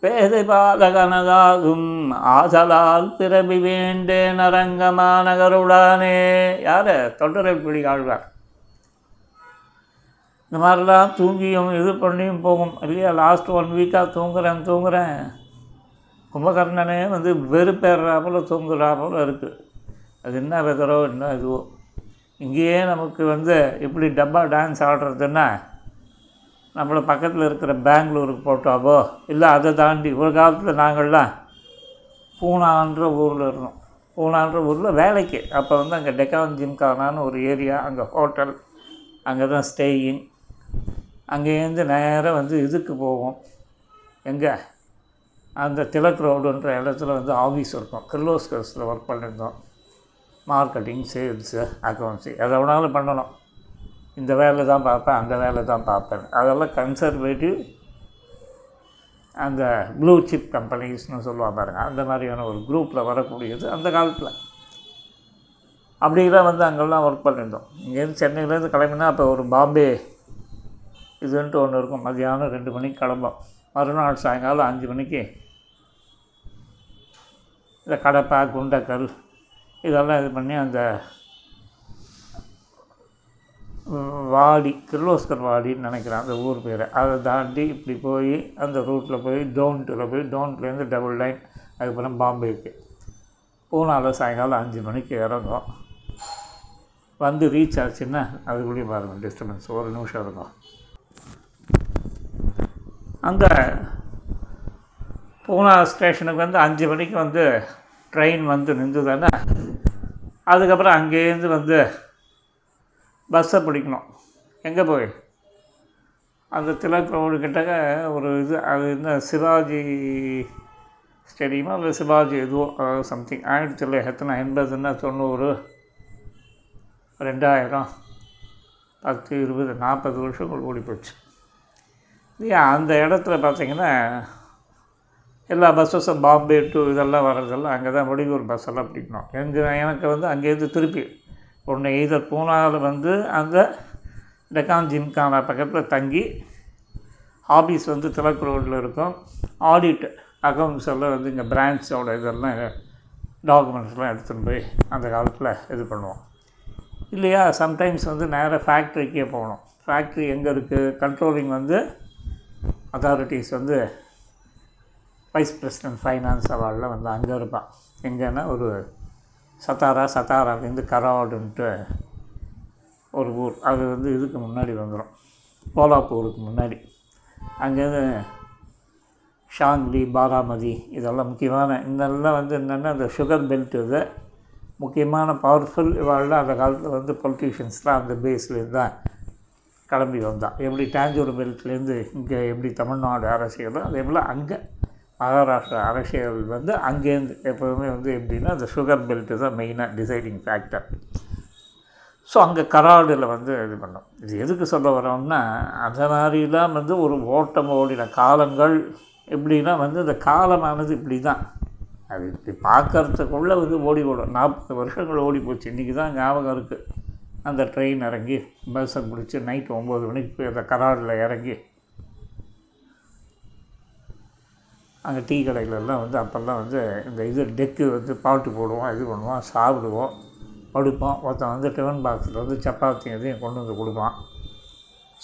பேதை 0.00 0.42
பாதகனதாகும் 0.48 2.08
ஆதலால் 2.10 3.16
பிறவி 3.16 3.58
வேண்டேன் 3.58 4.38
அரங்கமானகருடானே 4.38 6.16
யார்? 6.62 7.14
தொண்டரை 7.16 7.54
பிடி 7.62 7.84
ஆழ்வார். 7.84 8.32
இந்த 10.48 10.66
மாதிரிலாம் 10.66 11.20
தூங்கியும் 11.20 11.80
இது 11.80 11.92
பண்ணியும் 11.92 12.40
போகும். 12.40 12.74
இல்லையா? 12.80 13.10
லாஸ்ட் 13.10 13.48
ஒன் 13.48 13.72
வீக்காக 13.74 14.10
தூங்குறேன் 14.18 14.66
தூங்குறேன். 14.68 15.32
கும்பகர்ணனே 16.34 17.08
வந்து 17.08 17.34
வெறுப்பேறா 17.34 18.22
போல் 18.22 18.42
தூங்குறா 18.42 18.98
போல் 18.98 19.28
இருக்குது 19.28 19.56
அது 20.22 20.34
என்ன 20.34 20.62
வெதரோ 20.62 21.02
என்ன 21.02 21.32
இதுவோ. 21.32 21.74
இங்கேயே 22.38 22.84
நமக்கு 22.84 23.24
வந்து 23.24 23.78
இப்படி 23.80 24.06
டப்பா 24.18 24.40
டான்ஸ் 24.54 24.82
ஆடுறதுன்னா 24.88 25.46
நம்மளை 26.76 27.00
பக்கத்தில் 27.04 27.44
இருக்கிற 27.44 27.74
பெங்களூருக்கு 27.74 28.42
போட்டாவோ 28.48 28.96
இல்லை 29.26 29.48
அதை 29.48 29.74
தாண்டி 29.74 30.12
ஒரு 30.12 30.32
காலத்தில் 30.32 30.80
நாங்கள்லாம் 30.80 31.32
பூனான்ற 32.40 33.04
ஊரில் 33.22 33.46
இருந்தோம். 33.48 33.78
பூனான்ற 34.16 34.58
ஊரில் 34.68 34.98
வேலைக்கு. 35.00 35.38
அப்போ 35.50 35.72
வந்து 35.76 35.94
அங்கே 35.98 36.10
டெக்கான் 36.10 36.56
ஜிம்கானான்னு 36.60 37.24
ஒரு 37.24 37.38
ஏரியா 37.42 37.76
அங்கே 37.78 38.02
ஹோட்டல் 38.02 38.54
அங்கே 39.22 39.46
தான் 39.48 39.66
ஸ்டேயிங் 39.70 40.20
அங்கேருந்து 41.34 41.84
நேராக 41.84 42.32
வந்து 42.32 42.62
இதுக்கு 42.62 42.94
போவோம். 42.94 43.36
எங்கே? 44.22 44.52
அந்த 45.52 45.82
திலக் 45.82 46.24
ரோடுன்ற 46.26 46.68
இடத்துல 46.80 47.12
வந்து 47.18 47.32
ஆஃபீஸ் 47.44 47.74
இருக்கும். 47.78 48.04
கிர்லோஸ்கர்ஸில் 48.12 48.86
ஒர்க் 48.90 49.08
பண்ணியிருந்தோம். 49.08 49.56
மார்க்கெட்டிங் 50.50 51.04
சேல்ஸு 51.12 51.60
அக்கௌண்ட்ஸு 51.90 52.30
எதை 52.42 52.54
வேணாலும் 52.60 52.96
பண்ணணும். 52.96 53.30
இந்த 54.20 54.32
வேலை 54.40 54.62
தான் 54.72 54.84
பார்ப்பேன் 54.88 55.18
அந்த 55.22 55.34
வேலை 55.44 55.62
தான் 55.70 55.86
பார்ப்பேன். 55.88 56.24
அதெல்லாம் 56.40 56.74
கன்சர்வேட்டிவ் 56.78 57.56
அந்த 59.44 59.62
ப்ளூ 60.00 60.12
சிப் 60.28 60.52
கம்பெனிஸ்னு 60.56 61.24
சொல்லுவாங்க 61.28 61.56
பாருங்க 61.56 61.80
அந்த 61.88 62.02
மாதிரியான 62.10 62.44
ஒரு 62.50 62.60
குரூப்பில் 62.68 63.08
வரக்கூடியது 63.08 63.66
அந்த 63.76 63.88
காலத்தில். 63.96 64.38
அப்படிலாம் 66.04 66.48
வந்து 66.50 66.64
அங்கெல்லாம் 66.68 67.04
ஒர்க் 67.08 67.26
பண்ணியிருந்தோம். 67.26 67.66
இங்கேருந்து 67.86 68.20
சென்னையிலேருந்து 68.22 68.72
கிளம்பினா 68.76 69.10
அப்போ 69.12 69.26
ஒரு 69.34 69.44
பாம்பே 69.56 69.88
இதுன்ட்டு 71.26 71.60
ஒன்று 71.64 71.78
இருக்கும். 71.80 72.06
மதியானம் 72.06 72.54
ரெண்டு 72.56 72.70
மணிக்கு 72.76 72.98
கிளம்போம். 73.02 73.36
மறுநாள் 73.76 74.22
சாயங்காலம் 74.24 74.68
அஞ்சு 74.70 74.86
மணிக்கு. 74.90 75.22
இந்த 77.86 77.96
கடப்பா 78.04 78.38
குண்டக்கல் 78.56 79.06
இதெல்லாம் 79.88 80.20
இது 80.20 80.30
பண்ணி 80.36 80.54
அந்த 80.64 80.80
வாடி 84.34 84.70
கிர்லோஸ்கர் 84.90 85.44
வாடின்னு 85.48 85.86
நினைக்கிறேன் 85.88 86.22
அந்த 86.22 86.34
ஊர் 86.46 86.62
பேர். 86.64 86.84
அதை 87.00 87.14
தாண்டி 87.26 87.64
இப்படி 87.74 87.94
போய் 88.06 88.34
அந்த 88.64 88.78
ரூட்டில் 88.88 89.24
போய் 89.26 89.40
டோன்ட்டில் 89.58 90.08
போய் 90.12 90.24
டோன்ட்லேருந்து 90.34 90.86
டபுள் 90.94 91.16
லைன் 91.22 91.38
அதுக்கப்புறம் 91.78 92.20
பாம்பேக்கு. 92.22 92.70
பூனாவில் 93.72 94.18
சாயங்காலம் 94.20 94.60
அஞ்சு 94.62 94.80
மணிக்கு 94.88 95.14
இறங்கும். 95.26 95.68
வந்து 97.24 97.46
ரீச் 97.54 97.78
ஆச்சுன்னா 97.82 98.22
அதுக்குள்ளேயும் 98.46 98.92
பாருங்கள் 98.92 99.22
டிஸ்டர்பன்ஸ். 99.24 99.68
ஒரு 99.78 99.88
நிமிஷம் 99.96 100.22
இருக்கும். 100.24 100.52
அந்த 103.30 103.46
பூனா 105.46 105.74
ஸ்டேஷனுக்கு 105.92 106.44
வந்து 106.44 106.58
அஞ்சு 106.66 106.84
மணிக்கு 106.88 107.16
வந்து 107.24 107.44
ட்ரெயின் 108.16 108.44
வந்து 108.46 108.74
நின்றுதானே? 108.74 109.30
அதுக்கப்புறம் 110.44 110.96
அங்கேருந்து 110.98 111.48
வந்து 111.48 111.78
பஸ்ஸை 113.30 113.60
பிடிக்கணும். 113.60 114.06
எங்கே 114.64 114.82
போய்? 114.82 115.08
அந்த 116.52 116.72
திலக் 116.72 117.14
ரோடு 117.14 117.36
கிட்டக்க 117.36 117.72
ஒரு 118.08 118.28
இது 118.40 118.56
அது 118.72 118.84
என்ன 118.90 119.18
சிவாஜி 119.28 119.80
ஸ்டேடியமா 121.30 121.72
இல்லை 121.76 121.92
சிவாஜி 121.92 122.36
எதுவோ 122.36 122.66
சம்திங் 123.10 123.42
ஆயிரத்தி 123.44 123.76
தொள்ளாயிரத்தி 123.80 124.12
எத்தனை 124.12 124.34
எண்பதுன்னா 124.42 124.90
தொண்ணூறு 124.96 125.48
ரெண்டாயிரம் 127.20 127.88
பத்து 129.02 129.32
இருபது 129.42 129.74
நாற்பது 129.74 130.18
வருஷங்கள் 130.20 130.66
ஓடி 130.68 130.80
போச்சு 130.80 131.12
இல்லையா 132.40 132.62
அந்த 132.68 132.92
இடத்துல 133.06 133.36
பார்த்திங்கன்னா 133.44 133.90
எல்லா 135.54 135.68
பஸ்ஸஸும் 135.78 136.22
பாம்பே 136.26 136.56
டு 136.72 136.80
இதெல்லாம் 136.92 137.26
வர்றதெல்லாம் 137.26 137.74
அங்கே 137.76 137.90
தான் 137.96 138.08
வடிவூர் 138.10 138.48
பஸ்ஸெல்லாம் 138.50 138.88
பிடிக்கணும். 138.88 139.26
எங்கள் 139.40 139.78
எனக்கு 139.82 140.06
வந்து 140.12 140.26
அங்கேருந்து 140.30 140.68
திருப்பி 140.76 141.04
ஒன்று 141.72 141.90
எய்தர் 141.98 142.28
பூனாவில் 142.30 142.78
வந்து 142.88 143.12
அந்த 143.38 143.56
டெக்கான் 144.56 144.90
ஜிம்கானா 144.92 145.38
பக்கத்தில் 145.48 145.90
தங்கி 145.94 146.22
ஆஃபீஸ் 147.58 147.86
வந்து 147.92 148.08
திலக் 148.16 148.44
ரோட்டில் 148.48 148.80
இருக்கும். 148.82 149.12
ஆடிட் 149.72 150.06
அக்கௌண்ட்ஸ் 150.48 150.88
எல்லாம் 150.92 151.14
வந்து 151.14 151.30
இங்கே 151.32 151.46
பிரான்ச்சோட 151.52 152.14
இதெல்லாம் 152.20 152.58
டாக்குமெண்ட்ஸ்லாம் 153.50 154.10
எடுத்துகிட்டு 154.12 154.46
போய் 154.48 154.62
அந்த 154.94 155.06
காலத்தில் 155.14 155.50
இது 155.74 155.84
பண்ணுவோம். 155.92 156.20
இல்லையா? 157.16 157.42
சம்டைம்ஸ் 157.60 158.06
வந்து 158.10 158.26
நேராக 158.34 158.58
ஃபேக்ட்ரிக்கே 158.66 159.26
போகணும். 159.34 159.62
ஃபேக்ட்ரி 159.86 160.24
எங்கே 160.34 160.50
இருக்குது 160.54 160.94
கண்ட்ரோலிங் 161.02 161.52
வந்து 161.58 161.76
அத்தாரிட்டிஸ் 162.96 163.52
வந்து 163.58 163.76
வைஸ் 165.36 165.56
பிரசிடென்ட் 165.60 166.00
ஃபைனான்ஸ் 166.02 166.50
அவார்டில் 166.56 166.92
வந்து 166.94 167.08
அங்கே 167.14 167.34
இருப்பான் 167.40 167.68
எங்கன்னா 168.08 168.42
ஒரு 168.54 168.68
சத்தாரா 169.62 170.04
சத்தாராலேருந்து 170.14 170.82
கராடுன்ட்டு 170.92 171.68
ஒரு 173.14 173.30
ஊர். 173.42 173.54
அது 173.68 173.82
வந்து 173.92 174.08
இதுக்கு 174.16 174.38
முன்னாடி 174.44 174.72
வந்துடும் 174.80 175.12
கோலாப்பூருக்கு 175.76 176.40
முன்னாடி. 176.48 176.76
அங்கேருந்து 177.64 178.02
ஷாங்லி 179.52 180.02
பாராமதி 180.16 180.72
இதெல்லாம் 180.98 181.28
முக்கியமான 181.30 181.76
இதெல்லாம் 181.90 182.38
வந்து 182.38 182.54
என்னென்னா 182.60 182.90
இந்த 182.96 183.06
சுகர் 183.16 183.46
பெல்ட் 183.50 183.76
இது 183.82 184.00
முக்கியமான 184.84 185.28
பவர்ஃபுல் 185.44 185.92
இவாள்லாம் 186.02 186.42
அந்த 186.44 186.54
காலத்தில் 186.60 186.96
வந்து 186.96 187.12
பொலிட்டீஷியன்ஸ்லாம் 187.22 188.00
அந்த 188.00 188.14
பேஸ்லேருந்து 188.24 188.76
தான் 188.78 188.94
கிளம்பி 189.90 190.20
வந்தான் 190.26 190.56
எப்படி 190.66 190.84
டாஞ்சூர் 190.96 191.32
பெல்ட்லேருந்து 191.38 191.96
இங்கே 192.18 192.40
எப்படி 192.52 192.70
தமிழ்நாடு 192.80 193.26
அரசியலோ 193.36 193.82
அதே 193.88 194.02
போல் 194.08 194.28
அங்கே 194.32 194.58
மகாராஷ்டிரா 195.20 195.80
அரசியல் 195.90 196.40
வந்து 196.54 196.72
அங்கேருந்து 196.88 197.34
எப்போதுமே 197.50 197.88
வந்து 197.94 198.10
எப்படின்னா 198.18 198.50
அந்த 198.56 198.66
சுகர் 198.74 199.06
பெல்ட்டு 199.10 199.40
தான் 199.44 199.56
மெயினாக 199.60 199.94
டிசைடிங் 199.98 200.40
ஃபேக்டர் 200.46 200.86
ஸோ 202.30 202.36
அங்கே 202.44 202.62
கராடில் 202.74 203.24
வந்து 203.32 203.52
இது 203.66 203.76
பண்ணோம். 203.82 204.06
இது 204.22 204.38
எதுக்கு 204.44 204.66
சொல்ல 204.72 204.88
வரோம்னா 204.96 205.38
அந்த 205.86 206.00
மாதிரிலாம் 206.12 206.76
வந்து 206.78 206.94
ஒரு 207.04 207.16
ஓட்டம் 207.36 207.70
ஓடின 207.76 208.06
காலங்கள் 208.20 208.74
எப்படின்னா 209.28 209.72
வந்து 209.84 209.98
இந்த 210.04 210.14
காலமானது 210.28 210.92
இப்படி 210.98 211.18
தான் 211.28 211.42
அது 212.12 212.24
இப்படி 212.32 212.52
பார்க்கறதுக்குள்ளே 212.68 213.54
வந்து 213.62 213.76
ஓடி 213.88 214.02
ஓடும் 214.10 214.34
நாற்பது 214.38 214.74
வருஷங்கள் 214.80 215.24
ஓடி 215.26 215.40
போச்சு. 215.46 215.70
இன்றைக்கி 215.72 215.94
தான் 216.00 216.14
ஞாபகம் 216.18 216.54
இருக்குது 216.56 216.84
அந்த 217.48 217.62
ட்ரெயின் 217.74 218.04
இறங்கி 218.08 218.36
பஸ்ஸை 218.74 219.00
பிடிச்சி 219.10 219.38
நைட்டு 219.48 219.72
ஒம்பது 219.78 220.04
மணிக்கு 220.10 220.30
போய் 220.36 220.50
அந்த 220.52 220.62
கராடில் 220.72 221.14
இறங்கி 221.24 221.54
அங்கே 225.06 225.22
டீ 225.28 225.36
கடைகளெல்லாம் 225.48 226.00
வந்து 226.04 226.16
அப்போல்லாம் 226.20 226.60
வந்து 226.62 226.80
இந்த 227.08 227.20
இது 227.30 227.42
டெக்கு 227.58 227.84
வந்து 227.96 228.14
பாட்டு 228.24 228.50
போடுவோம் 228.58 228.90
இது 228.94 229.04
பண்ணுவோம் 229.10 229.44
சாப்பிடுவோம் 229.54 230.14
படுப்போம். 230.74 231.18
ஒருத்தன் 231.26 231.52
வந்து 231.54 231.68
டிஃபன் 231.76 232.02
பாக்ஸில் 232.06 232.40
வந்து 232.42 232.56
சப்பாத்தி 232.64 233.08
இதையும் 233.16 233.42
கொண்டு 233.42 233.60
வந்து 233.62 233.76
கொடுப்பான். 233.80 234.14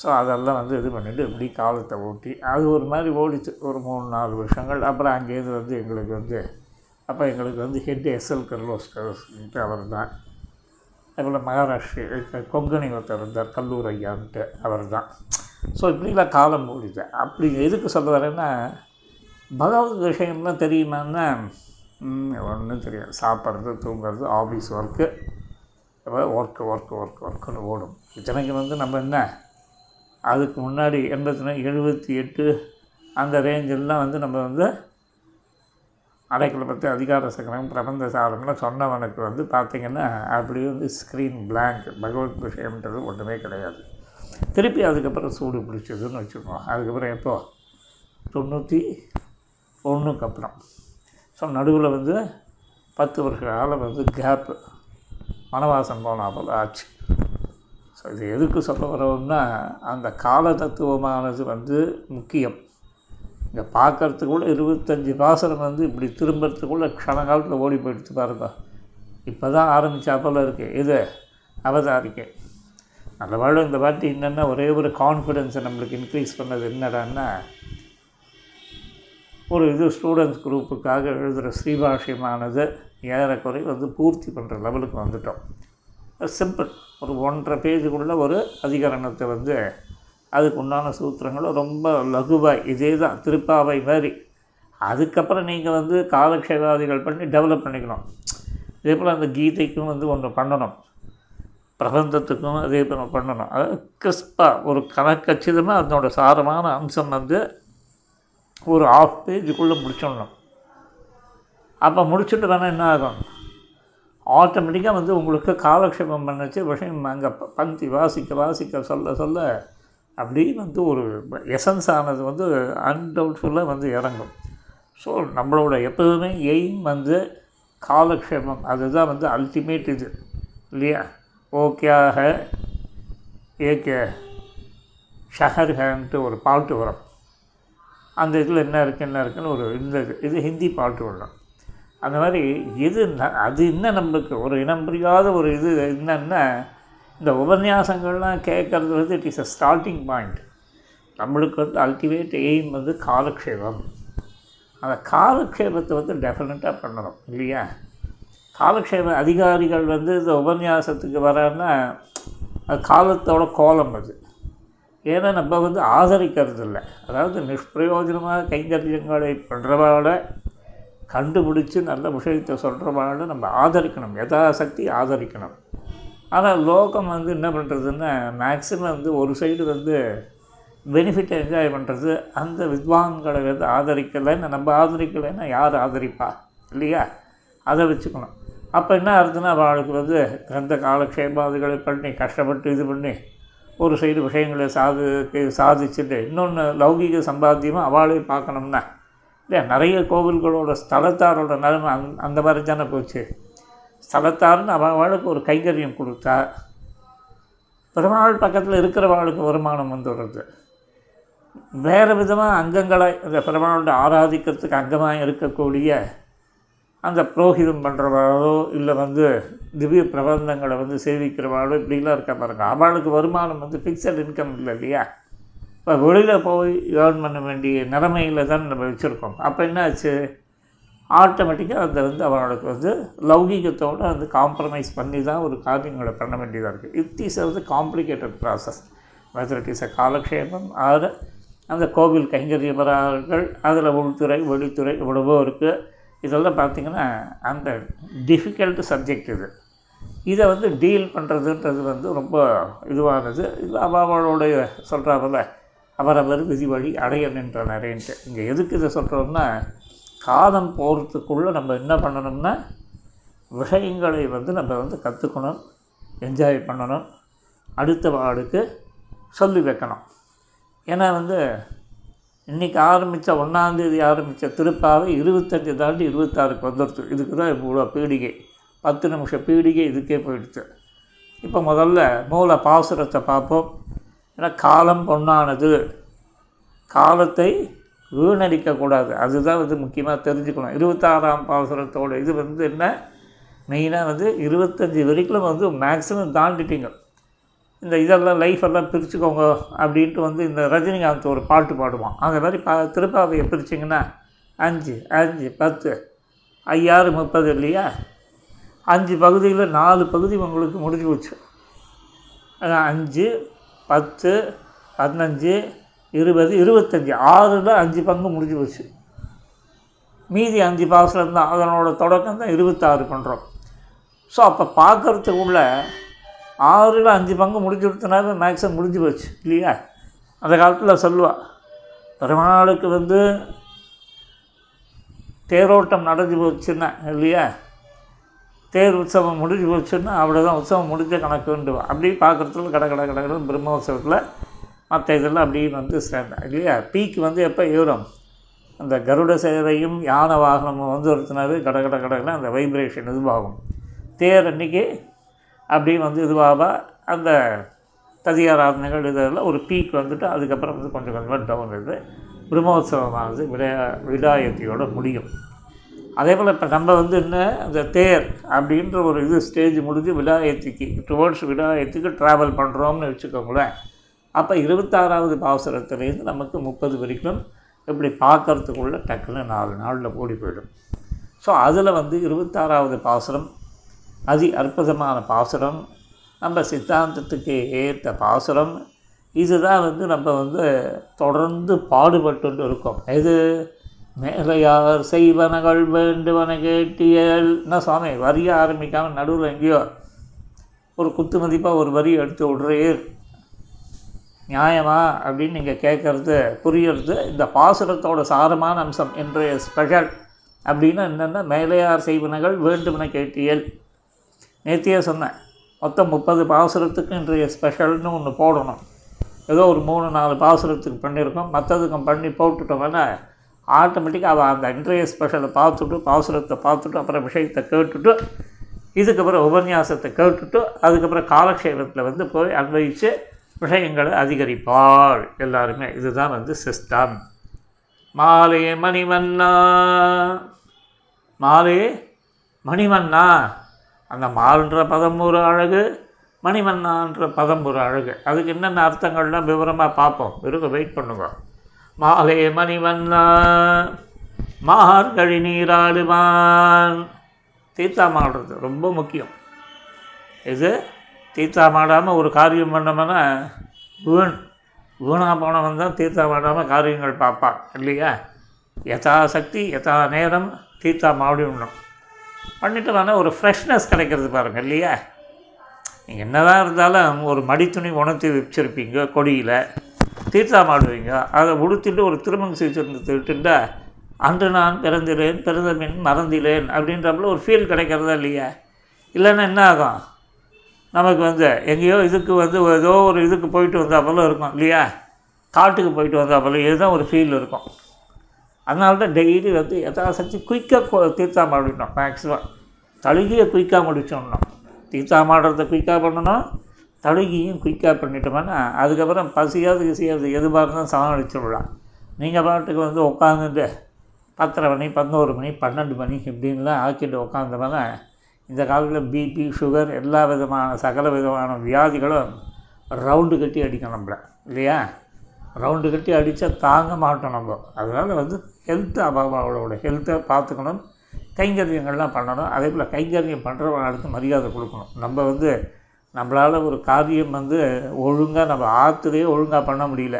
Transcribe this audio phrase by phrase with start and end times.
[0.01, 3.53] ஸோ அதெல்லாம் வந்து இது பண்ணிவிட்டு இப்படி காலத்தை ஓட்டி அது ஒரு மாதிரி ஓடிச்சு.
[3.69, 4.83] ஒரு மூணு நாலு வருஷங்கள்.
[4.91, 6.39] அப்புறம் அங்கேருந்து வந்து எங்களுக்கு வந்து
[7.09, 10.11] அப்போ எங்களுக்கு வந்து ஹெட் எஸ்எல் கர்லோஸ்கர்ன்ட்டு அவர் தான்.
[11.17, 15.09] அதுபோல் மகாராஷ்டிர கொங்கணி ஒருத்தர் இருந்தார் கல்லூர் ஐயான்ட்டு அவர் தான்.
[15.79, 18.49] ஸோ இப்படிலாம் காலம் ஓடிது அப்படி எதுக்கு சொல்ல வரேன்னா
[19.59, 21.25] பகவத் விஷயம்லாம் தெரியுமான்னா
[22.51, 23.13] ஒன்றும் தெரியாது.
[23.21, 25.07] சாப்பிட்றது தூங்குறது office work
[26.07, 27.97] work work work ஒர்க்குன்னு ஓடும்.
[28.15, 29.41] இத்தனைக்கு வந்து நம்ம என்ன?
[30.21, 32.47] அதுக்கு முன்னாடி எண்பத்தி எழுபத்தி எட்டு
[33.15, 34.67] அந்த ரேஞ்செல்லாம் வந்து நம்ம வந்து
[36.31, 40.07] அடைக்கலை பற்றி அதிகார சக்கரம் பிரபந்த சாரம்லாம் சொன்னவனுக்கு வந்து பார்த்திங்கன்னா
[40.39, 43.81] அப்படி வந்து ஸ்க்ரீன் பிளாங்க் பகவத் விஷயம்ன்றது ஒன்றுமே கிடையாது.
[44.53, 46.63] திருப்பி அதுக்கப்புறம் சூடு பிடிச்சதுன்னு வச்சுக்கோங்க.
[46.75, 47.45] அதுக்கப்புறம் எப்போது
[48.35, 48.81] தொண்ணூற்றி
[49.91, 50.55] ஒன்றுக்கு அப்புறம்.
[51.39, 52.15] ஸோ நடுவில் வந்து
[52.99, 54.55] பத்து வருஷ காலம் வந்து கேப்பு
[55.53, 56.85] வனவாசம் போனா போல் ஆச்சு.
[57.99, 59.41] ஸோ இது எதுக்கு சொல்ல வரோம்னா
[59.93, 61.79] அந்த கால தத்துவமானது வந்து
[62.17, 62.59] முக்கியம்.
[63.53, 68.47] இதை பார்க்கறதுக்குள்ள இருபத்தஞ்சி பாசனம் வந்து இப்படி திரும்புறதுக்குள்ள க்ஷண காலத்தில் ஓடி போயிடுச்சு பாருங்க
[69.31, 70.97] இப்போ தான் ஆரம்பித்தா போல் இருக்குது இது
[71.71, 72.27] அவதாரிக்கை.
[73.21, 77.27] நல்ல வேளை இந்த வாட்டி என்னென்னா ஒரே ஒரு கான்ஃபிடென்ஸை நம்மளுக்கு இன்க்ரீஸ் பண்ணது என்னடான்னா
[79.55, 82.65] ஒரு இது ஸ்டூடெண்ட்ஸ் குரூப்புக்காக எழுதுகிற ஸ்ரீபாஷ்யமானது
[83.15, 85.41] ஏறக்குறை வந்து பூர்த்தி பண்ணுற லெவலுக்கு வந்துட்டோம்.
[86.39, 86.69] சிம்பிள்
[87.03, 88.37] ஒரு ஒன்றரை பேஜுக்குள்ளே ஒரு
[88.67, 89.55] அதிகரணத்தை வந்து
[90.33, 94.11] அதுக்கு உண்டான சூத்திரங்களை ரொம்ப லகுவாக இதே தான் திருப்பாவை மாதிரி
[94.81, 98.05] அதுக்கப்புறம் நீங்கள் வந்து காலக்ஷேபாதிகள் பண்ணி டெவலப் பண்ணிக்கணும்.
[98.83, 100.75] இதே போல் அந்த கீதைக்கும் வந்து ஒன்று பண்ணணும்.
[101.81, 103.51] பிரபந்தத்துக்கும் அதே போல் பண்ணணும்.
[103.55, 107.39] அதாவது கிறிஸ்பாக ஒரு கணக்கச்சிதமாக அதனோட சாரமான அம்சம் வந்து
[108.65, 110.33] ஒரு ஆஃப் பேஜுக்குள்ளே முடிச்சிடணும்.
[111.79, 113.17] அப்போ முடிச்சுட்டு வேணால் என்ன ஆகும்?
[114.27, 119.71] ஆட்டோமேட்டிக்காக வந்து உங்களுக்கு காலக்ஷேபம் பண்ணச்சு விஷயம் அங்கே பந்தி வாசிக்க வாசிக்க சொல்ல சொல்ல
[120.15, 124.33] அப்படி வந்து ஒரு எசன்ஸ் ஆனது வந்து அன்டவுட்ஃபுல்லாக வந்து இறங்கும்.
[125.05, 127.47] ஸோ நம்மளோட எப்போதுமே எய்ம் வந்து
[127.89, 128.63] காலக்ஷேபம்.
[128.63, 130.25] அதுதான் வந்து அல்டிமேட் இது.
[130.71, 131.07] இல்லையா?
[131.53, 132.49] ஓகேயாக
[133.59, 134.09] ஏகே
[135.39, 137.01] ஷஹர்ஹன்ட்டு ஒரு பாட்டு வரும்.
[138.17, 141.27] அந்த இதில் என்ன இருக்குது என்ன இருக்குன்னு ஒரு இந்த இது இது ஹிந்தி பாட்டு ஒன்று
[142.01, 142.43] அந்த மாதிரி
[142.87, 143.03] எது
[143.47, 144.35] அது இன்னும் நம்மளுக்கு?
[144.45, 146.43] ஒரு இனம் புரியாத ஒரு இது என்னென்னா
[147.21, 150.39] இந்த உபன்யாசங்கள்லாம் கேட்குறது வந்து it is a starting point
[151.19, 153.81] நம்மளுக்கு வந்து அல்டிமேட் எய்ம் வந்து காலக்ஷேபம்.
[154.83, 157.63] அந்த காலக்ஷேபத்தை வந்து டெஃபினட்டாக பண்ணணும் இல்லையா?
[158.57, 161.71] காலக்ஷேப அதிகாரிகள் வந்து இந்த உபன்யாசத்துக்கு வரான்னா
[162.69, 164.13] அது காலத்தோட கோலம் அது.
[165.05, 170.11] ஏன்னா நம்ம வந்து ஆதரிக்கிறது இல்லை அதாவது நிஷ்பிரயோஜனமாக கைங்கரியங்களை பண்ணுறவாட
[171.15, 174.15] கண்டுபிடிச்சி நல்ல விஷயத்தை சொல்கிறவாட நம்ம ஆதரிக்கணும்.
[174.15, 175.55] யதாசக்தி ஆதரிக்கணும்.
[176.29, 178.11] ஆனால் லோகம் வந்து என்ன பண்ணுறதுன்னா
[178.43, 179.97] மேக்ஸிமம் வந்து ஒரு சைடு வந்து
[180.93, 186.29] பெனிஃபிட்டை என்ஜாய் பண்ணுறது அந்த வித்வான்களை வந்து ஆதரிக்கலைன்னு நம்ம ஆதரிக்கலைன்னா யார் ஆதரிப்பா?
[186.73, 187.09] இல்லையா?
[187.63, 188.33] அதை வச்சுக்கணும்.
[188.71, 193.13] அப்போ என்ன ஆகுதுன்னா அவளுக்கு வந்து அந்த காலக்ஷேபாதிகளை பண்ணி கஷ்டப்பட்டு இது பண்ணி
[193.85, 195.05] ஒரு சைடு விஷயங்களை சாது
[195.59, 198.81] சாதிச்சுட்டு இன்னொன்று லௌகிக சம்பாத்தியமாக அவளே பார்க்கணும்னா
[199.49, 199.63] இல்லையா?
[199.73, 203.23] நிறைய கோவில்களோட ஸ்தலத்தாரோட நிலைமை அந் அந்த மாதிரி தானே போச்சு.
[204.07, 206.37] ஸ்தலத்தார்னு அவள் அவளுக்கு ஒரு கைங்கரியம் கொடுத்தா
[207.97, 210.43] பெருமாள் பக்கத்தில் இருக்கிறவளுக்கு வருமானம் வந்துடுறது.
[211.87, 215.91] வேறு விதமாக அங்கங்களை இந்த பெருமாளோட ஆராதிக்கிறதுக்கு அங்கமாக இருக்கக்கூடிய
[217.05, 219.25] அந்த புரோகிதம் பண்ணுறவாளோ இல்லை வந்து
[219.81, 225.03] திவ்ய பிரபந்தங்களை வந்து சேவிக்கிறவாளோ இப்படிலாம் இருக்கா பாருங்கள் அவளுக்கு வருமானம் வந்து ஃபிக்ஸட் இன்கம் இல்லை இல்லையா?
[225.79, 226.73] இப்போ வெளியில் போய்
[227.05, 229.37] ஏர்ன் பண்ண வேண்டிய நிலமையில் தான் நம்ம வச்சுருக்கோம்.
[229.47, 230.13] அப்போ என்ன ஆச்சு
[231.11, 232.91] ஆட்டோமேட்டிக்காக அதை வந்து அவளுக்கு வந்து
[233.31, 238.81] லௌகீகத்தோடு வந்து காம்ப்ரமைஸ் பண்ணி தான் ஒரு காரியங்களை பண்ண வேண்டியதாக இருக்குது இட் இஸ் வந்து complicated process
[239.35, 241.09] whether it is a காலக்ஷேபம் ஆறு
[241.71, 245.73] அந்த கோவில் கைங்கரியவரார்கள் அதில் உள்துறை வெளித்துறை இவ்வளவோ இருக்குது
[246.25, 247.05] இதெல்லாம் பார்த்திங்கன்னா
[247.51, 247.69] அந்த
[248.31, 249.47] டிஃபிகல்ட் சப்ஜெக்ட் இது.
[250.33, 252.37] இதை வந்து டீல் பண்ணுறதுன்றது வந்து ரொம்ப
[252.93, 253.45] இதுவானது.
[253.65, 254.55] இது அவளுடைய
[254.91, 255.41] சொல்கிறாங்கல்ல
[255.99, 259.45] அவரவர் விதி வழி அடைய நின்ற நிறையன்ட்டு இங்கே எதுக்கு இதை சொல்கிறோம்னா
[260.29, 262.53] காலம் போகிறதுக்குள்ளே நம்ம என்ன பண்ணணும்னா
[263.61, 265.59] விஷயங்களை வந்து நம்ம வந்து கற்றுக்கணும்
[266.27, 267.05] என்ஜாய் பண்ணணும்
[267.81, 268.61] அடுத்த வார்டுக்கு
[269.41, 270.03] சொல்லி வைக்கணும்.
[270.93, 271.39] ஏன்னா வந்து
[272.49, 277.11] இன்றைக்கி ஆரம்பித்த ஒன்றாந்தேதி ஆரம்பித்த திருப்பாவை இருபத்தஞ்சி தாண்டி இருபத்தாறுக்கு வந்துடுச்சு.
[277.11, 278.33] இதுக்கு தான் இவ்வளோ பீடிகை.
[278.81, 280.63] பத்து நிமிஷம் பீடிகை இதுக்கே போயிடுச்சு.
[281.41, 283.85] இப்போ முதல்ல மூல பாசுரத்தை பார்ப்போம்.
[284.39, 285.93] ஏன்னா காலம் பொன்னானது.
[286.87, 287.79] காலத்தை
[288.13, 289.11] வீணடிக்கக்கூடாது.
[289.11, 290.75] அதுதான் வந்து முக்கியமாக தெரிஞ்சுக்கணும்.
[290.79, 293.09] இருபத்தாறாம் பாசுரத்தோட இது வந்து என்ன?
[293.69, 296.91] மெயினாக வந்து இருபத்தஞ்சி வரைக்கும் வந்து மேக்ஸிமம் தாண்டிட்டீங்க.
[297.83, 299.45] இந்த இதெல்லாம் லைஃப் எல்லாம் பிரிச்சுக்கோங்க
[299.83, 302.17] அப்படின்ட்டு வந்து இந்த ரஜினிகாந்த் ஒரு பாட்டு பாடுவான்.
[302.25, 304.01] அந்த மாதிரி பா திருப்பாவையை பிரிச்சிங்கன்னா
[304.59, 305.91] அஞ்சு அஞ்சு பத்து
[306.67, 307.85] ஐயாறு முப்பது இல்லையா?
[308.87, 311.35] அஞ்சு பகுதியில் நாலு பகுதி உங்களுக்கு முடிஞ்சு போச்சு.
[312.61, 313.27] அதான் அஞ்சு
[313.89, 314.33] பத்து
[314.99, 315.55] பதினஞ்சு
[316.15, 318.85] இருபது இருபத்தஞ்சி ஆறில் அஞ்சு பங்கு முடிஞ்சு போச்சு.
[320.31, 323.43] மீதி அஞ்சு பாசனம் தான் அதனோட தொடக்கம் தான் இருபத்தாறு பண்ணுறோம்
[324.35, 325.61] ஸோ அப்போ பார்க்குறதுக்குள்ள
[326.71, 329.73] ஆறில் அஞ்சு பங்கு முடிஞ்சு கொடுத்தனாவே மேக்ஸிமம் முடிஞ்சு போச்சு இல்லையா?
[330.39, 331.41] அந்த காலத்தில் சொல்லுவாள்
[332.19, 333.19] பெருமாளுக்கு வந்து
[335.49, 337.45] தேரோட்டம் நடந்து போச்சுன்னா இல்லையா?
[338.71, 344.23] தேர் உற்சவம் முடிஞ்சு போச்சுன்னா அவ்வளோதான் உற்சவம் முடிஞ்ச கணக்குண்டுவா அப்படி பார்க்குறதுல கடை கடை கடை பிரம்மோற்சவத்தில்
[344.89, 346.75] மற்ற இதெல்லாம் அப்படியே வந்து சேர்ந்தேன் இல்லையா?
[346.93, 348.05] பீக் வந்து எப்போ ஏறும்?
[348.79, 353.57] அந்த கருட சேவையும் யானை வாகனமும் வந்து ஒருத்தினாவே கட கட அந்த வைப்ரேஷன் இதுவாகும்.
[354.17, 355.11] தேர் அன்றைக்கி
[355.75, 356.69] அப்படின்னு வந்து இதுவாக
[357.15, 357.31] அந்த
[358.27, 361.97] ததியாராதனைகள் இதெல்லாம் ஒரு பீக் வந்துட்டு அதுக்கப்புறம் வந்து கொஞ்சம் கொஞ்சமாக டவுன் இது
[362.51, 363.71] பிரம்மோத்சவமானது விடா
[364.11, 365.29] விடாயத்தியோட முடியும்.
[366.21, 368.25] அதே போல் இப்போ நம்ம வந்து என்ன அந்த தேர்
[368.57, 373.73] அப்படின்ற ஒரு இது ஸ்டேஜ் முடிஞ்சு விடாயத்திக்கு டுவோர்ட்ஸ் விடாயத்துக்கு ட்ராவல் பண்ணுறோம்னு வச்சுக்கோங்களேன்.
[374.35, 377.41] அப்போ இருபத்தாறாவது பாவசரத்துலேருந்து நமக்கு முப்பது வரைக்கும்
[377.89, 380.69] இப்படி பார்க்கறதுக்குள்ளே டக்குன்னு நாலு நாளில் ஓடி போயிடும்.
[381.45, 383.49] ஸோ அதில் வந்து இருபத்தாறாவது பாசுரம்
[384.25, 385.89] அதி அற்புதமான பாசுரம்.
[386.41, 388.87] நம்ம சித்தாந்தத்துக்கு ஏற்ற பாசுரம்.
[389.33, 393.03] இதுதான் வந்து நம்ம வந்து தொடர்ந்து பாடுபட்டு இருக்கோம்.
[393.07, 393.35] இது
[394.21, 397.63] மேலையார் செய்வனகள் வேண்டுவன கேட்டியல்.
[397.63, 399.87] என்ன சுவாமி வரிய ஆரம்பிக்காமல் நடுவில் எங்கேயோ
[400.95, 403.01] ஒரு குத்து மதிப்பாக ஒரு வரி எடுத்து விடுறீர்.
[404.49, 405.01] நியாயமா?
[405.25, 410.11] அப்படின்னு நீங்கள் கேட்குறது புரியறது இந்த பாசுரத்தோட சாரமான அம்சம் இன்றைய ஸ்பெஷல்
[410.67, 413.81] அப்படின்னா என்னென்னா மேலையார் செய்வனகள் வேண்டுமென கேட்டியல்.
[414.67, 415.37] நேத்தியே சொன்னேன்
[415.83, 418.81] மொத்தம் முப்பது பாசுரத்துக்கு இன்றைய ஸ்பெஷல்னு ஒன்று போடணும்.
[419.53, 421.49] ஏதோ ஒரு மூணு நாலு பாசுரத்துக்கு பண்ணியிருக்கோம்.
[421.55, 423.03] மற்றதுக்கும் பண்ணி போட்டுட்டோம்னா
[423.69, 428.13] ஆட்டோமேட்டிக்காக அவள் அந்த இன்றைய ஸ்பெஷலை பார்த்துட்டு பாசுரத்தை பார்த்துட்டு அப்புறம் விஷயத்தை கேட்டுட்டு
[429.01, 433.11] இதுக்கப்புறம் உபன்யாசத்தை கேட்டுட்டு அதுக்கப்புறம் காலக்ஷேபத்தில் வந்து போய் அன்வயித்து
[433.65, 435.23] விஷயங்களை அதிகரிப்பாள்.
[435.45, 437.15] எல்லாருமே இதுதான் வந்து சிஸ்டம்
[438.15, 439.51] மாலே மணிவண்ணா
[441.41, 441.81] மாலே
[442.65, 443.27] மணிவண்ணா
[444.13, 445.83] அந்த மால்ன்ற பதம் ஒரு அழகு
[446.45, 448.13] மணிவண்ணான்ற பதம் ஒரு அழகு.
[448.29, 450.35] அதுக்கு என்னென்ன அர்த்தங்கள்லாம் விவரமாக பார்ப்போம்.
[450.49, 451.27] இருங்க வெயிட் பண்ணுங்க.
[452.03, 453.25] மாலே மணிவண்ணா
[454.69, 456.99] மார்கழி நீராடுவான்.
[457.79, 459.33] தீர்த்தாமாடுறது ரொம்ப முக்கியம்.
[460.53, 460.71] இது
[461.37, 463.21] தீர்த்தாமாடாமல் ஒரு காரியம் பண்ணோம்னா
[464.01, 464.35] வீண்.
[465.01, 468.11] வீணாக போனவன் தான் தீர்த்தாமாடாமல் காரியங்கள் பார்ப்பான் இல்லையா?
[468.91, 470.49] யதா சக்தி யதா நேரம்
[470.83, 471.77] தீர்த்தாமாடி விடணும்
[472.63, 474.93] பண்ணிட்டு வேணால் ஒரு ஃப்ரெஷ்னஸ் கிடைக்கிறது பாருங்கள் இல்லையா?
[476.07, 479.57] நீங்கள் என்ன தான் இருந்தாலும் ஒரு மடித்துணி உணர்த்தி வச்சுருப்பீங்க கொடியில்
[480.33, 481.13] தீர்த்தம் மாடுவீங்க.
[481.39, 483.57] அதை உடுத்திட்டு ஒரு திருமணம் செய்து திருட்டுண்டா
[484.27, 488.49] அன்று நான் பிறந்திலேன் பிறந்த மீன் மறந்திலேன் அப்படின்றப்பல ஒரு ஃபீல் கிடைக்கிறதா இல்லையா?
[489.15, 490.01] இல்லைன்னா என்ன ஆகும்?
[490.97, 494.83] நமக்கு வந்து எங்கேயோ இதுக்கு வந்து ஏதோ ஒரு இதுக்கு போயிட்டு வந்தால் போல இருக்கும் இல்லையா?
[495.57, 497.67] காட்டுக்கு போயிட்டு வந்தாப்போல இதுதான் ஒரு ஃபீல் இருக்கும்.
[498.67, 500.89] அதனால தான் டெய்லி வந்து யதாசக்தி குயிக்காக
[501.19, 502.45] தீர்த்தா ஆடிட்டோம் மேக்ஸிமம்
[503.05, 504.45] தழுகியை குயிக்காக முடிச்சோம்னோம்
[504.93, 506.45] தீர்த்தா ஆடுறத குயிக்காக பண்ணணும்
[507.05, 511.69] தழுகியும் குயிக்காக பண்ணிட்டோம்னா அதுக்கப்புறம் பசியாவது கிசியாது எதுவாக இருந்தாலும் சமாளிச்சு விடலாம்
[512.19, 513.67] நீங்கள் பாட்டுக்கு வந்து உட்காந்துட்டு
[514.39, 517.83] பத்தரை மணி பதினோரு மணி பன்னெண்டு மணி இப்படின்லாம் ஆக்கிட்டு உட்காந்தோம்னா
[518.49, 522.33] இந்த காலத்தில் பிபி சுகர் எல்லா விதமான சகல விதமான வியாதிகளும்
[523.03, 524.17] ரவுண்டு கட்டி அடிக்கும் நம்மளை
[524.49, 524.79] இல்லையா?
[525.61, 527.57] ரவுண்டு கட்டி அடித்தா தாங்க மாட்டோம் நம்ம.
[527.81, 528.37] அதனால் வந்து
[528.69, 530.81] ஹெல்த்து அவங்களோட ஹெல்த்தை பார்த்துக்கணும்.
[531.39, 532.51] கைங்கரியங்கள்லாம் பண்ணணும்.
[532.57, 534.91] அதே போல் கைங்கரியம் பண்ணுறவங்களுக்கு மரியாதை கொடுக்கணும்.
[535.05, 535.51] நம்ம வந்து
[536.15, 537.59] நம்மளால் ஒரு காரியம் வந்து
[538.07, 540.19] ஒழுங்காக நம்ம ஆற்றுலேயே ஒழுங்காக பண்ண முடியல.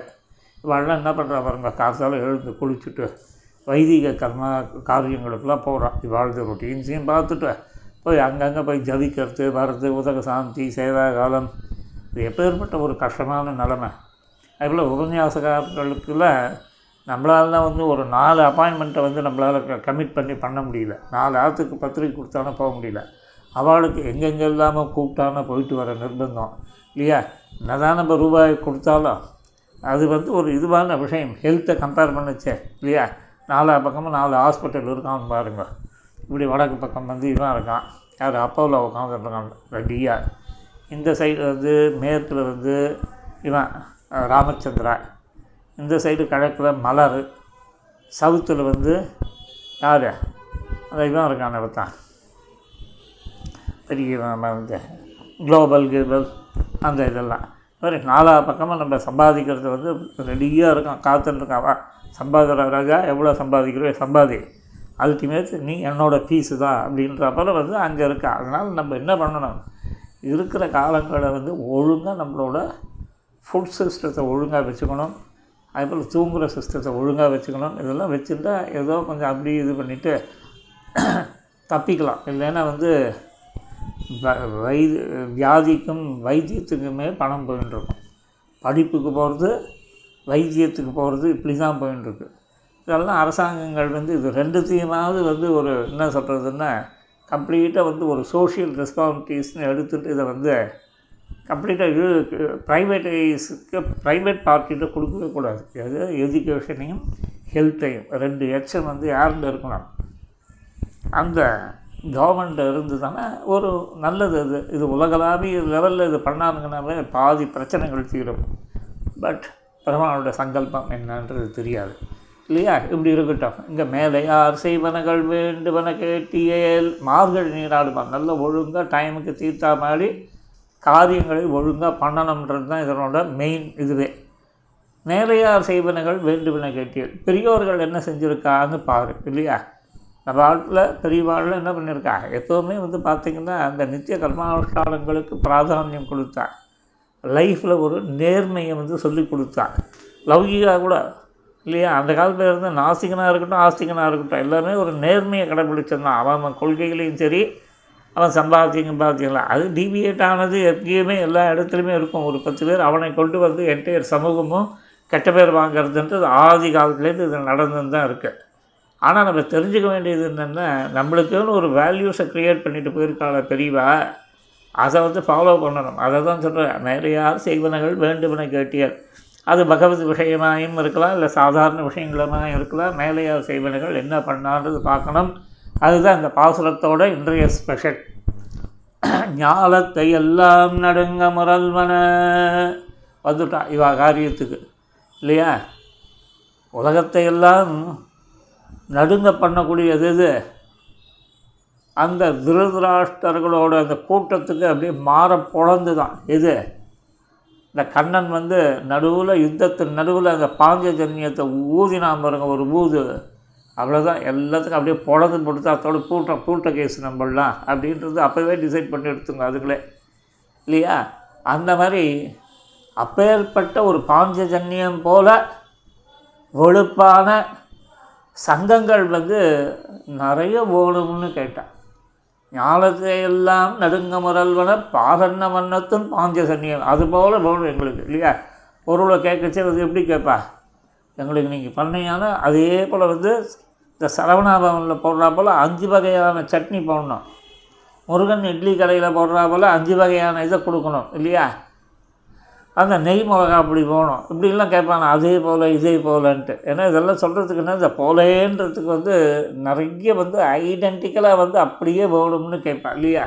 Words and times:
இவெல்லாம் 0.65 1.01
என்ன 1.01 1.11
பண்ணுறா 1.19 1.39
பாருங்க 1.47 1.71
காசால் 1.81 2.23
எழுந்து 2.25 2.53
குளிச்சுட்டு 2.61 3.07
வைதிக 3.67 4.13
கர்ம 4.21 4.53
காரியங்களுக்கெல்லாம் 4.91 5.67
போகிறான் 5.67 5.99
இவாழ்ந்த 6.07 6.45
ரொட்டீன்ஸையும் 6.49 7.11
பார்த்துட்டு 7.11 7.51
போய் 8.05 8.25
அங்கங்கே 8.29 8.63
போய் 8.69 8.87
ஜபிக்கிறது 8.89 9.45
வர்றது 9.59 9.89
உதக 9.99 10.23
சாந்தி 10.29 10.65
சேதா 10.77 11.05
காலம் 11.19 11.49
இது 12.13 12.23
எப்பேற்பட்ட 12.31 12.79
ஒரு 12.85 12.95
கஷ்டமான 13.03 13.53
நிலமை. 13.61 13.91
அதுபோல் 14.59 14.91
உபன்யாசகாரர்களுக்குள்ள 14.91 16.57
நம்மளால 17.07 17.51
வந்து 17.51 17.87
ஒரு 17.87 18.05
நாலு 18.05 18.43
அப்பாயின்மெண்ட்டை 18.43 19.01
வந்து 19.01 19.23
நம்மளால் 19.23 19.81
கமிட் 19.87 20.13
பண்ணி 20.13 20.35
பண்ண 20.35 20.61
முடியல. 20.61 20.99
நாலு 21.11 21.39
ஆற்றுக்கு 21.39 21.77
பத்திரிக்கை 21.77 22.17
கொடுத்தாலும் 22.17 22.57
போக 22.57 22.77
முடியல. 22.77 23.05
அவளுக்கு 23.53 24.05
எங்கெங்கே 24.05 24.45
இல்லாமல் 24.45 24.91
கூப்பிட்டான 24.97 25.47
போயிட்டு 25.47 25.75
வர 25.75 25.93
நிர்பந்தம். 25.93 26.49
இல்லையா? 26.95 27.23
என்னதான் 27.61 27.97
நம்ம 27.97 28.17
ரூபாய் 28.17 28.59
கொடுத்தாலும் 28.59 29.21
அது 29.81 30.09
வந்து 30.09 30.33
ஒரு 30.33 30.53
இதுவான 30.53 30.99
விஷயம். 30.99 31.37
ஹெல்த்தை 31.43 31.75
கம்பேர் 31.75 32.17
பண்ணுச்சே 32.17 32.61
இல்லையா? 32.81 33.09
நாலா 33.49 33.83
பக்கமும் 33.83 34.11
நாலு 34.11 34.37
ஹாஸ்பிட்டல் 34.37 34.91
இருக்கான்னு 34.93 35.29
பாருங்க. 35.29 35.67
இப்படி 36.23 36.47
வடக்கு 36.47 36.77
பக்கம் 36.77 37.07
வந்து 37.07 37.29
இவன் 37.31 37.51
இருக்கான். 37.51 37.83
யார்? 38.19 38.35
அப்போவில் 38.35 38.85
உட்காந்துருக்கான் 38.87 39.53
ரெடியாக 39.73 40.23
இந்த 40.89 41.11
சைடு 41.11 41.47
வந்து 41.47 41.97
மேற்கில் 42.01 42.43
வந்து 42.43 42.99
இவன். 43.43 43.69
ராமச்சந்திரா. 44.13 44.95
இந்த 45.81 45.95
சைடு 46.05 46.23
கிழக்கில் 46.33 46.81
மலர் 46.87 47.19
சவுத்தில் 48.13 48.63
வந்து 48.71 48.95
யார்? 49.85 50.11
அந்த 50.91 51.01
இவன் 51.11 51.29
இருக்கான் 51.29 51.59
ஒருத்தன் 51.61 51.95
பெரிய 53.89 54.19
நம்ம 54.19 54.51
வந்து 54.59 54.79
குளோபல் 55.47 55.89
கிளோபல் 55.93 56.27
அந்த 56.89 57.01
இதெல்லாம். 57.11 57.45
மாதிரி 57.83 57.97
நாலா 58.11 58.35
பக்கமாக 58.49 58.79
நம்ம 58.83 58.99
சம்பாதிக்கிறது 59.07 59.69
வந்து 59.77 59.91
ரெடியாக 60.31 60.73
இருக்கும் 60.75 61.03
காத்துருக்கான் 61.07 61.65
வா 61.67 61.75
சம்பாதிக்கிற 62.19 62.69
ராஜா 62.77 62.97
எவ்வளோ 63.13 63.33
சம்பாதிக்கிறோ 63.41 63.95
சம்பாதி. 64.03 64.39
அல்டிமேட் 65.05 65.53
நீ 65.69 65.75
என்னோடய 65.91 66.27
பீஸு 66.29 66.55
தான் 66.65 66.79
அப்படின்ற 66.87 67.31
போல 67.35 67.53
வந்து 67.53 67.75
அங்கே 67.87 68.05
இருக்கா. 68.05 68.31
அதனால் 68.39 68.79
நம்ம 68.81 68.97
என்ன 69.03 69.13
பண்ணணும்? 69.23 69.59
இருக்கிற 70.33 70.65
காலங்களை 70.79 71.29
வந்து 71.39 71.53
ஒழுங்காக 71.77 72.17
நம்மளோட 72.23 72.59
ஃபுட் 73.47 73.71
சிஸ்டத்தை 73.79 74.29
ஒழுங்காக 74.29 74.71
வச்சுக்கணும். 74.71 75.13
அதுபோல் 75.75 76.07
தூங்குகிற 76.07 76.47
சிஸ்டத்தை 76.47 76.97
ஒழுங்காக 76.97 77.37
வச்சுக்கணும். 77.37 77.81
இதெல்லாம் 77.81 78.13
வச்சுருந்தா 78.15 78.75
ஏதோ 78.75 79.05
கொஞ்சம் 79.07 79.31
அப்படி 79.31 79.55
இது 79.55 79.73
பண்ணிவிட்டு 79.73 80.13
தப்பிக்கலாம். 81.71 82.21
இல்லைன்னா 82.27 82.65
வந்து 82.65 82.91
வ- 84.23 84.41
வைது 84.65 84.99
வியாதிக்கும் 85.37 86.25
வைத்தியத்துக்குமே 86.25 87.17
பணம் 87.17 87.49
போயின்னு 87.49 87.67
இருக்கும் 87.67 88.01
படிப்புக்கு 88.65 89.13
போகிறது 89.13 89.51
வைத்தியத்துக்கு 90.27 90.93
போகிறது 90.93 91.31
இப்படி 91.31 91.57
தான் 91.57 91.81
போயின்னு 91.83 92.01
இருக்கு 92.01 92.31
இதெல்லாம் 92.87 93.17
அரசாங்கங்கள் 93.17 93.89
வந்து 93.89 94.13
இது 94.19 94.31
ரெண்டுத்தையுமாவது 94.31 95.25
வந்து 95.25 95.55
ஒரு 95.55 95.89
என்ன 95.91 96.07
சொல்கிறதுன்னா 96.07 96.71
கம்ப்ளீட்டாக 97.31 97.85
வந்து 97.85 98.07
ஒரு 98.07 98.25
சோஷியல் 98.25 98.75
ரெஸ்பான்சிபிலிட்டிஸ்னு 98.75 99.69
எடுத்துகிட்டு 99.71 100.11
இதை 100.11 100.25
வந்து 100.25 100.55
கம்ப்ளீட்டாக 101.49 101.93
இது 101.93 102.07
ப்ரைவேட்டைஸுக்கு 102.67 103.79
ப்ரைவேட் 104.05 104.41
பார்ட்டிகிட்ட 104.49 104.93
கொடுக்கவே 104.93 105.31
கூடாது. 105.31 105.63
அது 105.85 106.01
எஜுகேஷனையும் 106.27 107.03
ஹெல்த்தையும் 107.55 108.07
ரெண்டு 108.11 108.47
எச்சம் 108.47 108.85
வந்து 108.85 109.13
யார்கிட்ட 109.13 109.49
இருக்கணும் 109.53 109.87
அந்த 111.11 111.41
கவர்மெண்ட் 112.13 112.61
இருந்ததுன்னா 112.69 113.25
ஒரு 113.45 113.89
நல்லது 113.97 114.41
அது. 114.41 114.69
இது 114.73 114.91
உலகளாவிய 114.91 115.59
லெவலில் 115.61 116.09
இது 116.09 116.19
பண்ணானுங்கனாவே 116.19 117.09
பாதி 117.11 117.45
பிரச்சனைகள் 117.47 118.11
தீரும். 118.13 118.43
பட் 119.21 119.45
பெருமானோட 119.87 120.29
சங்கல்பம் 120.29 120.91
என்னன்றது 120.91 121.51
தெரியாது. 121.51 121.95
இல்லையா? 122.49 122.77
இப்படி 122.77 123.11
இருக்கட்டும். 123.11 123.69
இங்கே 123.69 123.85
மேலே 123.85 124.25
யார் 124.25 124.55
செய்வனகள் 124.55 125.23
வேண்டுவன 125.23 125.91
கேட்டியேல். 125.91 126.99
மார்கழி 126.99 127.51
நீராடுவான். 127.51 128.09
நல்ல 128.09 128.37
ஒழுங்காக 128.37 128.85
டைமுக்கு 128.97 129.33
தீர்த்தா 129.43 129.79
மாதிரி 129.79 130.09
காரியங்களை 130.87 131.45
ஒழுங்காக 131.47 131.93
பண்ணணுன்றது 132.03 132.67
தான் 132.67 132.83
இதனோட 132.85 133.35
மெயின் 133.37 133.75
இதுவே. 133.77 134.09
மேலையார் 135.07 135.61
செய்வனகள் 135.61 136.19
வேண்டுவன 136.19 136.71
கேட்டீர் 136.71 137.25
பெரியோர்கள் 137.25 137.79
என்ன 137.79 137.99
செஞ்சுருக்கான்னு 138.07 138.85
பாரு 138.85 139.15
இல்லையா? 139.25 139.57
நம்ம 140.27 140.41
வாழ்க்கையில் 140.41 140.93
பெரியவாழ்ல 141.03 141.57
என்ன 141.57 141.71
பண்ணியிருக்கா 141.73 142.15
எப்போவுமே 142.39 142.77
வந்து 142.81 142.99
பார்த்திங்கன்னா 142.99 143.57
அந்த 143.59 143.85
நித்திய 143.85 144.17
கர்மானுஷ்டானங்களுக்கு 144.17 145.35
பிராதானியம் 145.49 146.11
கொடுத்தா 146.11 146.45
லைஃப்பில் 147.25 147.79
ஒரு 147.79 148.01
நேர்மையை 148.21 148.75
வந்து 148.75 148.99
சொல்லி 148.99 149.23
கொடுத்தா 149.23 149.65
லௌகிகா 150.27 150.81
கூட 150.81 150.97
இல்லையா? 151.67 151.95
அந்த 151.95 152.15
காலத்தில் 152.15 152.47
இருந்து 152.47 152.71
நாஸ்திகனாக 152.81 153.29
இருக்கட்டும் 153.29 153.65
ஆஸ்திகனாக 153.65 154.09
இருக்கட்டும் 154.09 154.39
எல்லாமே 154.39 154.75
ஒரு 154.75 154.93
நேர்மையை 155.01 155.45
கடைபிடிச்சிருந்தான் 155.49 156.19
அவன் 156.19 156.39
அவன் 156.39 156.59
கொள்கைகளையும் 156.61 157.15
சரி 157.15 157.43
அவன் 158.17 158.33
சம்பாத்தியம் 158.39 159.03
பார்த்தீங்களா 159.03 159.43
அது 159.55 159.65
டிவியேட் 159.79 160.23
ஆனது 160.29 160.59
எப்பயுமே 160.71 161.17
எல்லா 161.27 161.43
இடத்துலையுமே 161.53 161.95
இருக்கும். 162.01 162.27
ஒரு 162.31 162.39
பத்து 162.47 162.63
பேர் 162.69 162.87
அவனை 162.89 163.11
கொண்டு 163.21 163.39
வந்து 163.45 163.65
என்டையர் 163.75 164.13
சமூகமும் 164.15 164.67
கெட்ட 165.13 165.29
பேர் 165.37 165.53
வாங்குறதுன்றது 165.59 166.27
ஆதி 166.45 166.69
காலத்துலேருந்து 166.77 167.27
இது 167.29 167.39
நடந்துன்னு 167.51 167.95
தான் 167.95 168.07
இருக்குது 168.09 168.39
ஆனால் 169.03 169.27
நம்ம 169.29 169.41
தெரிஞ்சுக்க 169.55 169.87
வேண்டியது 169.95 170.25
என்னென்னா 170.31 170.67
நம்மளுக்குன்னு 170.97 171.57
ஒரு 171.61 171.69
வேல்யூஸை 171.79 172.27
க்ரியேட் 172.35 172.65
பண்ணிட்டு 172.65 172.91
போயிருக்காள 172.97 173.39
பெரியவா 173.53 173.87
அதை 174.75 174.99
வந்து 175.07 175.21
ஃபாலோ 175.27 175.55
பண்ணணும். 175.63 175.99
அதை 176.05 176.19
தான் 176.29 176.43
சொல்கிறேன் 176.45 176.85
நிறையார் 176.89 177.43
செய்வனகள் 177.47 177.97
வேண்டுமென 178.05 178.47
கேட்டியல். 178.55 178.95
அது 179.47 179.63
பகவத் 179.73 180.05
விஷயமாயும் 180.11 180.79
இருக்கலாம் 180.83 181.15
இல்லை 181.17 181.29
சாதாரண 181.39 181.81
விஷயங்களுமாயும் 181.89 182.55
இருக்கலாம். 182.59 182.95
மேலையார் 183.01 183.49
செய்வனகள் 183.51 183.99
என்ன 184.03 184.19
பண்ணான்றது 184.29 184.79
பார்க்கணும். 184.91 185.31
அதுதான் 185.87 186.17
இந்த 186.17 186.31
பாசுரத்தோட 186.37 187.03
இன்றைய 187.17 187.45
ஸ்பெஷல் 187.49 187.99
ஞாலத்தை 189.35 190.05
எல்லாம் 190.11 190.75
நடுங்க 190.79 191.23
முரல்வன. 191.37 191.93
வந்துட்டான் 193.25 193.71
இவா 193.77 193.89
காரியத்துக்கு. 194.01 194.59
இல்லையா? 195.23 195.51
உலகத்தை 196.75 197.23
எல்லாம் 197.25 197.73
நடுங்க 198.89 199.29
பண்ணக்கூடியது 199.43 200.07
இது 200.15 200.31
அந்த 201.97 202.31
திருதராஷ்டர்களோட 202.45 203.73
அந்த 203.83 203.97
கூட்டத்துக்கு 204.09 204.65
அப்படியே 204.69 204.93
மாற 205.09 205.37
பொழந்து 205.55 205.95
தான் 205.95 206.15
எது? 206.27 206.55
இந்த 207.75 207.83
கண்ணன் 207.95 208.31
வந்து 208.31 208.61
நடுவில் 208.93 209.41
யுத்தத்தின் 209.45 209.99
நடுவில் 209.99 210.35
அந்த 210.35 210.49
பாஞ்சஜன்யத்தை 210.59 211.45
ஊதினாம 211.79 212.23
பாருங்க 212.25 212.49
ஒரு 212.55 212.67
ஊது. 212.81 213.03
அவ்வளோதான் 213.79 214.23
எல்லாத்துக்கும் 214.27 214.79
அப்படியே 214.79 214.97
பொழந்து 215.07 215.45
கொடுத்து 215.45 215.71
அதோட 215.71 215.99
பூட்ட 216.09 216.33
பூட்ட 216.47 216.71
கேஸ் 216.71 216.97
நம்மளாம் 217.01 217.57
அப்படின்றது 217.67 218.21
அப்போவே 218.21 218.55
டிசைட் 218.57 218.91
பண்ணி 218.91 219.13
எடுத்துங்க 219.13 219.45
அதுங்களே 219.47 219.79
இல்லையா? 220.69 220.97
அந்த 221.47 221.71
மாதிரி 221.77 222.05
அப்பேற்பட்ட 222.97 223.85
ஒரு 223.85 223.99
பாஞ்சஜன்யம் 224.09 225.01
போல் 225.01 225.33
வெளுப்பான 226.55 227.29
சங்கங்கள் 228.37 229.05
வந்து 229.09 229.39
நிறைய 230.21 230.63
வேணும்னு 230.65 231.29
கேட்டான் 231.33 231.71
ஞானத்தை 232.53 233.15
எல்லாம் 233.23 233.79
நடுங்க 233.79 234.17
முரல்வன 234.21 234.71
பாதன்ன 234.93 235.49
வண்ணத்தும் 235.53 236.09
பாஞ்சசன்யம் 236.11 236.85
அதுபோல் 236.85 237.37
வேணும் 237.39 237.71
எங்களுக்கு 237.73 238.05
இல்லையா? 238.07 238.33
பொருளை 238.87 239.17
கேட்கச்சே 239.21 239.63
வந்து 239.65 239.85
எப்படி 239.87 240.03
கேட்பா? 240.05 240.37
எங்களுக்கு 241.19 241.53
நீங்கள் 241.55 241.77
பண்ணீங்கன்னா 241.79 242.31
அதே 242.47 242.69
போல் 242.91 243.11
வந்து 243.13 243.33
இந்த 243.95 244.07
சரவணா 244.17 244.53
பவனில் 244.63 245.03
போடுறா 245.03 245.27
போல் 245.35 245.51
அஞ்சு 245.65 245.87
வகையான 245.93 246.45
சட்னி 246.53 246.79
போடணும். 246.89 247.27
முருகன் 248.09 248.49
இட்லி 248.53 248.73
கடையில் 248.81 249.17
போடுறா 249.19 249.43
போல் 249.51 249.75
அஞ்சு 249.75 249.95
வகையான 250.01 250.43
இதை 250.47 250.59
கொடுக்கணும் 250.65 251.11
இல்லையா? 251.19 251.45
அந்த 252.77 252.95
நெய் 253.07 253.23
மிளகா 253.31 253.57
அப்படி 253.63 253.83
போகணும் 253.91 254.23
இப்படிலாம் 254.31 254.73
கேட்பாங்க 254.75 255.07
அதே 255.15 255.33
போல் 255.47 255.65
இதே 255.77 255.93
போலன்ட்டு. 256.07 256.55
ஏன்னா 256.71 256.83
இதெல்லாம் 256.91 257.21
சொல்கிறதுக்கு 257.23 257.63
என்ன 257.65 257.77
இந்த 257.81 257.91
போலேன்றதுக்கு 258.01 258.91
வந்து 258.97 259.15
நிறைய 259.69 260.15
வந்து 260.23 260.39
ஐடென்டிக்கலாக 260.61 261.41
வந்து 261.43 261.59
அப்படியே 261.67 262.07
போகணும்னு 262.15 262.61
கேட்பான் 262.69 262.97
இல்லையா? 262.99 263.25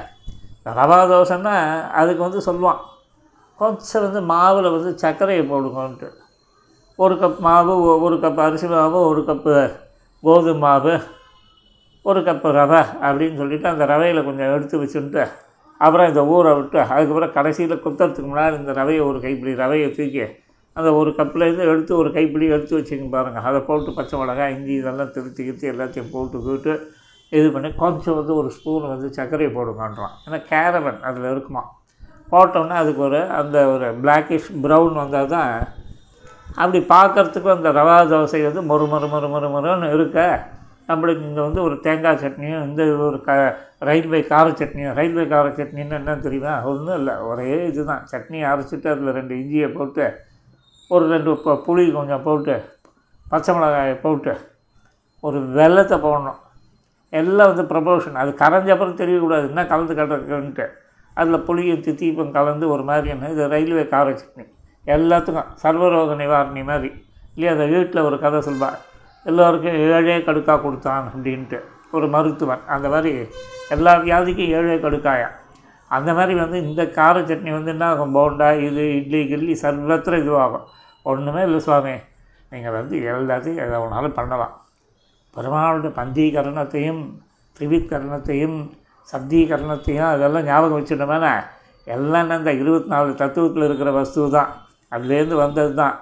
ரவா 0.80 1.00
தோசைன்னா 1.12 1.56
அதுக்கு 2.02 2.22
வந்து 2.28 2.42
சொல்லுவான் 2.50 2.82
கொஞ்சம் 3.60 4.06
வந்து 4.06 4.22
மாவில் 4.34 4.74
வந்து 4.76 4.92
சர்க்கரையை 5.04 5.44
போடுங்கன்ட்டு. 5.52 6.08
ஒரு 7.00 7.16
கப் 7.22 7.40
மாவு 7.40 7.74
ஒரு 8.06 8.18
கப் 8.20 8.40
அரிசி 8.42 8.68
மாவு 8.74 9.00
ஒரு 9.10 9.22
கப்பு 9.28 9.54
கோதுமை 10.24 10.56
மாவு 10.62 10.94
ஒரு 12.06 12.20
கப்பு 12.24 12.50
ரவை 12.58 12.82
அப்படின்னு 13.02 13.38
சொல்லிட்டு 13.38 13.68
அந்த 13.68 13.86
ரவையில் 13.92 14.26
கொஞ்சம் 14.26 14.52
எடுத்து 14.52 14.82
வச்சுட்டு 14.82 15.24
அப்புறம் 15.82 16.10
இந்த 16.10 16.22
ஊற 16.34 16.48
விட்டு 16.58 16.80
அதுக்கப்புறம் 16.88 17.34
கடைசியில் 17.34 17.84
குத்துறதுக்கு 17.86 18.30
முன்னாடி 18.30 18.60
இந்த 18.60 18.74
ரவையை 18.74 19.02
ஒரு 19.08 19.20
கைப்பிடி 19.22 19.54
ரவையை 19.62 19.88
தூக்கி 19.92 20.26
அந்த 20.76 20.90
ஒரு 20.94 21.10
கப்புலேருந்து 21.18 21.66
எடுத்து 21.72 21.94
ஒரு 21.98 22.10
கைப்பிடி 22.12 22.46
எடுத்து 22.48 22.78
வச்சுங்க 22.78 23.08
பாருங்கள் 23.10 23.46
அதை 23.48 23.60
போட்டு 23.62 23.92
பச்சை 23.92 24.16
மிளகாய் 24.20 24.54
இஞ்சி 24.56 24.74
இதெல்லாம் 24.74 25.12
திருத்தி 25.12 25.42
கிருத்தி 25.44 25.68
எல்லாத்தையும் 25.72 26.12
போட்டு 26.12 26.38
போட்டு 26.40 26.74
இது 27.32 27.48
பண்ணி 27.52 27.70
கொஞ்சம் 27.76 28.18
வந்து 28.18 28.34
ஒரு 28.36 28.50
ஸ்பூன் 28.56 28.86
வந்து 28.88 29.08
சர்க்கரையை 29.14 29.52
போடுங்கன்றான் 29.54 30.14
ஏன்னா 30.26 30.40
கேரவன் 30.50 31.00
அதில் 31.02 31.32
இருக்குமா? 31.32 31.64
போட்டோன்னே 32.30 32.76
அதுக்கு 32.76 33.02
ஒரு 33.02 33.20
அந்த 33.36 33.58
ஒரு 33.70 33.88
பிளாக்கிஷ் 34.02 34.50
ப்ரௌன் 34.64 34.94
வந்தால் 34.94 35.34
தான் 35.34 35.52
அப்படி 36.62 36.80
பார்க்கறதுக்கு 36.96 37.50
அந்த 37.56 37.70
ரவா 37.80 37.96
தோசை 38.12 38.40
வந்து 38.48 38.62
மொறு 38.72 38.86
மொறு 38.92 39.08
மொறு 39.14 39.28
மொறு 39.34 39.48
மொறுன்னு 39.56 39.88
இருக்க. 39.96 40.20
நம்மளுக்கு 40.90 41.24
இங்கே 41.28 41.42
வந்து 41.42 41.62
ஒரு 41.68 41.76
தேங்காய் 41.86 42.20
சட்னியும் 42.24 42.64
இந்த 42.68 42.82
ஒரு 43.06 43.18
க 43.28 43.32
ரயில்வே 43.90 44.20
கார 44.32 44.48
சட்னியும் 44.60 44.94
ரயில்வே 45.00 45.28
கார 45.28 45.48
சட்னின்னு 45.60 45.98
என்ன 46.00 46.16
தெரியுமா? 46.26 46.54
ஒன்றும் 46.72 46.98
இல்லை. 47.00 47.16
ஒரே 47.30 47.66
இதுதான். 47.70 48.04
சட்னியை 48.12 48.46
அரைச்சிட்டு 48.52 48.90
அதில் 48.94 49.16
ரெண்டு 49.20 49.34
இஞ்சியை 49.42 49.70
போட்டு 49.78 50.06
ஒரு 50.92 51.06
ரெண்டு 51.14 51.30
இப்போ 51.32 51.54
புளி 51.68 51.86
கொஞ்சம் 51.92 52.26
போட்டு 52.28 52.56
பச்சை 53.32 53.52
மிளகாயை 53.56 53.96
போட்டு 54.06 54.34
ஒரு 55.28 55.40
வெல்லத்தை 55.60 55.98
போடணும். 56.08 56.40
எல்லாம் 57.10 57.52
வந்து 57.52 57.64
ப்ரப்போஷன் 57.72 58.22
அது 58.22 58.32
கரைஞ்ச 58.44 58.70
அப்புறம் 58.76 59.00
தெரியக்கூடாது. 59.02 59.46
என்ன 59.52 59.66
கலந்து 59.66 59.94
கிடக்குன்ட்டு 60.00 60.66
அதில் 61.14 61.46
புளியும் 61.48 61.84
தித்தீப்பும் 61.86 62.36
கலந்து 62.38 62.66
ஒரு 62.70 62.84
மாதிரி 62.84 63.10
என்ன? 63.10 63.30
இது 63.30 63.44
ரயில்வே 63.56 63.86
கார 63.88 64.10
சட்னி. 64.12 64.46
எல்லாத்துக்கும் 64.86 65.52
சர்வரோக 65.64 66.16
நிவாரணி 66.16 66.64
மாதிரி. 66.64 67.04
இல்லையா? 67.36 67.60
அந்த 67.60 67.78
வீட்டில் 67.78 68.02
ஒரு 68.02 68.20
கதை 68.20 68.40
சொல்வாள் 68.40 68.78
எல்லோருக்கும் 69.24 69.74
ஏழே 69.74 70.18
கடுக்கா 70.18 70.62
கொடுத்தான் 70.62 71.12
அப்படின்ட்டு 71.16 71.60
ஒரு 71.92 72.08
மருத்துவன். 72.08 72.66
அந்த 72.68 72.90
மாதிரி 72.90 73.28
எல்லா 73.70 73.96
வியாதிக்கும் 73.96 74.48
ஏழே 74.48 74.76
கடுக்காயா? 74.76 75.28
அந்த 75.88 76.14
மாதிரி 76.14 76.40
வந்து 76.40 76.68
இந்த 76.68 76.90
கார 76.90 77.20
சட்னி 77.20 77.52
வந்து 77.52 77.72
என்ன 77.72 77.86
ஆகும்? 77.86 78.16
போண்டா 78.16 78.60
இது 78.60 78.96
இட்லி 78.96 79.22
கிட்லி 79.28 79.66
சர்வத்திர 79.66 80.18
இதுவாகும். 80.18 80.66
ஒன்றுமே 81.04 81.42
இல்லை 81.42 81.60
சுவாமி. 81.60 81.92
நீங்கள் 82.50 82.72
வந்து 82.72 83.00
எல்லாத்தையும் 83.00 83.62
எதை 83.66 83.80
வேணாலும் 83.80 84.14
பண்ணலாம். 84.14 84.62
பெருமாளுடைய 85.38 85.92
பஞ்சீகரணத்தையும் 85.96 87.14
திரிவித்கரணத்தையும் 87.60 88.72
சப்தீகரணத்தையும் 89.12 90.10
அதெல்லாம் 90.10 90.44
ஞாபகம் 90.44 90.80
வச்சுட்டோம்னா 90.80 91.34
எல்லாம் 91.86 92.30
அந்த 92.30 92.54
இருபத்தி 92.54 92.90
நாலு 92.90 93.12
தத்துவத்தில் 93.12 93.64
இருக்கிற 93.64 93.92
வஸ்து 93.92 94.32
தான் 94.32 94.54
அதுலேருந்து 94.96 95.38
வந்தது 95.44 95.74
தான். 95.82 95.96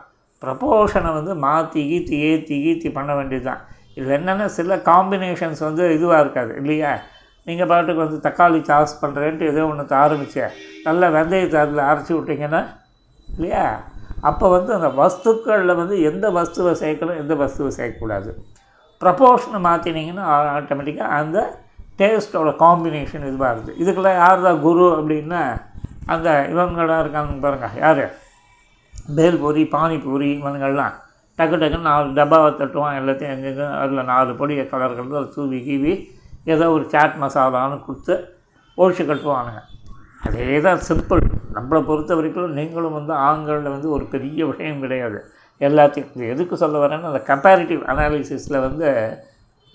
ப்ரப்போஷனை 0.43 1.11
வந்து 1.17 1.33
மாற்றி 1.45 1.81
கீத்தி 1.89 2.15
ஏற்றி 2.29 2.55
கீத்தி 2.65 2.89
பண்ண 2.97 3.11
வேண்டியது 3.19 3.45
தான். 3.49 3.61
இதில் 3.97 4.15
என்னென்னா 4.17 4.45
சில 4.57 4.75
காம்பினேஷன்ஸ் 4.91 5.61
வந்து 5.67 5.83
இதுவாக 5.97 6.23
இருக்காது 6.23 6.51
இல்லையா? 6.61 6.91
நீங்கள் 7.47 7.69
பாட்டுக்கு 7.71 8.01
வந்து 8.05 8.19
தக்காளி 8.27 8.59
சாஸ் 8.69 8.93
பண்ணுறேன்ட்டு 9.01 9.49
ஏதோ 9.51 9.63
ஒன்று 9.71 9.85
ஆரம்பித்தேன் 10.03 10.53
நல்ல 10.87 11.09
வெந்தயத்தை 11.15 11.57
அதில் 11.63 11.81
அரைச்சி 11.89 12.13
விட்டிங்கன்னா 12.17 12.61
இல்லையா? 13.29 13.65
அப்போ 14.29 14.45
வந்து 14.55 14.71
அந்த 14.77 14.89
வஸ்துக்களில் 14.99 15.79
வந்து 15.81 15.95
எந்த 16.09 16.25
வஸ்துவை 16.37 16.73
சேர்க்கணும் 16.83 17.19
எந்த 17.23 17.33
வஸ்துவை 17.41 17.71
சேர்க்கக்கூடாது. 17.77 18.31
ப்ரப்போர்ஷனை 19.01 19.59
மாற்றினீங்கன்னா 19.67 20.25
ஆட்டோமேட்டிக்காக 20.57 21.17
அந்த 21.21 21.39
டேஸ்ட்டோட 21.99 22.51
காம்பினேஷன் 22.63 23.25
இதுவாக 23.29 23.51
இருக்குது 23.53 23.79
இதுக்கெல்லாம் 23.81 24.19
யார் 24.21 24.45
தான் 24.47 24.61
குரு 24.65 24.85
அப்படின்னா 24.97 25.41
அந்த 26.13 26.29
இவங்களாம் 26.53 27.03
இருக்காங்க 27.03 27.35
பாருங்கள் 27.45 27.75
யார்? 27.83 28.03
பேல்பூரி 29.17 29.63
பானிபூரி 29.75 30.29
இவனுங்கள்லாம் 30.39 30.93
டக்கு 31.39 31.55
டக்குன்னு 31.55 31.89
நாலு 31.91 32.07
டப்பாவை 32.13 32.49
தட்டுவான் 32.51 32.99
எல்லாத்தையும் 33.01 33.33
எங்கெங்கே 33.35 33.67
அதில் 33.81 34.09
நாலு 34.11 34.33
பொடியை 34.33 34.65
கலர் 34.67 34.97
அதை 34.99 35.23
தூவி 35.35 35.59
கீவி 35.63 35.93
ஏதோ 36.45 36.65
ஒரு 36.71 36.85
சாட் 36.89 37.15
மசாலான்னு 37.21 37.77
கொடுத்து 37.85 38.15
ஒழிச்சு 38.77 39.03
கட்டுவானுங்க. 39.03 39.61
அதே 40.25 40.59
தான் 40.61 40.81
சிம்பிள் 40.89 41.21
நம்மளை 41.55 41.79
பொறுத்த 41.85 42.15
வரைக்கும் 42.15 42.57
நீங்களும் 42.59 42.93
வந்து 42.93 43.13
ஆண்களில் 43.27 43.73
வந்து 43.75 43.89
ஒரு 43.89 44.05
பெரிய 44.13 44.45
விஷயம் 44.45 44.83
கிடையாது. 44.83 45.17
எல்லாத்தையும் 45.61 46.11
இது 46.15 46.29
எதுக்கு 46.33 46.55
சொல்ல 46.57 46.77
வரேன்னா 46.83 47.09
அந்த 47.11 47.21
கம்பேரிட்டிவ் 47.31 47.81
அனாலிசிஸில் 47.91 48.63
வந்து 48.67 48.87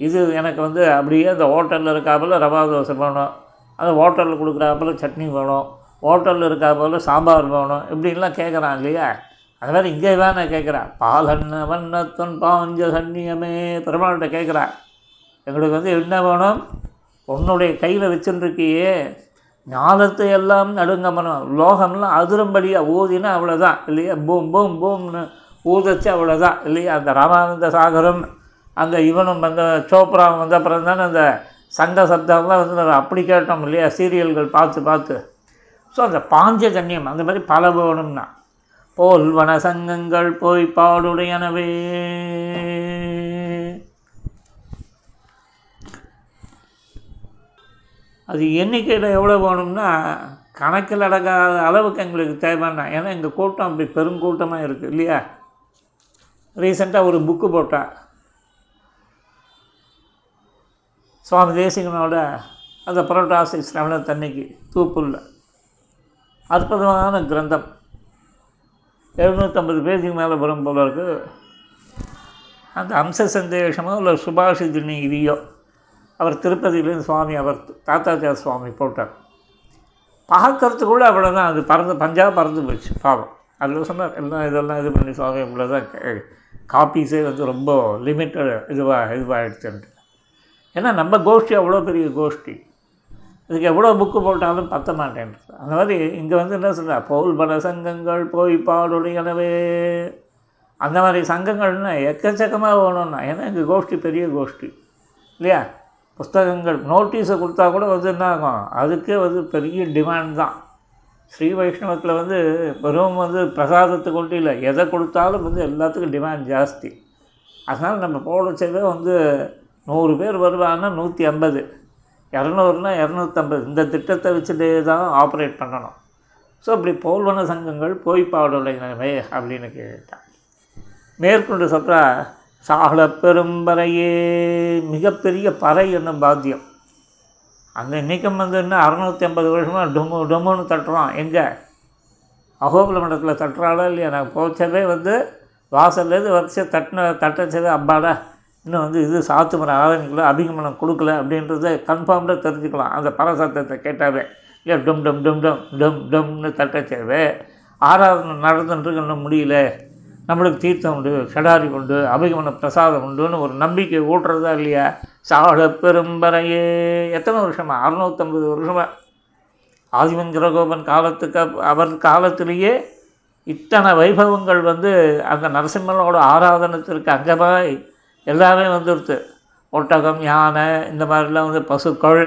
இது 0.00 0.18
எனக்கு 0.40 0.60
வந்து 0.62 0.82
அப்படியே 0.92 1.28
அந்த 1.34 1.44
ஹோட்டலில் 1.44 1.92
இருக்காப்புல 1.94 2.38
ரவா 2.44 2.62
தோசை 2.72 2.96
வேணும் 2.96 3.32
அந்த 3.78 3.90
ஹோட்டலில் 4.00 4.40
கொடுக்குறாப்புல 4.40 4.92
சட்னி 5.02 5.26
வேணும் 5.38 5.66
ஹோட்டலில் 6.02 6.76
போல் 6.80 7.06
சாம்பார் 7.06 7.48
வேணும் 7.54 7.86
இப்படின்லாம் 7.92 8.38
கேட்குறான் 8.40 8.76
இல்லையா? 8.80 9.06
அது 9.62 9.72
மாதிரி 9.74 9.88
இங்கே 9.94 10.10
தான் 10.20 10.36
நான் 10.38 10.52
கேட்குறேன் 10.52 10.90
பாலன்ன 11.00 11.62
வண்ணத்தன் 11.70 12.34
பாஞ்ச 12.42 12.90
சன்னியமே 12.96 13.52
பெருமாள்கிட்ட 13.86 14.26
கேட்குறேன் 14.36 14.72
எங்களுக்கு 15.46 15.76
வந்து 15.78 15.94
என்ன 15.96 16.16
வேணும்? 16.26 16.60
உன்னுடைய 17.28 17.70
கையில் 17.82 18.12
வச்சுருக்கியே 18.12 18.92
ஞானத்தை 19.66 20.26
எல்லாம் 20.36 20.70
நடுங்கமனம் 20.78 21.48
லோகம்லாம் 21.60 22.16
அதிரும்படியாக 22.18 22.92
ஊதினா 22.98 23.30
அவ்வளோதான் 23.36 23.78
இல்லையா? 23.90 24.14
பூம் 24.26 24.48
பூம் 24.54 24.76
பூம்னு 24.82 25.22
ஊதச்சு 25.64 26.08
அவ்வளோதான் 26.14 26.58
இல்லையா? 26.68 26.92
அந்த 26.98 27.10
ராமானந்த 27.18 27.68
சாகரும் 27.76 28.22
அந்த 28.76 28.96
இவனும் 29.10 29.42
அந்த 29.48 29.62
சோப்ராவும் 29.90 30.40
வந்த 30.42 30.56
அப்புறம் 30.58 30.88
தானே 30.88 31.02
அந்த 31.10 31.22
சங்க 31.78 32.04
சப்தம்லாம் 32.12 32.60
வந்து 32.62 32.78
நம்ம 32.80 32.94
அப்படி 33.00 33.22
கேட்டோம் 33.30 33.64
இல்லையா? 33.66 33.88
சீரியல்கள் 33.96 34.54
பார்த்து 34.56 34.80
பார்த்து. 34.82 35.16
ஸோ 35.96 36.00
அந்த 36.02 36.18
பாஞ்சஜன்யம் 36.30 37.04
அந்த 37.04 37.24
மாதிரி 37.24 37.44
பல 37.44 37.70
வேணும்னா 37.70 38.24
போல் 38.98 39.30
வன 39.30 39.58
சங்கங்கள் 39.58 40.30
போய் 40.32 40.64
பாடுடையனவே. 40.76 41.68
அது 48.28 48.54
எண்ணிக்கையில் 48.54 49.02
எவ்வளோ 49.02 49.36
வேணும்னா 49.38 49.86
கணக்கில் 50.52 51.00
அடங்காத 51.00 51.58
அளவுக்கு 51.64 52.02
எங்களுக்கு 52.02 52.46
தேவைன்னா 52.46 52.84
ஏன்னா 52.96 53.08
எங்கள் 53.08 53.32
கூட்டம் 53.32 53.66
அப்படி 53.68 53.88
பெருங்கூட்டமாக 53.96 54.66
இருக்குது 54.66 54.90
இல்லையா? 54.90 55.18
ரீசெண்டாக 56.56 57.04
ஒரு 57.04 57.18
புக்கு 57.20 57.50
போட்டேன் 57.50 57.90
சுவாமி 61.26 61.52
தேசிகனோட 61.60 62.16
அந்த 62.86 63.00
புரோட்டாசி 63.02 63.58
சிரவண 63.68 64.02
தன்னைக்கு 64.02 64.44
தூப்புல்ல 64.74 65.16
அற்புதமான 66.54 67.20
கிரந்தம். 67.30 67.66
எழுநூற்றம்பது 69.22 69.80
பேஜுக்கு 69.86 70.16
மேலே 70.18 70.34
வரும் 70.42 70.64
போல 70.66 70.82
இருக்கு. 70.86 71.06
அந்த 72.76 72.92
அம்ச 73.02 73.26
சந்தேஷமோ 73.36 73.94
இல்லை 74.00 74.12
சுபாஷிதினி 74.24 74.96
இதியோ 75.06 75.36
அவர் 76.20 76.42
திருப்பதியிலேருந்து 76.44 77.08
சுவாமி 77.08 77.34
அவர் 77.42 77.58
தாத்தாச்சார் 77.88 78.42
சுவாமி 78.44 78.70
போட்டார். 78.80 79.12
பார்க்கறதுக்குள்ளே 80.28 81.04
அவ்வளோ 81.10 81.28
தான் 81.38 81.50
அது 81.50 81.60
பறந்து 81.72 81.94
பஞ்சாப் 82.04 82.38
பறந்து 82.38 82.62
போச்சு 82.68 82.92
பாவம். 83.04 83.32
அதில் 83.62 83.88
சொன்னார் 83.90 84.16
எல்லாம் 84.20 84.46
இதெல்லாம் 84.48 84.80
இது 84.82 84.90
பண்ணி 84.96 85.12
சுவாமி 85.18 85.40
இவ்வளோதான் 85.46 85.86
காப்பீஸே 86.72 87.20
வந்து 87.28 87.42
ரொம்ப 87.52 87.70
லிமிட்டட் 88.06 88.50
இதுவாக 88.72 89.14
இதுவாகிடுச்சுன்ட்டு 89.18 89.88
ஏன்னா 90.76 90.90
நம்ம 91.00 91.16
கோஷ்டி 91.28 91.54
அவ்வளோ 91.60 91.78
பெரிய 91.88 92.06
கோஷ்டி. 92.18 92.54
இதுக்கு 93.50 93.66
எவ்வளோ 93.66 93.94
புக்கு 93.94 94.22
போட்டாலும் 94.22 94.72
பத்த 94.72 94.94
மாட்டேன் 94.94 95.34
அந்த 95.58 95.74
மாதிரி 95.74 96.16
இங்கே 96.20 96.34
வந்து 96.34 96.54
என்ன 96.54 96.70
சொல்கிறா 96.70 97.06
போல் 97.06 97.36
பல 97.36 97.60
சங்கங்கள் 97.60 98.24
போய் 98.24 98.56
பாடுடையனவே 98.56 99.50
அந்த 100.80 101.00
மாதிரி 101.00 101.26
சங்கங்கள்னா 101.26 101.92
எக்கச்சக்கமாக 102.10 102.80
வேணும்னா. 102.80 103.18
ஏன்னா 103.20 103.44
எங்கள் 103.50 103.68
கோஷ்டி 103.70 103.96
பெரிய 103.98 104.26
கோஷ்டி. 104.26 104.68
இல்லையா? 105.40 105.60
புஸ்தகங்கள் 106.16 106.78
நோட்டீஸை 106.82 107.34
கொடுத்தா 107.42 107.70
கூட 107.70 107.86
வந்து 107.86 108.08
என்ன 108.08 108.24
ஆகும்? 108.26 108.62
அதுக்கே 108.80 109.16
வந்து 109.20 109.44
பெரிய 109.44 109.84
டிமாண்ட் 109.84 110.34
தான். 110.34 110.54
ஸ்ரீ 111.28 111.52
வைஷ்ணவத்தில் 111.52 112.18
வந்து 112.20 112.36
வெறும் 112.80 113.14
வந்து 113.14 113.40
பிரசாதத்துக்கு 113.44 114.12
கொண்டு 114.12 114.36
இல்லை. 114.36 114.62
எதை 114.62 114.88
கொடுத்தாலும் 114.88 115.42
வந்து 115.42 115.62
எல்லாத்துக்கும் 115.66 116.14
டிமாண்ட் 116.16 116.44
ஜாஸ்தி. 116.54 116.90
அதனால் 117.66 117.98
நம்ம 117.98 118.18
போடச்சவே 118.18 118.82
வந்து 118.92 119.14
நூறு 119.84 120.16
பேர் 120.16 120.36
வருவாங்கன்னா 120.36 120.90
நூற்றி 120.90 121.24
ஐம்பது. 121.24 121.77
இரநூறுனா 122.32 122.90
இரநூத்தம்பது. 123.02 123.62
இந்த 123.70 123.84
திட்டத்தை 123.84 124.30
வச்சுட்டே 124.36 124.68
தான் 124.82 125.04
ஆப்ரேட் 125.22 125.60
பண்ணணும். 125.60 125.96
ஸோ 126.64 126.68
அப்படி 126.76 126.92
போல்வன 127.04 127.44
சங்கங்கள் 127.50 127.94
போய் 128.06 128.22
பாடுடையனவே 128.32 129.12
அப்படின்னு 129.34 129.68
கேட்டான். 129.76 130.24
மேற்கொண்டு 131.20 131.66
சொல்கிறா 131.74 132.00
சாகல 132.66 133.00
பெரும்பறையே 133.20 134.10
மிகப்பெரிய 134.94 135.48
பறை 135.62 135.86
என்னும் 135.98 136.22
பாத்தியம் 136.24 136.64
அந்த 137.76 137.92
இன்றைக்கும் 138.02 138.40
வந்து 138.42 138.58
இன்னும் 138.62 138.82
அறநூற்றி 138.84 139.24
ஐம்பது 139.26 139.48
வருஷமாக 139.54 139.84
டொமு 139.96 140.18
டொமுன்னு 140.30 140.64
தட்டுறான். 140.70 141.12
எங்கே? 141.22 141.44
அகோபல 142.60 143.00
மண்டலத்தில் 143.02 143.40
தட்டுறாளா 143.42 143.84
இல்லையா? 143.90 144.08
நான் 144.14 144.32
போச்சவே 144.36 144.82
வந்து 144.86 145.14
வாசல்லேருந்து 145.72 146.34
வரிசை 146.36 146.64
தட்டின 146.74 147.06
தட்டச்சது 147.22 147.68
அப்பாடா. 147.76 148.12
இன்னும் 148.66 148.84
வந்து 148.84 149.00
இது 149.06 149.18
சாத்து 149.28 149.56
மரம் 149.60 149.80
ஆரம்பிக்கல 149.82 150.24
அபிகமனம் 150.30 150.80
கொடுக்கல 150.80 151.10
அப்படின்றத 151.20 151.70
கன்ஃபார்ம்டாக 151.90 152.38
தெரிஞ்சுக்கலாம். 152.46 152.94
அந்த 152.96 153.10
பரசத்தத்தை 153.18 153.76
கேட்டாவே 153.86 154.22
ஏ 154.66 154.76
டம் 154.86 155.02
டம் 155.06 155.20
டம் 155.26 155.40
டம் 155.44 155.60
டம் 155.80 156.00
டம்னு 156.12 156.50
தட்டச்சவே 156.58 157.22
ஆராதனை 157.82 158.34
நடந்துட்டு 158.46 159.00
இன்னும் 159.02 159.24
முடியல. 159.26 159.56
நம்மளுக்கு 160.28 160.58
தீர்த்தம் 160.64 160.94
உண்டு 160.96 161.10
சடாரி 161.34 161.68
உண்டு 161.78 161.98
அபிகமன 162.14 162.50
பிரசாதம் 162.62 163.04
உண்டுன்னு 163.06 163.42
ஒரு 163.44 163.54
நம்பிக்கை 163.62 164.00
ஊட்டுறதா 164.12 164.50
இல்லையா? 164.58 164.86
சாட 165.30 165.68
பெரும்பறையே 165.82 166.64
எத்தனை 167.18 167.38
வருஷமா? 167.44 167.76
அறுநூத்தம்பது 167.86 168.46
வருஷமா? 168.54 168.84
ஆதிமந்திரகோபன் 169.92 170.88
காலத்துக்கு 170.90 171.40
அவர் 171.72 171.92
காலத்திலேயே 172.08 172.72
இத்தனை 173.46 173.90
வைபவங்கள் 174.00 174.60
வந்து 174.70 174.90
அந்த 175.32 175.46
நரசிம்மனோட 175.48 176.16
ஆராதனத்திற்கு 176.32 177.10
அங்கமாய் 177.16 177.72
எல்லாமே 178.32 178.66
வந்துடுது 178.76 179.16
ஒட்டகம் 179.72 180.20
யானை 180.20 180.66
இந்த 180.90 181.04
மாதிரிலாம் 181.04 181.48
வந்து 181.48 181.62
பசுக்கள் 181.62 182.22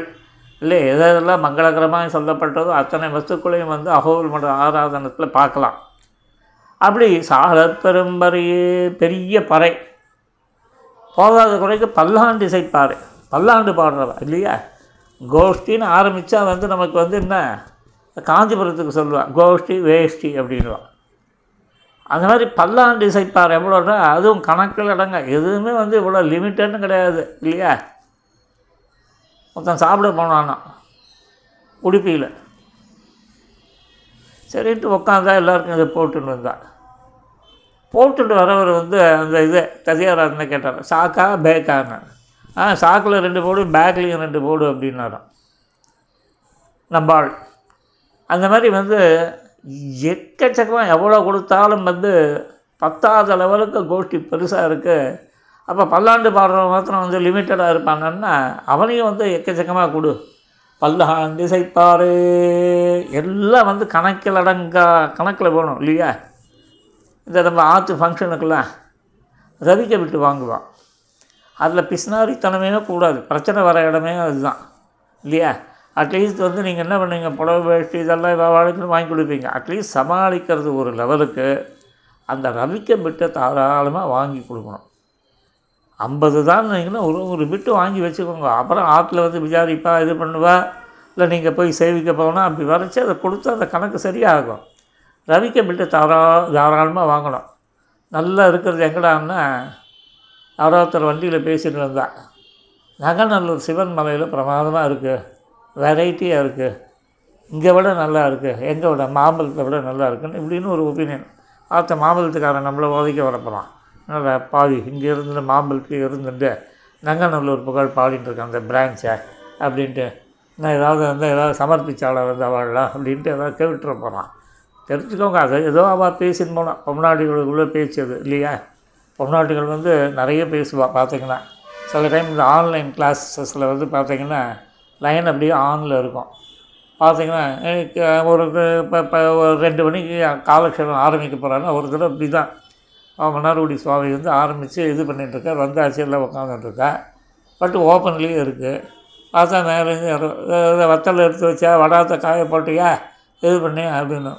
இல்லை 0.61 0.79
எதெல்லாம் 0.93 1.43
மங்களகரமாக 1.45 2.11
சொல்லப்பட்டதோ 2.17 2.71
அத்தனை 2.79 3.07
வஸ்துக்களையும் 3.13 3.71
வந்து 3.75 3.89
அகோல் 3.91 4.31
மட 4.33 4.45
ஆராதனத்தில் 4.65 5.35
பார்க்கலாம். 5.37 5.77
அப்படி 6.81 7.07
சால 7.21 7.65
பெரும்பறையே 7.83 8.65
பெரிய 9.01 9.45
பறை. 9.45 9.71
போதாத 11.17 11.53
குறைக்கு 11.59 11.89
பல்லாண்டு 11.89 12.45
இசைப்பார். 12.49 12.95
பல்லாண்டு 13.29 13.71
பாடுறவ 13.71 14.13
இல்லையா? 14.21 14.53
கோஷ்டின்னு 15.21 15.87
ஆரம்பித்தா 15.97 16.39
வந்து 16.45 16.67
நமக்கு 16.67 16.97
வந்து 17.03 17.17
என்ன? 17.21 17.35
காஞ்சிபுரத்துக்கு 18.17 18.97
சொல்லுவாள் 18.99 19.29
கோஷ்டி 19.35 19.75
வேஷ்டி 19.81 20.29
அப்படின்வான் 20.39 20.87
அந்த 22.13 22.25
மாதிரி 22.29 22.45
பல்லாண்டு 22.59 23.07
இசைப்பார் 23.09 23.55
எவ்வளோன்னா 23.57 23.95
அதுவும் 24.15 24.45
கணக்கில் 24.47 24.93
இடங்க 24.95 25.17
எதுவுமே 25.37 25.71
வந்து 25.81 25.95
இவ்வளோ 26.01 26.21
லிமிட்டட்னு 26.31 26.83
கிடையாது 26.85 27.21
இல்லையா? 27.41 27.73
ஒருத்தன் 29.55 29.83
சாப்பிட 29.83 30.09
போனான்னா 30.19 30.55
உடுப்பியில். 31.83 32.27
சரின்ட்டு 34.51 34.93
உட்காந்தா 34.97 35.33
எல்லாருக்கும் 35.41 35.77
இதை 35.77 35.87
போட்டுன்னு 35.95 36.33
வந்தா 36.33 36.53
போட்டுட்டு 37.93 38.33
வரவர் 38.41 38.71
வந்து 38.79 38.97
அந்த 39.21 39.37
இது 39.47 39.61
ததியாராருன்னு 39.87 40.45
கேட்டார் 40.51 40.77
சாக்கா 40.91 41.25
பேக்கான்னு. 41.45 41.97
ஆ 42.57 42.65
சாக்கில் 42.83 43.23
ரெண்டு 43.25 43.41
போடு 43.45 43.61
பேக்லேயும் 43.75 44.23
ரெண்டு 44.25 44.39
போடு 44.41 44.65
அப்படின்னாராம். 44.71 45.25
நம்பாள். 46.91 47.29
அந்த 48.29 48.45
மாதிரி 48.49 48.69
வந்து 48.79 48.99
எக்கச்சக்கமாக 50.11 50.87
எவ்வளோ 50.87 51.23
கொடுத்தாலும் 51.23 51.83
வந்து 51.83 52.11
பத்தாத 52.79 53.35
லெவலுக்கு 53.35 53.79
கோஷ்டி 53.79 54.17
பெருசாக 54.17 54.67
இருக்குது 54.69 55.19
அப்போ 55.67 55.85
பல்லாண்டு 55.85 56.29
பாடுறவன் 56.29 56.69
மாத்திரம் 56.69 56.99
வந்து 56.99 57.19
லிமிட்டடாக 57.19 57.73
இருப்பாங்கன்னா 57.73 58.61
அவனையும் 58.65 59.09
வந்து 59.09 59.25
எக்கச்சக்கமாக 59.37 59.91
கொடு. 59.91 60.11
பல்லாண்டு 60.81 61.43
இசைப்பாரு 61.47 62.09
எல்லாம் 63.11 63.65
வந்து 63.65 63.87
கணக்கில் 63.87 64.39
அடங்கா 64.41 65.13
கணக்கில் 65.17 65.53
போகணும் 65.55 65.79
இல்லையா? 65.79 66.09
இந்த 67.27 67.41
நம்ம 67.41 67.63
ஆற்று 67.63 67.95
ஃபங்க்ஷனுக்கெல்லாம் 67.95 68.69
ரவிக்க 69.61 69.99
விட்டு 69.99 70.19
வாங்குவான். 70.19 70.65
அதில் 71.57 71.89
பிஸ்னாரித்தனமே 71.91 72.83
கூடாது. 72.85 73.19
பிரச்சனை 73.19 73.63
வர 73.63 73.87
இடமே 73.87 74.17
அதுதான் 74.17 74.59
இல்லையா? 75.23 75.51
அட்லீஸ்ட் 76.01 76.45
வந்து 76.45 76.61
நீங்கள் 76.67 76.85
என்ன 76.85 76.95
பண்ணுவீங்க 77.01 77.29
புடவை 77.39 77.61
வேஷ்டி 77.69 77.97
இதெல்லாம் 78.03 78.55
வாழ்க்கையில் 78.55 78.93
வாங்கி 78.93 79.09
கொடுப்பீங்க. 79.11 79.47
அட்லீஸ்ட் 79.57 79.95
சமாளிக்கிறது 79.97 80.69
ஒரு 80.81 80.91
லெவலுக்கு 80.99 81.47
அந்த 82.29 82.49
ரவிக்க 82.59 82.95
பிட்டை 83.03 83.27
தாராளமாக 83.37 84.11
வாங்கி 84.15 84.41
கொடுக்கணும். 84.49 84.85
ஐம்பது 85.99 86.39
தான் 86.49 86.69
நீங்கன்னா 86.73 87.01
ஒரு 87.07 87.19
ஒரு 87.33 87.43
பிட்டு 87.51 87.71
வாங்கி 87.79 87.99
வச்சுக்கோங்க. 88.05 88.47
அப்புறம் 88.61 88.87
ஆற்றுல 88.95 89.25
வந்து 89.25 89.39
விசாரிப்பா 89.47 89.91
இது 90.03 90.13
பண்ணுவா 90.21 90.55
இல்லை 91.13 91.25
நீங்கள் 91.33 91.55
போய் 91.57 91.79
சேவிக்க 91.79 92.11
போகணும் 92.21 92.45
அப்படி 92.47 92.65
வரைச்சி 92.71 92.99
அதை 93.05 93.15
கொடுத்து 93.23 93.47
அந்த 93.55 93.65
கணக்கு 93.73 93.97
சரியாகும். 94.07 94.61
ரவிக்க 95.31 95.59
பிட்டை 95.67 95.85
தாரா 95.95 96.19
தாராளமாக 96.57 97.11
வாங்கணும். 97.13 97.47
நல்லா 98.15 98.43
இருக்கிறது 98.51 98.81
எங்கடான்னா 98.89 99.41
யாரோ 100.59 100.79
ஒருத்தர் 100.81 101.09
வண்டியில் 101.09 101.45
பேசிட்டு 101.49 101.79
இருந்தா. 101.81 102.05
நகநல்லூர் 103.03 103.63
சிவன் 103.67 103.93
மலையில் 103.97 104.31
பிரமாதமாக 104.33 104.87
இருக்குது 104.89 105.19
வெரைட்டியாக 105.75 106.41
இருக்குது 106.43 106.77
இங்கே 107.51 107.71
விட 107.75 107.87
நல்லா 107.93 108.21
இருக்குது 108.29 108.67
எங்கே 108.71 108.87
விட? 108.91 109.03
மாம்பழத்தை 109.17 109.63
விட 109.67 109.77
நல்லா 109.89 110.05
இருக்குதுன்னு 110.09 110.39
இப்படின்னு 110.41 110.73
ஒரு 110.75 110.83
ஒப்பீனியன் 110.89 111.25
பார்த்த 111.71 111.95
மாம்பழத்துக்காரன் 112.03 112.67
நம்மளை 112.67 112.87
உதைக்க 112.97 113.21
வரப்போகிறான் 113.29 113.69
நல்லா 114.07 114.33
பாவி? 114.53 114.77
இங்கே 114.91 115.07
இருந்து 115.13 115.43
மாம்பழத்துக்கு 115.51 116.05
இருந்துட்டு 116.07 116.51
நங்கநல்லூர் 117.03 117.65
புகழ் 117.67 117.95
பாடிட்டுருக்கேன் 117.97 118.49
அந்த 118.49 118.59
பிரான்ச்சை 118.69 119.13
அப்படின்ட்டு. 119.65 120.05
நான் 120.57 120.75
ஏதாவது 120.79 121.01
வந்து 121.11 121.25
ஏதாவது 121.33 121.53
சமர்ப்பிச்சாளர் 121.61 122.29
வந்து 122.31 122.47
வாழலாம் 122.55 122.89
அப்படின்ட்டு 122.95 123.33
ஏதாவது 123.35 123.55
கேட்டுற 123.59 123.93
போகிறான் 124.03 124.29
தெரிஞ்சுக்கோங்க. 124.89 125.39
அதை 125.45 125.57
ஏதோ 125.71 125.81
அவள் 125.93 126.17
பேசின்னு 126.21 126.55
போனான் 126.59 126.81
பொம்நாட்டிகளுக்குள்ளே 126.85 127.65
பேச்சு 127.75 127.99
அது 128.05 128.15
இல்லையா? 128.25 128.51
பொம்நாட்டிகள் 129.19 129.73
வந்து 129.75 129.93
நிறைய 130.19 130.41
பேசுவாள் 130.53 130.95
பார்த்தீங்கன்னா 130.97 131.39
சில 131.91 132.07
டைம் 132.07 132.29
இந்த 132.33 132.43
ஆன்லைன் 132.57 132.89
கிளாஸஸில் 132.97 133.69
வந்து 133.71 133.85
பார்த்தீங்கன்னா 133.95 134.41
லைன் 135.05 135.29
அப்படியே 135.31 135.53
ஆனில் 135.69 135.95
இருக்கும். 136.01 136.29
பார்த்தீங்கன்னா 137.01 137.43
ஒரு 138.31 138.43
இப்போ 138.81 138.97
இப்போ 139.05 139.19
ஒரு 139.43 139.55
ரெண்டு 139.65 139.81
மணிக்கு 139.85 140.17
காலக்ஷேபம் 140.49 141.03
ஆரம்பிக்க 141.05 141.35
போகிறாங்கன்னா 141.37 141.75
ஒரு 141.77 141.87
தடவை 141.93 142.09
இப்படி 142.13 142.29
தான் 142.37 142.49
மன்னார்குடி 143.35 143.75
சுவாமி 143.83 144.09
வந்து 144.15 144.29
ஆரம்பித்து 144.41 144.81
இது 144.91 145.01
பண்ணிகிட்ருக்கார் 145.07 145.63
வந்தாச்சு 145.63 146.03
எல்லாம் 146.05 146.25
உட்காந்துட்ருக்கா 146.27 146.89
பட் 147.61 147.75
ஓப்பன்லேயும் 147.91 148.43
இருக்குது 148.43 148.73
பார்த்தா 149.33 149.57
மேலேருந்து 149.69 150.07
யாரோ 150.11 150.29
வத்தல் 150.91 151.25
எடுத்து 151.25 151.45
வச்சா 151.49 151.71
வடாத்தை 151.81 152.15
காய 152.23 152.45
போட்டியா? 152.53 152.89
இது 153.43 153.55
பண்ணி 153.65 153.83
அப்படின்னு. 153.97 154.31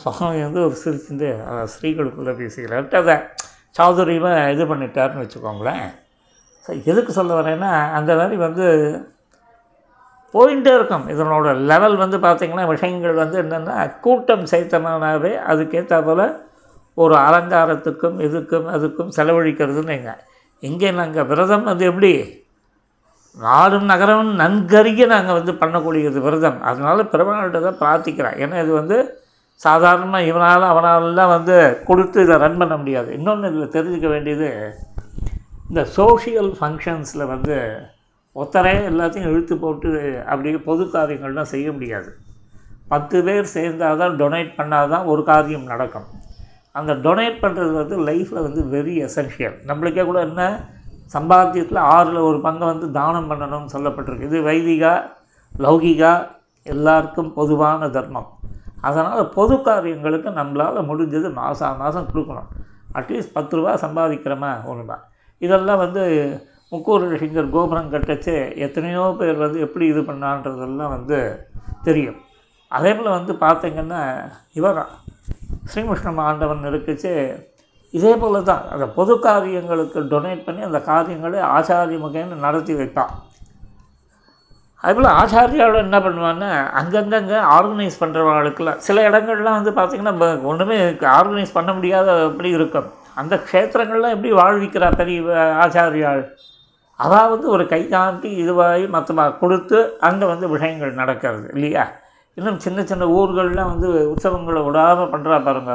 சுவாமி 0.00 0.38
வந்து 0.46 0.60
ஒரு 0.66 0.76
சிரிச்சுட்டு 0.82 1.28
ஸ்ரீகளுக்குள்ளே 1.74 2.34
பேசிக்கிறார் 2.40 2.88
அதை 3.02 3.16
சாதுரியமாக 3.78 4.52
இது 4.54 4.64
பண்ணிட்டாருன்னு 4.72 5.22
வச்சுக்கோங்களேன். 5.24 5.86
எதுக்கு 6.92 7.12
சொல்ல 7.18 7.32
வரேன்னா 7.40 7.72
அந்த 7.98 8.10
மாதிரி 8.20 8.36
வந்து 8.46 8.66
போயிட்டே 10.34 10.72
இருக்கும். 10.78 11.06
இதனோட 11.12 11.48
லெவல் 11.70 11.96
வந்து 12.02 12.18
பார்த்திங்கன்னா 12.24 12.66
விஷயங்கள் 12.72 13.22
வந்து 13.22 13.36
என்னென்னா 13.42 13.76
கூட்டம் 14.04 14.44
சேர்த்தமானாவே 14.52 15.32
அதுக்கேற்ற 15.52 16.00
போல் 16.08 16.24
ஒரு 17.02 17.14
அலங்காரத்துக்கும் 17.26 18.18
இதுக்கும் 18.26 18.68
அதுக்கும் 18.74 19.14
செலவழிக்கிறதுன்னு 19.16 19.94
எங்க 19.98 20.12
இங்கே 20.68 20.90
நாங்கள் 21.00 21.28
விரதம் 21.30 21.68
வந்து 21.70 21.84
எப்படி? 21.90 22.12
நாடும் 23.36 23.86
நகரமும் 23.90 24.32
நன்கறிய 24.42 25.06
நாங்கள் 25.14 25.38
வந்து 25.38 25.52
பண்ணக்கூடியது 25.60 26.18
விரதம். 26.24 26.58
அதனால 26.70 27.02
பெருமாள்கிட்ட 27.12 27.60
தான் 27.66 27.80
பிரார்த்திக்கிறேன். 27.82 28.38
ஏன்னா 28.44 28.56
இது 28.64 28.72
வந்து 28.80 28.96
சாதாரணமாக 29.66 30.28
இவனால் 30.30 30.70
அவனாலெலாம் 30.72 31.34
வந்து 31.36 31.56
கொடுத்து 31.88 32.18
இதை 32.24 32.36
ரன் 32.44 32.58
பண்ண 32.62 32.74
முடியாது. 32.80 33.08
இன்னொன்று 33.18 33.50
இதில் 33.50 33.74
தெரிஞ்சுக்க 33.76 34.08
வேண்டியது 34.14 34.48
இந்த 35.68 35.82
சோஷியல் 35.98 36.50
ஃபங்க்ஷன்ஸில் 36.58 37.30
வந்து 37.34 37.56
ஒத்தரே 38.40 38.74
எல்லாத்தையும் 38.90 39.28
இழுத்து 39.32 39.54
போட்டு 39.62 39.90
அப்படி 40.32 40.50
பொது 40.68 40.84
காரியங்கள்லாம் 40.94 41.52
செய்ய 41.52 41.68
முடியாது. 41.76 42.10
பத்து 42.92 43.16
பேர் 43.26 43.52
சேர்ந்தால் 43.56 44.00
தான் 44.02 44.14
டொனேட் 44.20 44.52
பண்ணால் 44.58 44.90
தான் 44.94 45.08
ஒரு 45.12 45.22
காரியம் 45.30 45.70
நடக்கும். 45.72 46.08
அந்த 46.78 46.92
டொனேட் 47.04 47.38
பண்ணுறது 47.44 47.72
வந்து 47.80 47.96
லைஃப்பில் 48.08 48.46
வந்து 48.46 48.62
வெரி 48.74 48.94
எசென்ஷியல் 49.06 49.56
நம்மளுக்கே 49.68 50.04
கூட 50.10 50.18
என்ன? 50.28 50.42
சம்பாத்தியத்தில் 51.14 51.80
ஆறில் 51.94 52.26
ஒரு 52.28 52.38
பங்கை 52.46 52.66
வந்து 52.72 52.86
தானம் 52.98 53.28
பண்ணணும்னு 53.30 53.74
சொல்லப்பட்டிருக்கு. 53.74 54.28
இது 54.30 54.40
வைதிகா 54.48 54.92
லௌகிகா 55.66 56.12
எல்லாருக்கும் 56.66 57.30
பொதுவான 57.38 57.88
தர்மம். 57.96 58.28
அதனால் 58.88 59.22
பொது 59.36 59.54
காரியங்களுக்கு 59.68 60.30
நம்மளால் 60.40 60.88
முடிஞ்சது 60.90 61.28
மாதம் 61.40 61.80
மாதம் 61.82 62.10
கொடுக்கணும். 62.10 62.50
அட்லீஸ்ட் 62.98 63.34
பத்து 63.38 63.56
ரூபா 63.58 63.72
சம்பாதிக்கிறோமா 63.84 64.50
ஒன்றுமா 64.70 64.96
இதெல்லாம் 65.46 65.82
வந்து 65.84 66.02
முக்கூர் 66.72 67.04
சிங்கர் 67.20 67.52
கோபுரம் 67.56 67.92
கட்டச்சு 67.92 68.34
எத்தனையோ 68.64 69.04
பேர் 69.20 69.44
வந்து 69.44 69.60
எப்படி 69.66 69.84
இது 69.92 70.00
பண்ணான்றதெல்லாம் 70.08 70.94
வந்து 70.96 71.18
தெரியும். 71.86 72.18
அதே 72.78 72.90
போல் 72.96 73.16
வந்து 73.18 73.32
பார்த்திங்கன்னா 73.44 74.00
இவர். 74.58 74.80
ஸ்ரீகிருஷ்ண 75.70 76.24
ஆண்டவன் 76.30 76.68
இருக்குச்சு. 76.70 77.12
இதே 77.98 78.12
போல் 78.22 78.46
தான் 78.50 78.64
அந்த 78.74 78.86
பொது 78.96 79.14
காரியங்களுக்கு 79.26 79.98
டொனேட் 80.12 80.44
பண்ணி 80.46 80.62
அந்த 80.66 80.78
காரியங்களை 80.90 81.38
ஆச்சாரிய 81.56 81.98
முகைன்னு 82.02 82.44
நடத்தி 82.46 82.74
வைப்பான். 82.80 83.12
அதுபோல் 84.82 85.08
ஆச்சாரியாவோட 85.20 85.78
என்ன 85.86 85.98
பண்ணுவான்னா 86.06 86.50
அங்கங்கங்கே 86.80 87.38
ஆர்கனைஸ் 87.54 88.00
பண்ணுறவங்களுக்குலாம் 88.02 88.82
சில 88.88 89.06
இடங்கள்லாம் 89.08 89.58
வந்து 89.58 89.72
பார்த்திங்கன்னா 89.78 90.42
ஒன்றுமே 90.50 90.76
ஆர்கனைஸ் 91.18 91.56
பண்ண 91.56 91.70
முடியாத 91.78 92.18
எப்படி 92.28 92.50
இருக்கும். 92.58 92.90
அந்த 93.22 93.36
க்ஷேத்திரங்கள்லாம் 93.48 94.14
எப்படி 94.16 94.32
வாழ்விக்கிறா 94.42 94.90
பெரிய 95.00 95.46
ஆச்சாரியாள்? 95.64 96.22
அதாவது 97.00 97.44
ஒரு 97.54 97.64
கை 97.66 97.80
காட்டி 97.88 98.30
இதுவாகி 98.44 98.86
மொத்தமாக 98.88 99.36
கொடுத்து 99.42 99.78
அங்கே 99.98 100.26
வந்து 100.26 100.46
விஷயங்கள் 100.48 100.98
நடக்கிறது 101.00 101.46
இல்லையா? 101.54 101.84
இன்னும் 102.38 102.58
சின்ன 102.58 102.84
சின்ன 102.84 103.04
ஊர்கள்லாம் 103.18 103.72
வந்து 103.72 103.88
உற்சவங்களை 104.12 104.60
விடாமல் 104.64 105.12
பண்ணுறா 105.12 105.38
பாருங்க. 105.44 105.72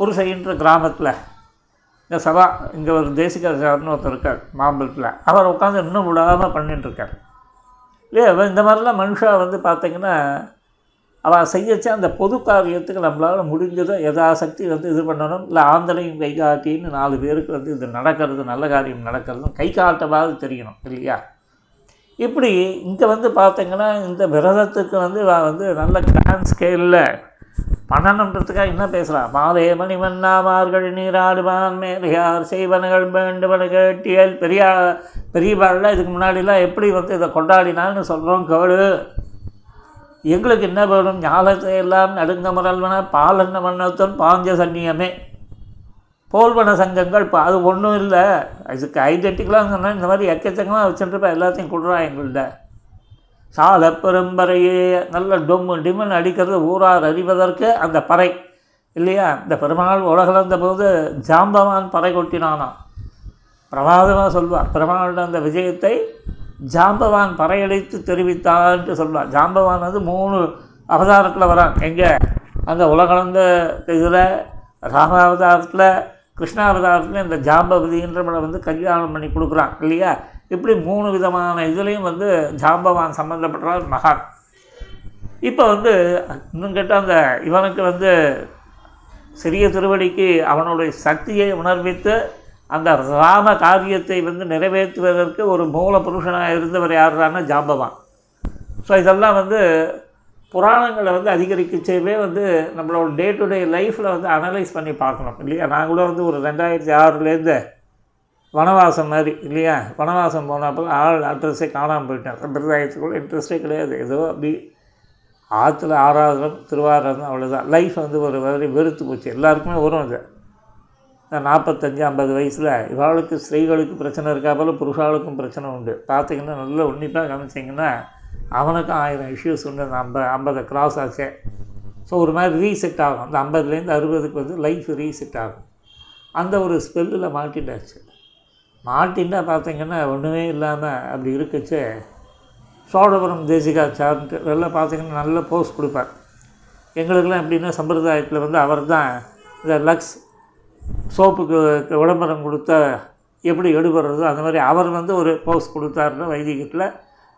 புருசைன்ற 0.00 0.52
கிராமத்தில் 0.62 1.12
இந்த 2.10 2.18
சபா 2.24 2.44
இங்கே 2.72 2.90
ஒரு 2.90 3.08
தேசிகாச்சாரன்னு 3.20 3.92
ஒருத்தர் 3.94 4.14
இருக்கார் 4.14 4.40
மாம்பழத்தில் 4.58 5.10
அவர் 5.30 5.50
உட்காந்து 5.50 5.82
இன்னும் 5.84 6.08
விடாமல் 6.08 6.54
பண்ணிட்டுருக்கார் 6.54 7.12
இல்லையா? 8.12 8.30
இந்த 8.52 8.62
மாதிரிலாம் 8.62 9.00
மனுஷா 9.02 9.32
வந்து 9.44 9.58
பார்த்திங்கன்னா 9.68 10.14
அவள் 11.24 11.50
செய்யச்ச 11.54 11.86
அந்த 11.94 12.08
பொது 12.20 12.36
காரியத்துக்கு 12.46 13.06
நம்மளால் 13.06 13.50
முடிஞ்சதை 13.50 13.96
யதாசக்தி 14.06 14.64
வந்து 14.72 14.86
இது 14.92 15.02
பண்ணணும். 15.08 15.44
இல்லை 15.48 15.62
ஆந்தலையும் 15.72 16.20
கை 16.22 16.30
காட்டின்னு 16.34 16.94
நாலு 16.98 17.16
பேருக்கு 17.24 17.52
வந்து 17.56 17.70
இது 17.74 17.88
நடக்கிறது 17.98 18.44
நல்ல 18.52 18.64
காரியம் 18.74 19.08
நடக்கிறதும் 19.08 19.56
கை 19.60 19.68
காட்டவாவது 19.70 20.34
தெரியணும் 20.44 20.78
இல்லையா? 20.88 21.18
இப்படி 22.18 22.52
இங்கே 22.88 23.06
வந்து 23.14 23.28
பார்த்திங்கன்னா 23.40 23.88
இந்த 24.08 24.22
விரதத்துக்கு 24.34 24.96
வந்து 25.04 25.20
வந்து 25.48 25.66
நல்ல 25.82 26.00
கிராண்ட் 26.08 26.50
ஸ்கேலில் 26.52 27.02
பண்ணணுன்றதுக்காக 27.92 28.72
என்ன 28.72 28.84
பேசுகிறான் 28.88 29.32
மாலே 29.36 29.64
மணிமன்னா 29.78 30.32
மார்கழி 30.48 30.90
நீராடுவான் 30.98 31.78
மேலையார் 31.82 32.50
செய்வனகள் 32.52 33.06
வேண்டுவன 33.16 33.66
கேட்டியல் 33.72 34.34
பெரியா 34.42 34.68
பெரியவாள்லாம் 35.34 35.94
இதுக்கு 35.94 36.12
முன்னாடிலாம் 36.12 36.64
எப்படி 36.66 36.90
வந்து 36.98 37.16
இதை 37.18 37.28
கொண்டாடினான்னு 37.38 38.04
சொல்கிறோம் 38.10 38.46
கேளு 38.52 38.78
எங்களுக்கு 40.22 40.66
என்ன 40.66 40.86
வேணும்? 40.86 41.20
ஞாலத்தை 41.20 41.76
எல்லாம் 41.76 42.16
நடுங்கமரல்வன 42.16 43.04
பாலன்ன 43.12 43.60
வண்ணத்தன் 43.66 44.18
பாஞ்ச 44.22 44.54
சன்னியமே. 44.62 45.10
போல்வன 46.32 46.72
சங்கங்கள் 46.72 47.24
இப்போ 47.24 47.40
அது 47.40 47.64
ஒன்றும் 47.64 47.96
இல்லை. 47.96 48.24
இதுக்கு 48.72 49.00
ஐடென்டிக்கலாக 49.00 49.68
சொன்னால் 49.68 49.94
இந்த 49.94 50.06
மாதிரி 50.06 50.32
எக்கச்சக்கமாக 50.32 50.88
வச்சுட்டுருப்பா 50.88 51.30
எல்லாத்தையும் 51.36 51.72
கொடுறான் 51.72 52.04
எங்கள்கிட்ட. 52.08 52.42
சால 53.48 53.90
பெரும்பறையே 53.90 55.10
நல்ல 55.10 55.38
டொம்மு 55.38 55.82
டிமன் 55.82 56.10
அடிக்கிறது 56.10 56.62
ஊரார் 56.62 57.04
அறிவதற்கு 57.04 57.74
அந்த 57.74 58.02
பறை. 58.02 58.34
இல்லையா? 58.92 59.38
இந்த 59.42 59.56
பெருமாள் 59.56 60.00
உலகளந்த 60.00 60.58
போது 60.58 60.86
ஜாம்பவான் 61.28 61.90
பறை 61.90 62.16
கொட்டினானாம். 62.16 62.76
பிரமாதமாக 63.68 64.30
சொல்வார். 64.30 64.70
பெருமாளோட 64.74 65.22
அந்த 65.24 65.40
விஜயத்தை 65.40 65.94
ஜாம்பவான் 66.68 67.32
பறையடித்து 67.36 67.96
தெரிவித்தான்ட்டு 68.10 68.92
சொல்லுவார் 68.92 69.28
ஜாம்பவான் 69.28 69.78
வந்து 69.78 70.00
மூணு 70.00 70.54
அவதாரத்தில் 70.86 71.48
வரான். 71.48 71.80
எங்கே? 71.80 72.16
அந்த 72.64 72.88
உலகளந்த 72.88 73.40
இதில் 73.86 74.44
ராமாவதாரத்தில் 74.82 76.04
கிருஷ்ணாவதாரத்தில் 76.38 77.30
இந்த 77.30 77.52
ஜாம்பவதின்றவனை 77.52 78.40
வந்து 78.40 78.58
கல்யாணம் 78.58 79.12
பண்ணி 79.12 79.26
கொடுக்குறான். 79.26 79.70
இல்லையா? 79.80 80.16
இப்படி 80.48 80.74
மூணு 80.74 81.10
விதமான 81.10 81.66
இதுலேயும் 81.66 82.00
வந்து 82.00 82.52
ஜாம்பவான் 82.56 83.16
சம்மந்தப்பட்டவர் 83.16 83.90
மகான். 83.90 84.20
இப்போ 85.40 85.66
வந்து 85.66 86.24
இன்னும் 86.52 86.72
கேட்டால் 86.72 87.00
அந்த 87.00 87.40
இவனுக்கு 87.44 87.82
வந்து 87.82 88.10
சிறிய 89.32 89.68
திருவடிக்கு 89.68 90.40
அவனுடைய 90.40 90.92
சக்தியை 90.92 91.52
உணர்வித்து 91.52 92.32
அந்த 92.76 92.94
ராம 93.22 93.56
காரியத்தை 93.56 94.18
வந்து 94.22 94.44
நிறைவேற்றுவதற்கு 94.52 95.42
ஒரு 95.54 95.64
மூல 95.76 95.98
புருஷனாக 95.98 96.54
இருந்தவர் 96.56 96.94
யாருன்னா 97.00 97.42
ஜாம்பவான். 97.52 97.96
ஸோ 98.88 98.92
இதெல்லாம் 98.98 99.34
வந்து 99.34 99.60
புராணங்களை 100.54 101.10
வந்து 101.16 101.30
அதிகரிக்கச்சேவே 101.34 102.14
வந்து 102.18 102.44
நம்மளோட 102.76 103.08
டே 103.14 103.26
டு 103.32 103.46
டே 103.46 103.58
லைஃப்பில் 103.74 104.12
வந்து 104.14 104.28
அனலைஸ் 104.36 104.72
பண்ணி 104.72 104.92
பார்க்கணும் 104.92 105.38
இல்லையா? 105.42 105.66
நான் 105.66 105.90
கூட 105.90 106.00
வந்து 106.04 106.24
ஒரு 106.24 106.38
ரெண்டாயிரத்தி 106.48 106.92
ஆறுலேருந்து 107.02 107.58
வனவாசம் 108.54 109.12
மாதிரி 109.14 109.32
இல்லையா? 109.48 109.76
வனவாசம் 109.98 110.48
போனப்போ 110.50 110.84
ஆள் 111.00 111.28
அட்ரஸே 111.30 111.70
காணாமல் 111.70 112.08
போயிட்டேன். 112.08 112.40
சம்பிரதாயத்துக்குள்ள 112.42 113.18
இன்ட்ரெஸ்டே 113.20 113.58
கிடையாது. 113.60 113.94
ஏதோ 114.06 114.18
அப்படி 114.28 114.50
ஆற்றுல 115.50 115.94
ஆறாவது 116.06 116.48
திருவாரூரம் 116.70 117.30
அவ்வளோதான் 117.30 117.68
லைஃப் 117.74 117.94
வந்து 117.94 118.20
ஒரு 118.20 118.40
மாதிரி 118.40 118.66
வெறுத்து 118.76 119.04
போச்சு. 119.04 119.28
எல்லாருக்குமே 119.36 119.78
வரும் 119.82 120.04
அது. 120.06 120.18
நாற்பத்தஞ்சு 121.32 122.02
ஐம்பது 122.08 122.32
வயசில் 122.36 122.70
இவாளுக்கு 122.92 123.34
ஸ்திரீகளுக்கு 123.44 123.94
பிரச்சனை 124.00 124.28
இருக்கா 124.34 124.52
போல் 124.58 124.78
புருஷாளுக்கும் 124.80 125.38
பிரச்சனை 125.40 125.66
உண்டு. 125.76 125.92
பார்த்திங்கன்னா 126.10 126.54
நல்லா 126.60 126.84
உன்னிப்பாக 126.90 127.28
கவனிச்சிங்கன்னா 127.32 127.90
அவனுக்கும் 128.60 128.98
ஆயிரம் 129.04 129.32
இஷ்யூஸ் 129.34 129.64
உண்டு. 129.70 129.82
அந்த 129.82 129.96
ஐம்ப 130.04 130.22
ஐம்பதை 130.36 130.62
கிராஸ் 130.70 130.98
ஆச்சே. 131.02 131.28
ஸோ 132.08 132.12
ஒரு 132.22 132.32
மாதிரி 132.36 132.54
ரீசெட் 132.64 133.02
ஆகும். 133.06 133.22
அந்த 133.24 133.36
ஐம்பதுலேருந்து 133.44 133.94
அறுபதுக்கு 133.96 134.38
வந்து 134.42 134.56
லைஃப் 134.66 134.88
ரீசெட் 135.02 135.36
ஆகும். 135.42 135.66
அந்த 136.40 136.54
ஒரு 136.64 136.76
ஸ்பெல்லில் 136.86 137.34
மாட்டிட்டாச்சு. 137.36 137.98
மாட்டின்னா 138.84 139.40
பார்த்தீங்கன்னா 139.50 139.98
ஒன்றுமே 140.14 140.42
இல்லாமல் 140.54 141.04
அப்படி 141.12 141.30
இருக்குச்சு. 141.38 141.80
சோழபுரம் 142.92 143.44
தேசிகா 143.52 143.84
சார்ன்ட்டு 144.00 144.40
இதெல்லாம் 144.44 144.74
பார்த்தீங்கன்னா 144.78 145.16
நல்ல 145.22 145.40
போஸ்ட் 145.50 145.76
கொடுப்பார். 145.78 146.10
எங்களுக்கெல்லாம் 146.96 147.42
எப்படின்னா 147.42 147.70
சம்பிரதாயத்தில் 147.78 148.42
வந்து 148.44 148.58
அவர் 148.64 148.82
தான் 148.94 149.10
இந்த 149.62 149.76
லக்ஸ் 149.88 150.12
சோப்புக்கு 151.16 151.58
விளம்பரம் 152.02 152.46
கொடுத்தா 152.46 152.78
எப்படி 153.44 153.68
எடுபடுறதோ 153.78 154.24
அந்த 154.30 154.42
மாதிரி 154.46 154.60
அவர் 154.70 154.88
வந்து 154.98 155.12
ஒரு 155.20 155.30
போஸ் 155.46 155.74
கொடுத்தாருன்னா 155.74 156.26
வைதிகத்தில் 156.32 156.86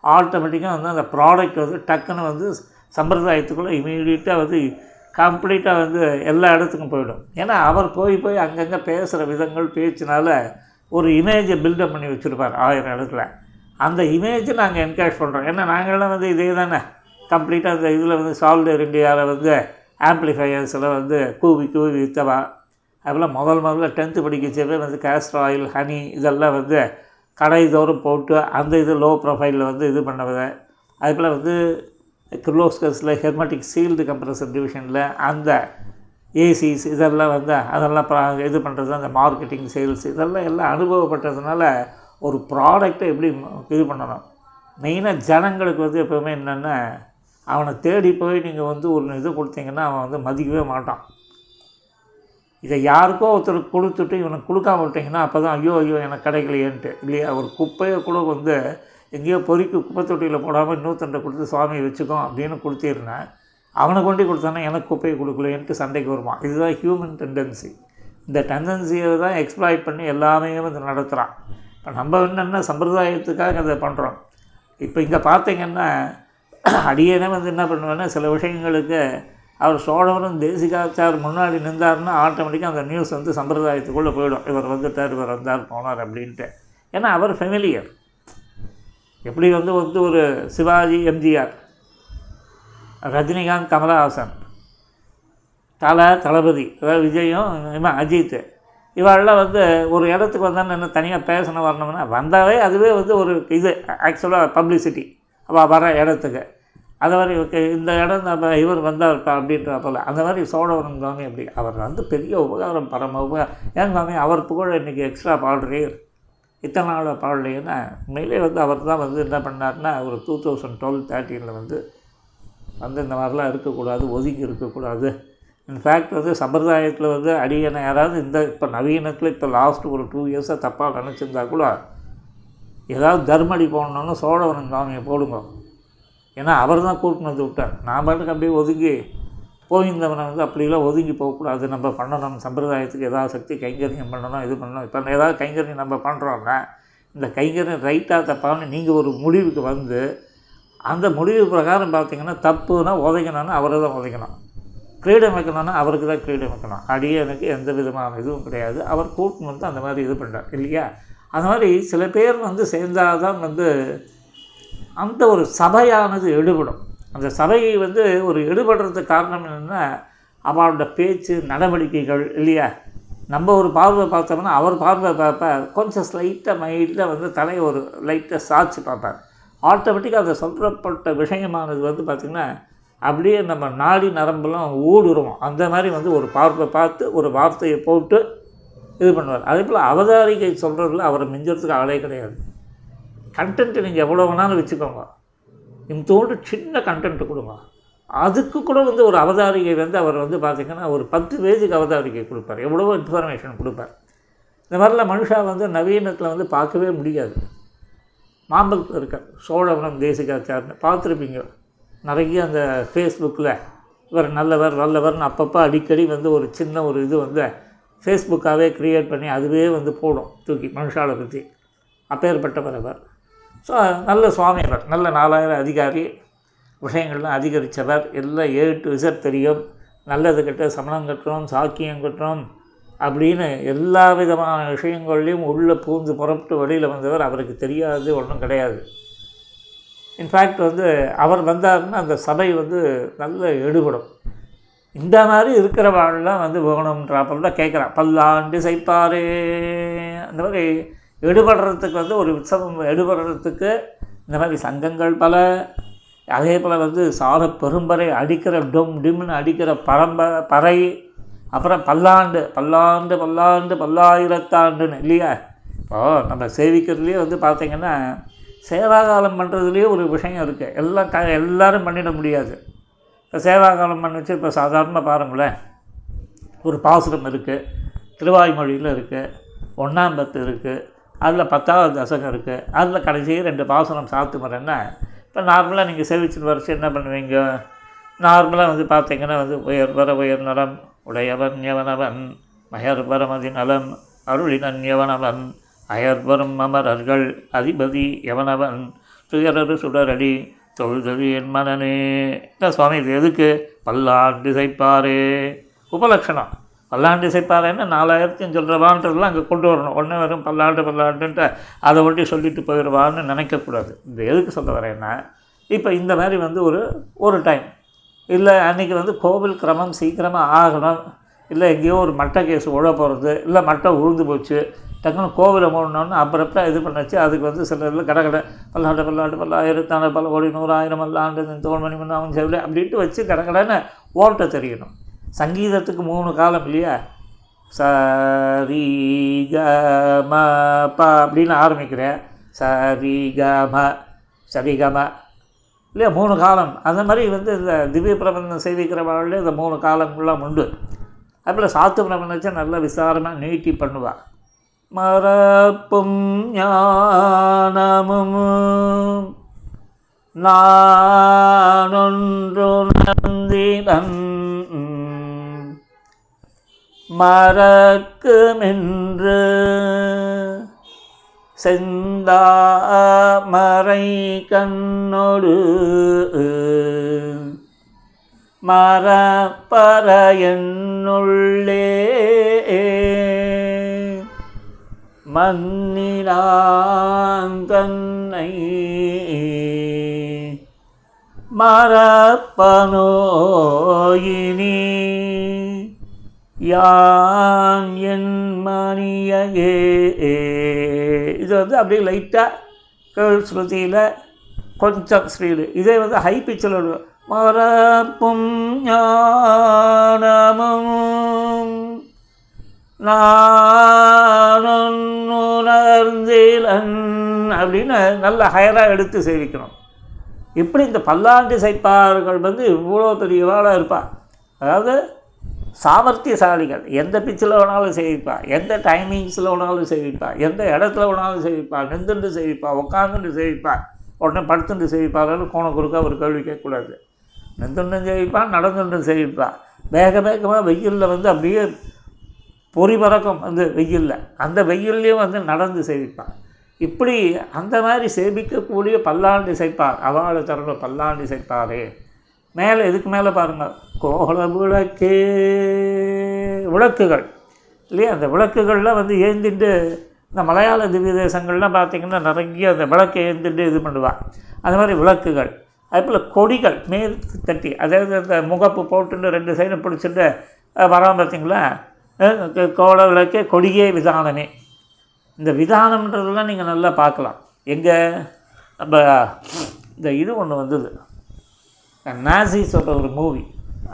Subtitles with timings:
[0.03, 2.47] ஆட்டோமேட்டிக்காக வந்து அந்த ப்ராடக்ட் வந்து டக்குன்னு வந்து
[2.95, 4.57] சம்பிரதாயத்துக்குள்ளே இமீடியட்டாக வந்து
[5.13, 7.21] கம்ப்ளீட்டாக வந்து எல்லா இடத்துக்கும் போயிடும்.
[7.41, 10.27] ஏன்னா அவர் போய் போய் அங்கங்கே பேசுகிற விதங்கள் பேச்சினால
[10.91, 13.23] ஒரு இமேஜை பில்டப் பண்ணி வச்சுருப்பார் ஆயிரம் இடத்துல.
[13.85, 16.79] அந்த இமேஜை நாங்கள் என்கரேஜ் பண்ணுறோம் ஏன்னா நாங்கள்லாம் வந்து இதே தானே.
[17.33, 19.53] கம்ப்ளீட்டாக அந்த இதில் வந்து சால்டர் இண்டியாவில் வந்து
[20.09, 22.37] ஆம்ப்ளிஃபையர்ஸில் வந்து கூவி கூவி வித்தவா
[23.05, 26.79] அதெல்லாம் முதல் முதல்ல டென்த்து படிக்கச்சவே வந்து கேஸ்டர் ஆயில் ஹனி இதெல்லாம் வந்து
[27.37, 30.45] கடைதோறும் போட்டு அந்த இது லோ ப்ரொஃபைலில் வந்து இது பண்ணது
[31.01, 31.53] அதுபோல் வந்து
[32.31, 35.49] கிர்லோஸ்கர்ஸில் ஹெர்மெட்டிக் சீல்டு கம்ப்ரஸர் டிவிஷனில் அந்த
[36.35, 41.63] ஏசிஸ் இதெல்லாம் வந்து அதெல்லாம் ப்ரா- இது பண்ணுறது அந்த மார்க்கெட்டிங் சேல்ஸ் இதெல்லாம் எல்லாம் அனுபவப்பட்டதுனால
[42.21, 43.29] ஒரு ப்ராடக்டை எப்படி
[43.69, 44.23] இது பண்ணணும்?
[44.79, 46.75] மெயினாக ஜனங்களுக்கு வந்து எப்போவுமே என்னென்னா
[47.47, 51.01] அவனை தேடி போய் நீங்கள் வந்து ஒரு இது கொடுத்தீங்கன்னா அவன் வந்து மதிக்கவே மாட்டான்.
[52.63, 56.91] இதை யாருக்கோ ஒருத்தருக்கு கொடுத்துட்டு இவனுக்கு கொடுக்காம விட்டிங்கன்னா அப்போ தான் ஐயோ ஐயோ எனக்கு கிடைக்கலையேன்ட்டு.
[57.03, 57.27] இல்லையா?
[57.39, 58.55] ஒரு குப்பையை கூட வந்து
[59.13, 63.25] எங்கேயோ பொறுக்கி குப்பை தொட்டியில் போடாமல் இன்னொருத்தன்ட்ட கொடுத்து சுவாமி வச்சுக்கோ அப்படின்னு கொடுத்திருந்தேன்
[63.75, 66.39] அவனை கொண்டு கொடுத்தானே எனக்கு குப்பையை கொடுக்கலையேன்ட்டு சண்டைக்கு வருவான்.
[66.41, 67.69] இதுதான் ஹியூமன் டெண்டன்சி
[68.27, 71.31] இந்த டெண்டன்சியை தான் எக்ஸ்ப்ளாய்ட் பண்ணி எல்லாமே வந்து நடத்துகிறான்
[71.77, 74.17] இப்போ நம்ம என்னென்ன சம்பிரதாயத்துக்காக அதை பண்ணுறோம்
[74.81, 75.87] இப்போ இங்கே பார்த்தீங்கன்னா
[76.89, 78.99] அடியேனே வந்து என்ன பண்ணுவேன்னா சில விஷயங்களுக்கு
[79.59, 84.45] அவர் சோழவரும் தேசிகாச்சார் முன்னாடி நின்றாருன்னா ஆட்டோமேட்டிக்காக அந்த நியூஸ் வந்து சம்பிரதாயத்துக்குள்ளே போயிடும்.
[84.51, 86.47] இவர் வந்துட்டார் இவர் வந்தார் போனார் அப்படின்ட்டு.
[86.93, 87.89] ஏன்னா அவர் ஃபெமிலியர்
[89.21, 90.21] எப்படி வந்து வந்து ஒரு
[90.55, 91.53] சிவாஜி எம்ஜிஆர்
[93.13, 94.33] ரஜினிகாந்த் கமலஹாசன்
[95.81, 98.39] தலை தளபதி அதாவது விஜயும் இவன் அஜித்து
[98.97, 99.61] இவாளெல்லாம் வந்து
[99.95, 103.71] ஒரு இடத்துக்கு வந்தால் என்ன தனியாக பேசணும் வரணும்னா வந்தாவே அதுவே வந்து ஒரு இது
[104.07, 105.03] ஆக்சுவலாக பப்ளிசிட்டி
[105.49, 106.43] அவள் வர இடத்துக்கு.
[107.03, 109.99] அதை மாதிரி ஓகே இந்த இடம் நம்ம இவர் வந்தார் அப்படின்ற போல்.
[110.09, 113.53] அந்த மாதிரி சோழவரம் சுவாமி அப்படி அவர் வந்து பெரிய உபகாரம் பரம உபகாரம்.
[113.79, 115.93] ஏன் சுவாமி அவர் புகழ் இன்றைக்கி எக்ஸ்ட்ரா பாடுறீர்
[116.63, 121.57] இத்தனை நாள் பாடலைன்னா உண்மையிலே வந்து அவர் தான் வந்து என்ன பண்ணார்னா ஒரு டூ தௌசண்ட் டுவெல் தேர்ட்டீனில்
[121.59, 121.77] வந்து
[122.83, 125.09] வந்து இந்த மாதிரிலாம் இருக்கக்கூடாது ஒதுங்கி இருக்கக்கூடாது.
[125.69, 131.01] இன்ஃபேக்ட் வந்து சம்பிரதாயத்தில் வந்து அடியனை யாராவது இந்த இப்போ நவீனத்தில் இப்போ லாஸ்ட் ஒரு டூ இயர்ஸாக தப்பாக
[131.01, 131.65] நினச்சிருந்தா கூட
[132.95, 135.37] ஏதாவது தர்மடி போடணுன்னு சோழவரன் சுவாமியை போடுங்க.
[136.37, 137.73] ஏன்னா அவர் தான் கூட்டினு வந்து விட்டார்.
[137.87, 138.93] நான் பாட்டுக்கு அப்படியே ஒதுங்கி
[139.71, 141.65] போயிருந்தவனை வந்து அப்படிலாம் ஒதுங்கி போகக்கூடாது.
[141.73, 142.37] நம்ம பண்ணணும்.
[142.45, 144.85] சம்பிரதாயத்துக்கு ஏதாவது சக்தி கைங்கரியம் பண்ணணும் இது பண்ணணும்.
[144.87, 146.57] இப்போ ஏதாவது கைங்கரியம் நம்ம பண்ணுறோன்னா
[147.15, 149.99] இந்த கைங்கரியம் ரைட்டாக தப்பான்னு நீங்கள் ஒரு முடிவுக்கு வந்து
[150.91, 154.33] அந்த முடிவு பிரகாரம் பார்த்தீங்கன்னா தப்புனா உதைக்கணும்னா அவரை தான் உதைக்கணும்.
[155.03, 156.83] கிரீடம் வைக்கணும்னா அவருக்கு தான் கிரீடம் வைக்கணும்.
[156.93, 158.79] அடியே எனக்கு எந்த விதமான இதுவும் கிடையாது.
[158.93, 160.85] அவர் கூட்டம் வந்து அந்த மாதிரி இது பண்ணுறார் இல்லையா?
[161.35, 163.67] அந்த மாதிரி சில பேர் வந்து சேர்ந்தால் தான் வந்து
[164.97, 166.79] அந்த ஒரு சபையானது எடுபடும்
[167.15, 169.83] அந்த சபையை வந்து ஒரு எடுபடுறதுக்கு காரணம் என்னென்னா
[170.45, 172.67] அவரோட பேச்சு நடவடிக்கைகள் இல்லையா?
[173.29, 178.79] நம்ம ஒரு பார்வை பார்த்தோம்னா அவர் பார்வை பார்ப்பார் கொஞ்சம் ஸ்லைட்டாக மைல்டாக வந்து தலையை ஒரு லைட்டாக சாய்ச்சி
[178.83, 179.17] பார்ப்பார்.
[179.63, 182.45] ஆட்டோமேட்டிக்காக அதை சொல்லப்பட்ட விஷயமானது வந்து பார்த்திங்கன்னா
[183.01, 185.39] அப்படியே நம்ம நாடி நரம்பெல்லாம் ஊடுருவோம்.
[185.39, 188.19] அந்த மாதிரி வந்து ஒரு பார்வை பார்த்து ஒரு வார்த்தையை போட்டு
[188.99, 189.43] இது பண்ணுவார்.
[189.43, 192.35] அதே போல் அவதாரிகை சொல்கிறதுல அவரை மிஞ்சறதுக்கு ஆளே கிடையாது.
[193.37, 195.03] கண்டென்ட்டு நீங்கள் எவ்வளோ வேணாலும் வச்சுக்கோங்க.
[195.93, 197.53] இந்தோடு சின்ன கண்டென்ட் கொடுங்க.
[198.25, 202.59] அதுக்கு கூட வந்து ஒரு அவதாரிகை வந்து அவர் வந்து பார்த்திங்கன்னா ஒரு பத்து பேஜுக்கு அவதாரிகை கொடுப்பார்.
[202.67, 203.91] எவ்வளவோ இன்ஃபர்மேஷன் கொடுப்பார்.
[204.65, 207.35] இந்த மாதிரிலாம் மனுஷா வந்து நவீனத்தில் வந்து பார்க்கவே முடியாது.
[208.49, 209.25] மாம்பழத்தில் இருக்கார்.
[209.47, 211.41] சோழவனம் தேசிகாச்சார்னு பார்த்துருப்பீங்க.
[212.09, 212.61] நிறைய அந்த
[212.91, 213.51] ஃபேஸ்புக்கில்
[214.11, 217.43] இவர் நல்லவர் வல்லவர்னு அப்பப்போ அடிக்கடி வந்து ஒரு சின்ன ஒரு இது வந்து
[218.03, 220.29] ஃபேஸ்புக்காகவே க்ரியேட் பண்ணி அதுவே வந்து போடும்.
[220.45, 221.41] தூக்கி மனுஷாவை பற்றி
[222.11, 222.99] அப்பேற்பட்டவர் அவர்.
[223.67, 223.75] ஸோ
[224.09, 226.03] நல்ல சுவாமிகள் நல்ல நாலாயிரம் அதிகாரி
[226.81, 229.61] விஷயங்கள்லாம் அதிகரித்தவர் எல்லாம் ஏ டு இசட் தெரியும்.
[230.07, 232.41] நல்லது கெட்ட சமணம் கட்டுறோம் சாக்கியம் கட்டுறோம்
[232.99, 238.77] அப்படின்னு எல்லா விதமான விஷயங்கள்லையும் உள்ளே பூந்து புறப்பட்டு வெளியில் வந்தவர் அவருக்கு தெரியாது ஒன்றும் கிடையாது.
[240.19, 240.87] இன்ஃபேக்ட் வந்து
[241.23, 242.79] அவர் வந்தாருன்னா அந்த சபை வந்து
[243.21, 244.07] நல்ல எடுபடும்.
[244.95, 249.23] இந்த மாதிரி இருக்கிறவாள்லாம் வந்து வேணும்ன்றாப்பில் தான் கேட்குறான் பல்லாண்டு சைப்பாரே
[250.29, 250.65] அந்த மாதிரி
[251.29, 253.69] எடுபடுறதுக்கு வந்து ஒரு உற்சவம் எடுபடுறதுக்கு
[254.27, 255.35] இந்த மாதிரி சங்கங்கள் பல
[256.27, 260.77] அதே போல் வந்து சார பெரும்பறை அடிக்கிற டொம் டிம்னு அடிக்கிற பரம்ப பறை
[261.55, 265.31] அப்புறம் பல்லாண்டு பல்லாண்டு பல்லாண்டு பல்லாயிரத்தாண்டுன்னு இல்லையா?
[265.81, 267.93] இப்போது நம்ம சேவிக்கிறதுலேயே வந்து பார்த்திங்கன்னா
[268.69, 272.53] சேவாகாலம் பண்ணுறதுலேயே ஒரு விஷயம் இருக்குது எல்லாம் க எல்லோரும் பண்ணிட முடியாது.
[273.25, 275.55] இப்போ சேவாகாலம் பண்ணிச்சு இப்போ சாதாரணமாக பாருங்களேன்.
[276.67, 277.65] ஒரு பாசுரம் இருக்குது
[278.19, 279.31] திருவாய்மொழியில் இருக்குது
[279.83, 280.75] ஒன்றாம்பத்து இருக்குது
[281.19, 282.63] அதில் பத்தாவது தசகம் இருக்குது.
[282.71, 284.39] அதில் கடைசி ரெண்டு பாசுரம் சாத்து
[285.27, 287.37] இப்போ நார்மலாக நீங்கள் சேவிச்சுட்டு வரைச்சி என்ன பண்ணுவீங்க?
[288.19, 292.19] நார்மலாக வந்து பார்த்தீங்கன்னா வந்து உயர் வர உயர் நலம் உடையவன் எவனவன்
[292.71, 293.87] மயர் வரமதி நலம்
[294.31, 295.41] அருளினன் எவனவன்
[295.89, 298.93] அயர்வரும் அமரர்கள் அதிபதி எவனவன்
[299.33, 300.33] துயரரு சுடரடி
[300.79, 301.95] தொழுதது என் மனனே
[302.53, 303.49] இந்த சுவாமி இது எதுக்கு?
[303.83, 305.19] பல்லாண்டு திசைப்பாரே
[305.93, 306.51] உபலக்ஷணம்.
[306.93, 309.95] பல்லாண்டு இசைப்பாரேன்னு நாலாயிரத்தையும் சொல்கிறவான்றதெல்லாம் அங்கே கொண்டு வரணும்.
[309.99, 311.45] ஒன்று வரும் பல்லாண்டு பல்லாண்டுன்ட்டு
[311.89, 313.93] அதை ஒட்டி சொல்லிட்டு போயிடுவான்னு நினைக்கக்கூடாது.
[314.09, 315.13] இந்த எதுக்கு சொல்ல வரேன்னா
[315.69, 316.79] இப்போ இந்த மாதிரி வந்து ஒரு
[317.25, 317.65] ஒரு டைம்
[318.29, 320.99] இல்லை அன்றைக்கி வந்து கோவில் கிரமம் சீக்கிரமாக ஆகணும்.
[321.53, 323.31] இல்லை எங்கேயோ ஒரு மட்டை கேஸ் உழ போகிறது.
[323.47, 324.57] இல்லை மட்டை உழுந்து போச்சு.
[325.03, 327.15] டக்குன்னு கோவிலை மூடணும்னு அப்புறப்ப இது பண்ணச்சு.
[327.23, 328.41] அதுக்கு வந்து சில இதில் கடை கடை.
[328.73, 333.45] பல்லாண்டு பல்லாண்டு பல்லாயிரத்தாண்டு பல கோடி நூறாயிரம் பல்லாண்டு தோல் மணி மணி அவன் செவில அப்படின்ட்டு வச்சு கடை
[333.49, 333.79] கடைன்னு
[334.23, 334.93] ஓட்ட தெரியணும்.
[335.39, 336.99] சங்கீதத்துக்கு மூணு காலம் இல்லையா?
[337.71, 337.79] ச
[338.69, 338.83] ரி
[339.51, 339.55] க
[340.31, 340.33] ம
[340.97, 342.19] ப அப்படின்னு ஆரம்பிக்கிறேன்.
[342.59, 342.61] ச
[343.01, 343.41] ரி க
[343.73, 343.95] ம
[344.51, 345.11] சரி க ம
[345.95, 346.09] இல்லையா?
[346.09, 346.83] மூணு காலம்.
[346.83, 350.73] அந்த மாதிரி வந்து இந்த திவ்ய பிரபந்தம் சேவிக்கிறவாழ்ல இந்த மூணு காலங்கள்லாம் உண்டு.
[351.47, 354.21] அதுபோல் சாத்து பிரபந்தத்தை நல்லா விசாரமாக நீட்டி பண்ணுவாள்
[354.91, 358.35] மறப்பும் ஞானமும்
[360.35, 361.03] நானொன்று
[362.99, 364.32] நந்திரன்
[367.19, 367.77] மறக்குமென்று.
[371.63, 372.33] செந்தாமரை
[374.49, 375.51] கண்ணொடு.
[378.67, 381.91] மரப்பற என்னுள்ளே.
[385.35, 386.11] மன்னினாந்தன்னை
[391.59, 392.01] மரப்பனோயினி
[396.71, 398.33] யான் என்
[398.65, 399.71] மணியகே
[401.43, 402.57] இது வந்து அப்படியே லைட்டாக
[403.17, 403.97] கேள் ஸ்ருதியில்
[404.77, 406.77] கொஞ்சம் ஸ்பீடு இதே வந்து ஹை பிச்சில்
[407.31, 408.47] மரப்பும்
[408.85, 410.53] ஞானமும்
[415.79, 416.95] நானுணர்ந்திலன்
[417.59, 419.73] அப்படின்னு நல்ல ஹையராக எடுத்து சேவிக்கணும்.
[420.61, 424.07] இப்படி இந்த பல்லாண்டு சைப்பார்கள் வந்து இவ்வளோ பெரியவாளாக இருப்பாள்
[424.61, 424.93] அதாவது
[425.83, 426.87] சாமர்த்தியசாலிகள்.
[427.01, 428.47] எந்த பிச்சில் வேணாலும் சேவிப்பா.
[428.47, 430.37] எந்த டைமிங்ஸில் வேணாலும் சேவிப்பா.
[430.37, 431.79] எந்த இடத்துல வேணாலும் சேவிப்பா.
[431.89, 432.69] நின்றுண்டு சேவிப்பா.
[432.83, 433.73] உட்காந்துட்டு சேவிப்பா.
[434.17, 436.93] உடனே படுத்துட்டு சேவிப்பாருன்னு கோண குறுக்க ஒரு கேள்வி கேட்கக்கூடாது.
[437.59, 439.47] நின்றுண்டும் சேவிப்பா நடந்துட்டும் சேவிப்பா.
[439.89, 441.63] வேக வேகமாக வெயிலில் வந்து அப்படியே
[442.75, 443.39] பொறி பறக்கும்.
[443.39, 444.15] வந்து வெயிலில்.
[444.37, 446.33] அந்த வெயில்லையும் வந்து நடந்து சேவிப்பான்
[446.77, 451.83] இப்படி அந்த மாதிரி சேவிக்கக்கூடிய பல்லாண்டு சேர்ப்பார் அவளை தரணும் பல்லாண்டு சேர்ப்பாரே
[452.59, 453.73] மேலே இதுக்கு மேலே பாருங்கள்
[454.03, 455.13] கோல விளக்கே
[456.73, 457.23] விளக்குகள்.
[457.91, 458.11] இல்லையா?
[458.15, 459.69] அந்த விளக்குகள்லாம் வந்து ஏந்திட்டு
[460.31, 464.19] இந்த மலையாள திவ்ய தேசங்கள்லாம் பார்த்திங்கன்னா நிறைய அந்த விளக்கை ஏந்திட்டு இது பண்ணுவாள்
[464.65, 465.51] அது மாதிரி விளக்குகள்.
[465.93, 470.25] அதுபோல் கொடிகள் மேற்கு தட்டி அதாவது அந்த முகப்பு போட்டுன்னு ரெண்டு சைடும் பிடிச்சிட்டு
[470.93, 471.61] வரான் பார்த்திங்களா?
[472.79, 474.45] கோல விளக்கே கொடியே விதானமே.
[475.39, 477.37] இந்த விதானம்ன்றதெல்லாம் நீங்கள் நல்லா பார்க்கலாம்.
[477.73, 477.97] எங்கே?
[478.79, 479.01] நம்ம
[479.97, 480.89] இந்த இது ஒன்று வந்தது.
[482.05, 483.43] நாசிஸோட ஒரு மூவி.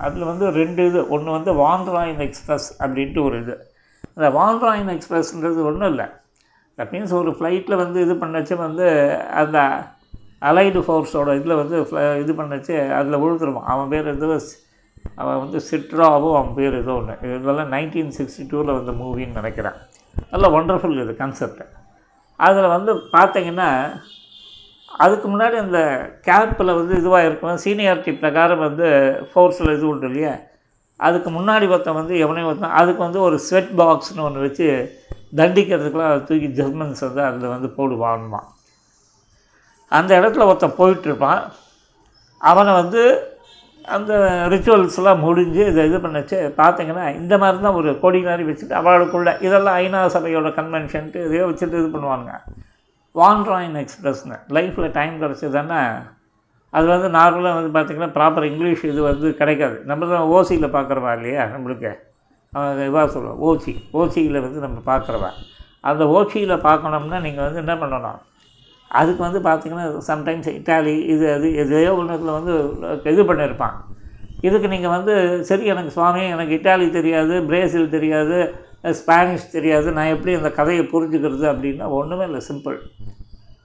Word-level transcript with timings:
அதில் 0.05 0.23
வந்து 0.23 0.45
ரெண்டு 0.51 0.87
இது. 0.87 1.09
ஒன்று 1.09 1.31
வந்து 1.31 1.51
வான்ராயின் 1.53 2.21
எக்ஸ்பிரஸ் 2.27 2.83
அப்படின்ட்டு 2.83 3.23
ஒரு 3.23 3.39
இது. 3.39 3.55
அந்த 4.15 4.29
வான்ராயின் 4.39 4.91
எக்ஸ்பிரஸ்ன்றது 4.95 5.61
ஒன்றும் 5.69 5.89
இல்லை. 5.89 6.05
தட் 6.77 6.91
மீன்ஸ் 6.93 7.13
ஒரு 7.13 7.31
ஃப்ளைட்டில் 7.31 7.75
வந்து 7.75 8.01
இது 8.01 8.13
பண்ணச்சு 8.13 8.55
வந்து 8.57 8.85
அந்த 9.41 9.57
அலைடு 10.41 10.79
ஃபோர்ஸோட 10.87 11.29
இதில் 11.39 11.59
வந்து 11.61 11.77
இது 12.23 12.33
பண்ணச்சு 12.33 12.75
அதில் 12.99 13.21
விழுந்துருவான் 13.23 13.69
அவன் 13.73 13.89
பேர் 13.89 14.07
எது? 14.07 14.39
அவன் 15.15 15.39
வந்து 15.39 15.59
சிட்ராவோ 15.71 16.29
அவன் 16.39 16.53
பேர் 16.53 16.75
ஏதோ 16.81 16.93
ஒன்று 16.93 17.15
இதெல்லாம் 17.21 17.71
நைன்டீன் 17.71 18.13
சிக்ஸ்டி 18.17 18.43
டூவில் 18.51 18.75
வந்த 18.77 18.91
மூவின்னு 18.91 19.39
நினைக்கிறேன். 19.41 19.77
நல்ல 20.29 20.47
ஒண்டர்ஃபுல் 20.59 21.01
இது 21.03 21.13
கன்செப்ட் 21.13 21.63
அதில் 22.35 22.67
வந்து 22.67 22.91
பார்த்தீங்கன்னா 22.95 23.69
அதுக்கு 24.91 25.27
முன்னாடி 25.29 25.55
அந்த 25.55 25.79
கேப்பில் 26.27 26.77
வந்து 26.79 26.93
இதுவாக 27.01 27.27
இருக்கும் 27.27 27.61
சீனியாரிட்டி 27.65 28.11
பிரகாரம் 28.21 28.65
வந்து 28.67 28.87
ஃபோர்ஸில் 29.31 29.75
இது 29.75 29.85
உண்டு 29.87 30.07
இல்லையா? 30.09 30.33
அதுக்கு 30.99 31.29
முன்னாடி 31.29 31.65
ஒருத்தன் 31.69 31.99
வந்து 31.99 32.15
எவனையும் 32.23 32.49
ஒருத்தன் 32.49 32.77
அதுக்கு 32.79 33.01
வந்து 33.05 33.21
ஒரு 33.21 33.37
ஸ்வெட் 33.39 33.73
பாக்ஸ்னு 33.81 34.25
ஒன்று 34.27 34.45
வச்சு 34.45 34.67
தண்டிக்கிறதுக்குலாம் 35.37 36.11
அதை 36.11 36.21
தூக்கி 36.29 36.47
ஜெர்மன்ஸ் 36.59 37.03
வந்து 37.07 37.21
அதில் 37.27 37.53
வந்து 37.55 37.69
போடுவான்மா. 37.77 38.39
அந்த 39.91 40.11
இடத்துல 40.19 40.47
ஒருத்தன் 40.49 40.79
போயிட்டுருப்பான். 40.79 41.41
அவனை 42.41 42.73
வந்து 42.73 43.01
அந்த 43.85 44.13
ரிச்சுவல்ஸ்லாம் 44.53 45.23
முடிஞ்சு 45.27 45.61
இதை 45.71 45.85
இது 45.89 45.97
பண்ணச்சு. 46.05 46.39
பார்த்தீங்கன்னா 46.61 47.05
இந்த 47.21 47.37
மாதிரி 47.37 47.63
தான் 47.67 47.77
ஒரு 47.81 47.99
கொடி 47.99 48.19
மாதிரி 48.27 48.43
வச்சுட்டு 48.49 48.75
அவளுக்குள்ளே 48.81 49.33
இதெல்லாம் 49.47 49.77
ஐநா 49.83 50.01
சபையோட 50.15 50.49
கன்வென்ஷன்ட்டு 50.59 51.23
இதையோ 51.27 51.45
வச்சுட்டு 51.51 51.79
இது 51.81 51.89
பண்ணுவாங்க 51.95 52.31
வான்ட்ராயின் 53.15 53.77
எக்ஸ்பிரஸ்னு 53.81 54.37
லைஃப்பில் 54.57 54.95
டைம் 54.97 55.15
கிடச்சிதுன்னா 55.21 55.81
அது 56.73 56.85
வந்து 56.93 57.07
நார்மலாக 57.17 57.57
வந்து 57.59 57.71
பார்த்திங்கன்னா 57.75 58.11
ப்ராப்பர் 58.17 58.45
இங்கிலீஷ் 58.49 58.83
இது 58.89 59.01
வந்து 59.07 59.27
கிடைக்காது. 59.39 59.77
நம்ம 59.91 60.07
தான் 60.11 60.31
ஓசியில் 60.35 60.73
பார்க்குறவா 60.75 61.11
இல்லையா? 61.17 61.43
நம்மளுக்கு. 61.53 61.91
அவன் 62.53 63.13
சொல்லுவோம் 63.15 63.41
ஓசி 63.47 63.73
ஓசியில் 64.01 64.43
வந்து 64.45 64.59
நம்ம 64.65 64.77
பார்க்குறவா 64.91 65.29
அந்த 65.89 66.03
ஓசியில் 66.17 66.55
பார்க்கணும்னா 66.67 67.19
நீங்கள் 67.25 67.45
வந்து 67.47 67.61
என்ன 67.63 67.73
பண்ணணும்? 67.81 68.19
அதுக்கு 68.91 69.21
வந்து 69.27 69.39
பார்த்திங்கன்னா 69.47 69.87
சம்டைம்ஸ் 70.11 70.49
இட்டாலி 70.59 70.95
இது 71.13 71.25
அது 71.35 71.47
எதையோ 71.63 71.91
ஒன்றுத்தில் 71.99 72.37
வந்து 72.37 72.53
இது 73.13 73.23
பண்ணியிருப்பான் 73.31 73.75
இதுக்கு 74.47 74.67
நீங்கள் 74.73 74.95
வந்து 74.95 75.13
சரி 75.49 75.65
எனக்கு 75.73 75.91
சுவாமி 75.97 76.21
எனக்கு 76.35 76.55
இட்டாலி 76.57 76.85
தெரியாது 76.97 77.35
பிரேசில் 77.49 77.93
தெரியாது 77.95 78.37
ஸ்பானிஷ் 78.83 79.53
தெரியாது. 79.55 79.87
நான் 79.97 80.11
எப்படி 80.15 80.33
அந்த 80.39 80.51
கதையை 80.59 80.83
புரிஞ்சுக்கிறது 80.93 81.45
அப்படின்னா 81.51 81.87
ஒன்றுமே 81.99 82.25
இல்லை 82.29 82.41
சிம்பிள் 82.49 82.77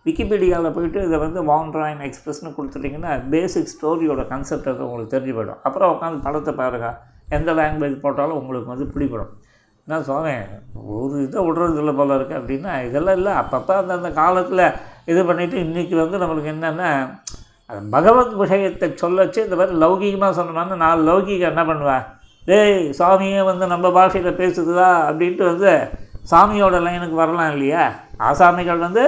விக்கிபீடியாவில் 0.07 0.75
போயிட்டு 0.77 0.99
இதை 1.09 1.19
வந்து 1.25 1.41
வான்ட்ராயின் 1.51 2.03
எக்ஸ்பிரஸ்னு 2.07 2.55
கொடுத்துட்டிங்கன்னா 2.57 3.13
பேசிக் 3.35 3.71
ஸ்டோரியோட 3.75 4.23
கன்செப்ட் 4.33 4.71
அது 4.73 4.85
உங்களுக்கு 4.87 5.15
தெரிஞ்சு 5.15 5.35
போயிடும் 5.37 5.63
அப்புறம் 5.67 5.93
உட்காந்து 5.95 6.19
படத்தை 6.27 6.55
பாருங்கள் 6.61 6.97
எந்த 7.37 7.53
லாங்குவேஜ் 7.59 8.03
போட்டாலும் 8.05 8.39
உங்களுக்கு 8.41 8.73
வந்து 8.73 8.87
பிடிபடும். 8.95 9.33
நான் 9.91 10.07
சொன்னேன் 10.11 10.45
ஒரு 10.97 11.17
இதை 11.27 11.41
விடுறது 11.47 11.81
இல்லை 11.83 11.95
போல 12.01 12.17
இருக்குது 12.19 12.39
அப்படின்னா 12.41 12.75
இதெல்லாம் 12.89 13.17
இல்லை. 13.21 13.33
அப்பப்போ 13.41 13.73
அந்தந்த 13.81 14.11
காலத்தில் 14.21 14.65
இது 15.13 15.23
பண்ணிவிட்டு 15.31 15.57
இன்றைக்கி 15.67 15.95
வந்து 16.03 16.21
நம்மளுக்கு 16.23 16.53
என்னென்னா 16.55 16.91
அது 17.71 17.81
பகவத் 17.97 18.35
விஷயத்தை 18.43 18.89
சொல்லச்சு 19.03 19.41
இந்த 19.47 19.57
மாதிரி 19.61 19.77
லௌகீகமாக 19.85 20.33
சொன்னோம்னா 20.39 20.77
நான் 20.85 21.05
லௌகீகம் 21.09 21.53
என்ன 21.53 21.65
பண்ணுவேன் 21.71 22.05
டேய் 22.49 22.93
சாமியே 22.99 23.45
வந்து 23.45 23.67
நம்ம 23.67 23.91
பாஷையில் 23.93 24.39
பேசுதுதா 24.41 24.89
அப்படின்ட்டு 25.09 25.45
வந்து 25.53 25.71
சாமியோட 26.31 26.77
லைனுக்கு 26.87 27.17
வரலாம் 27.23 27.53
இல்லையா? 27.53 27.85
ஆசாமிகள் 28.29 28.85
வந்து 28.87 29.03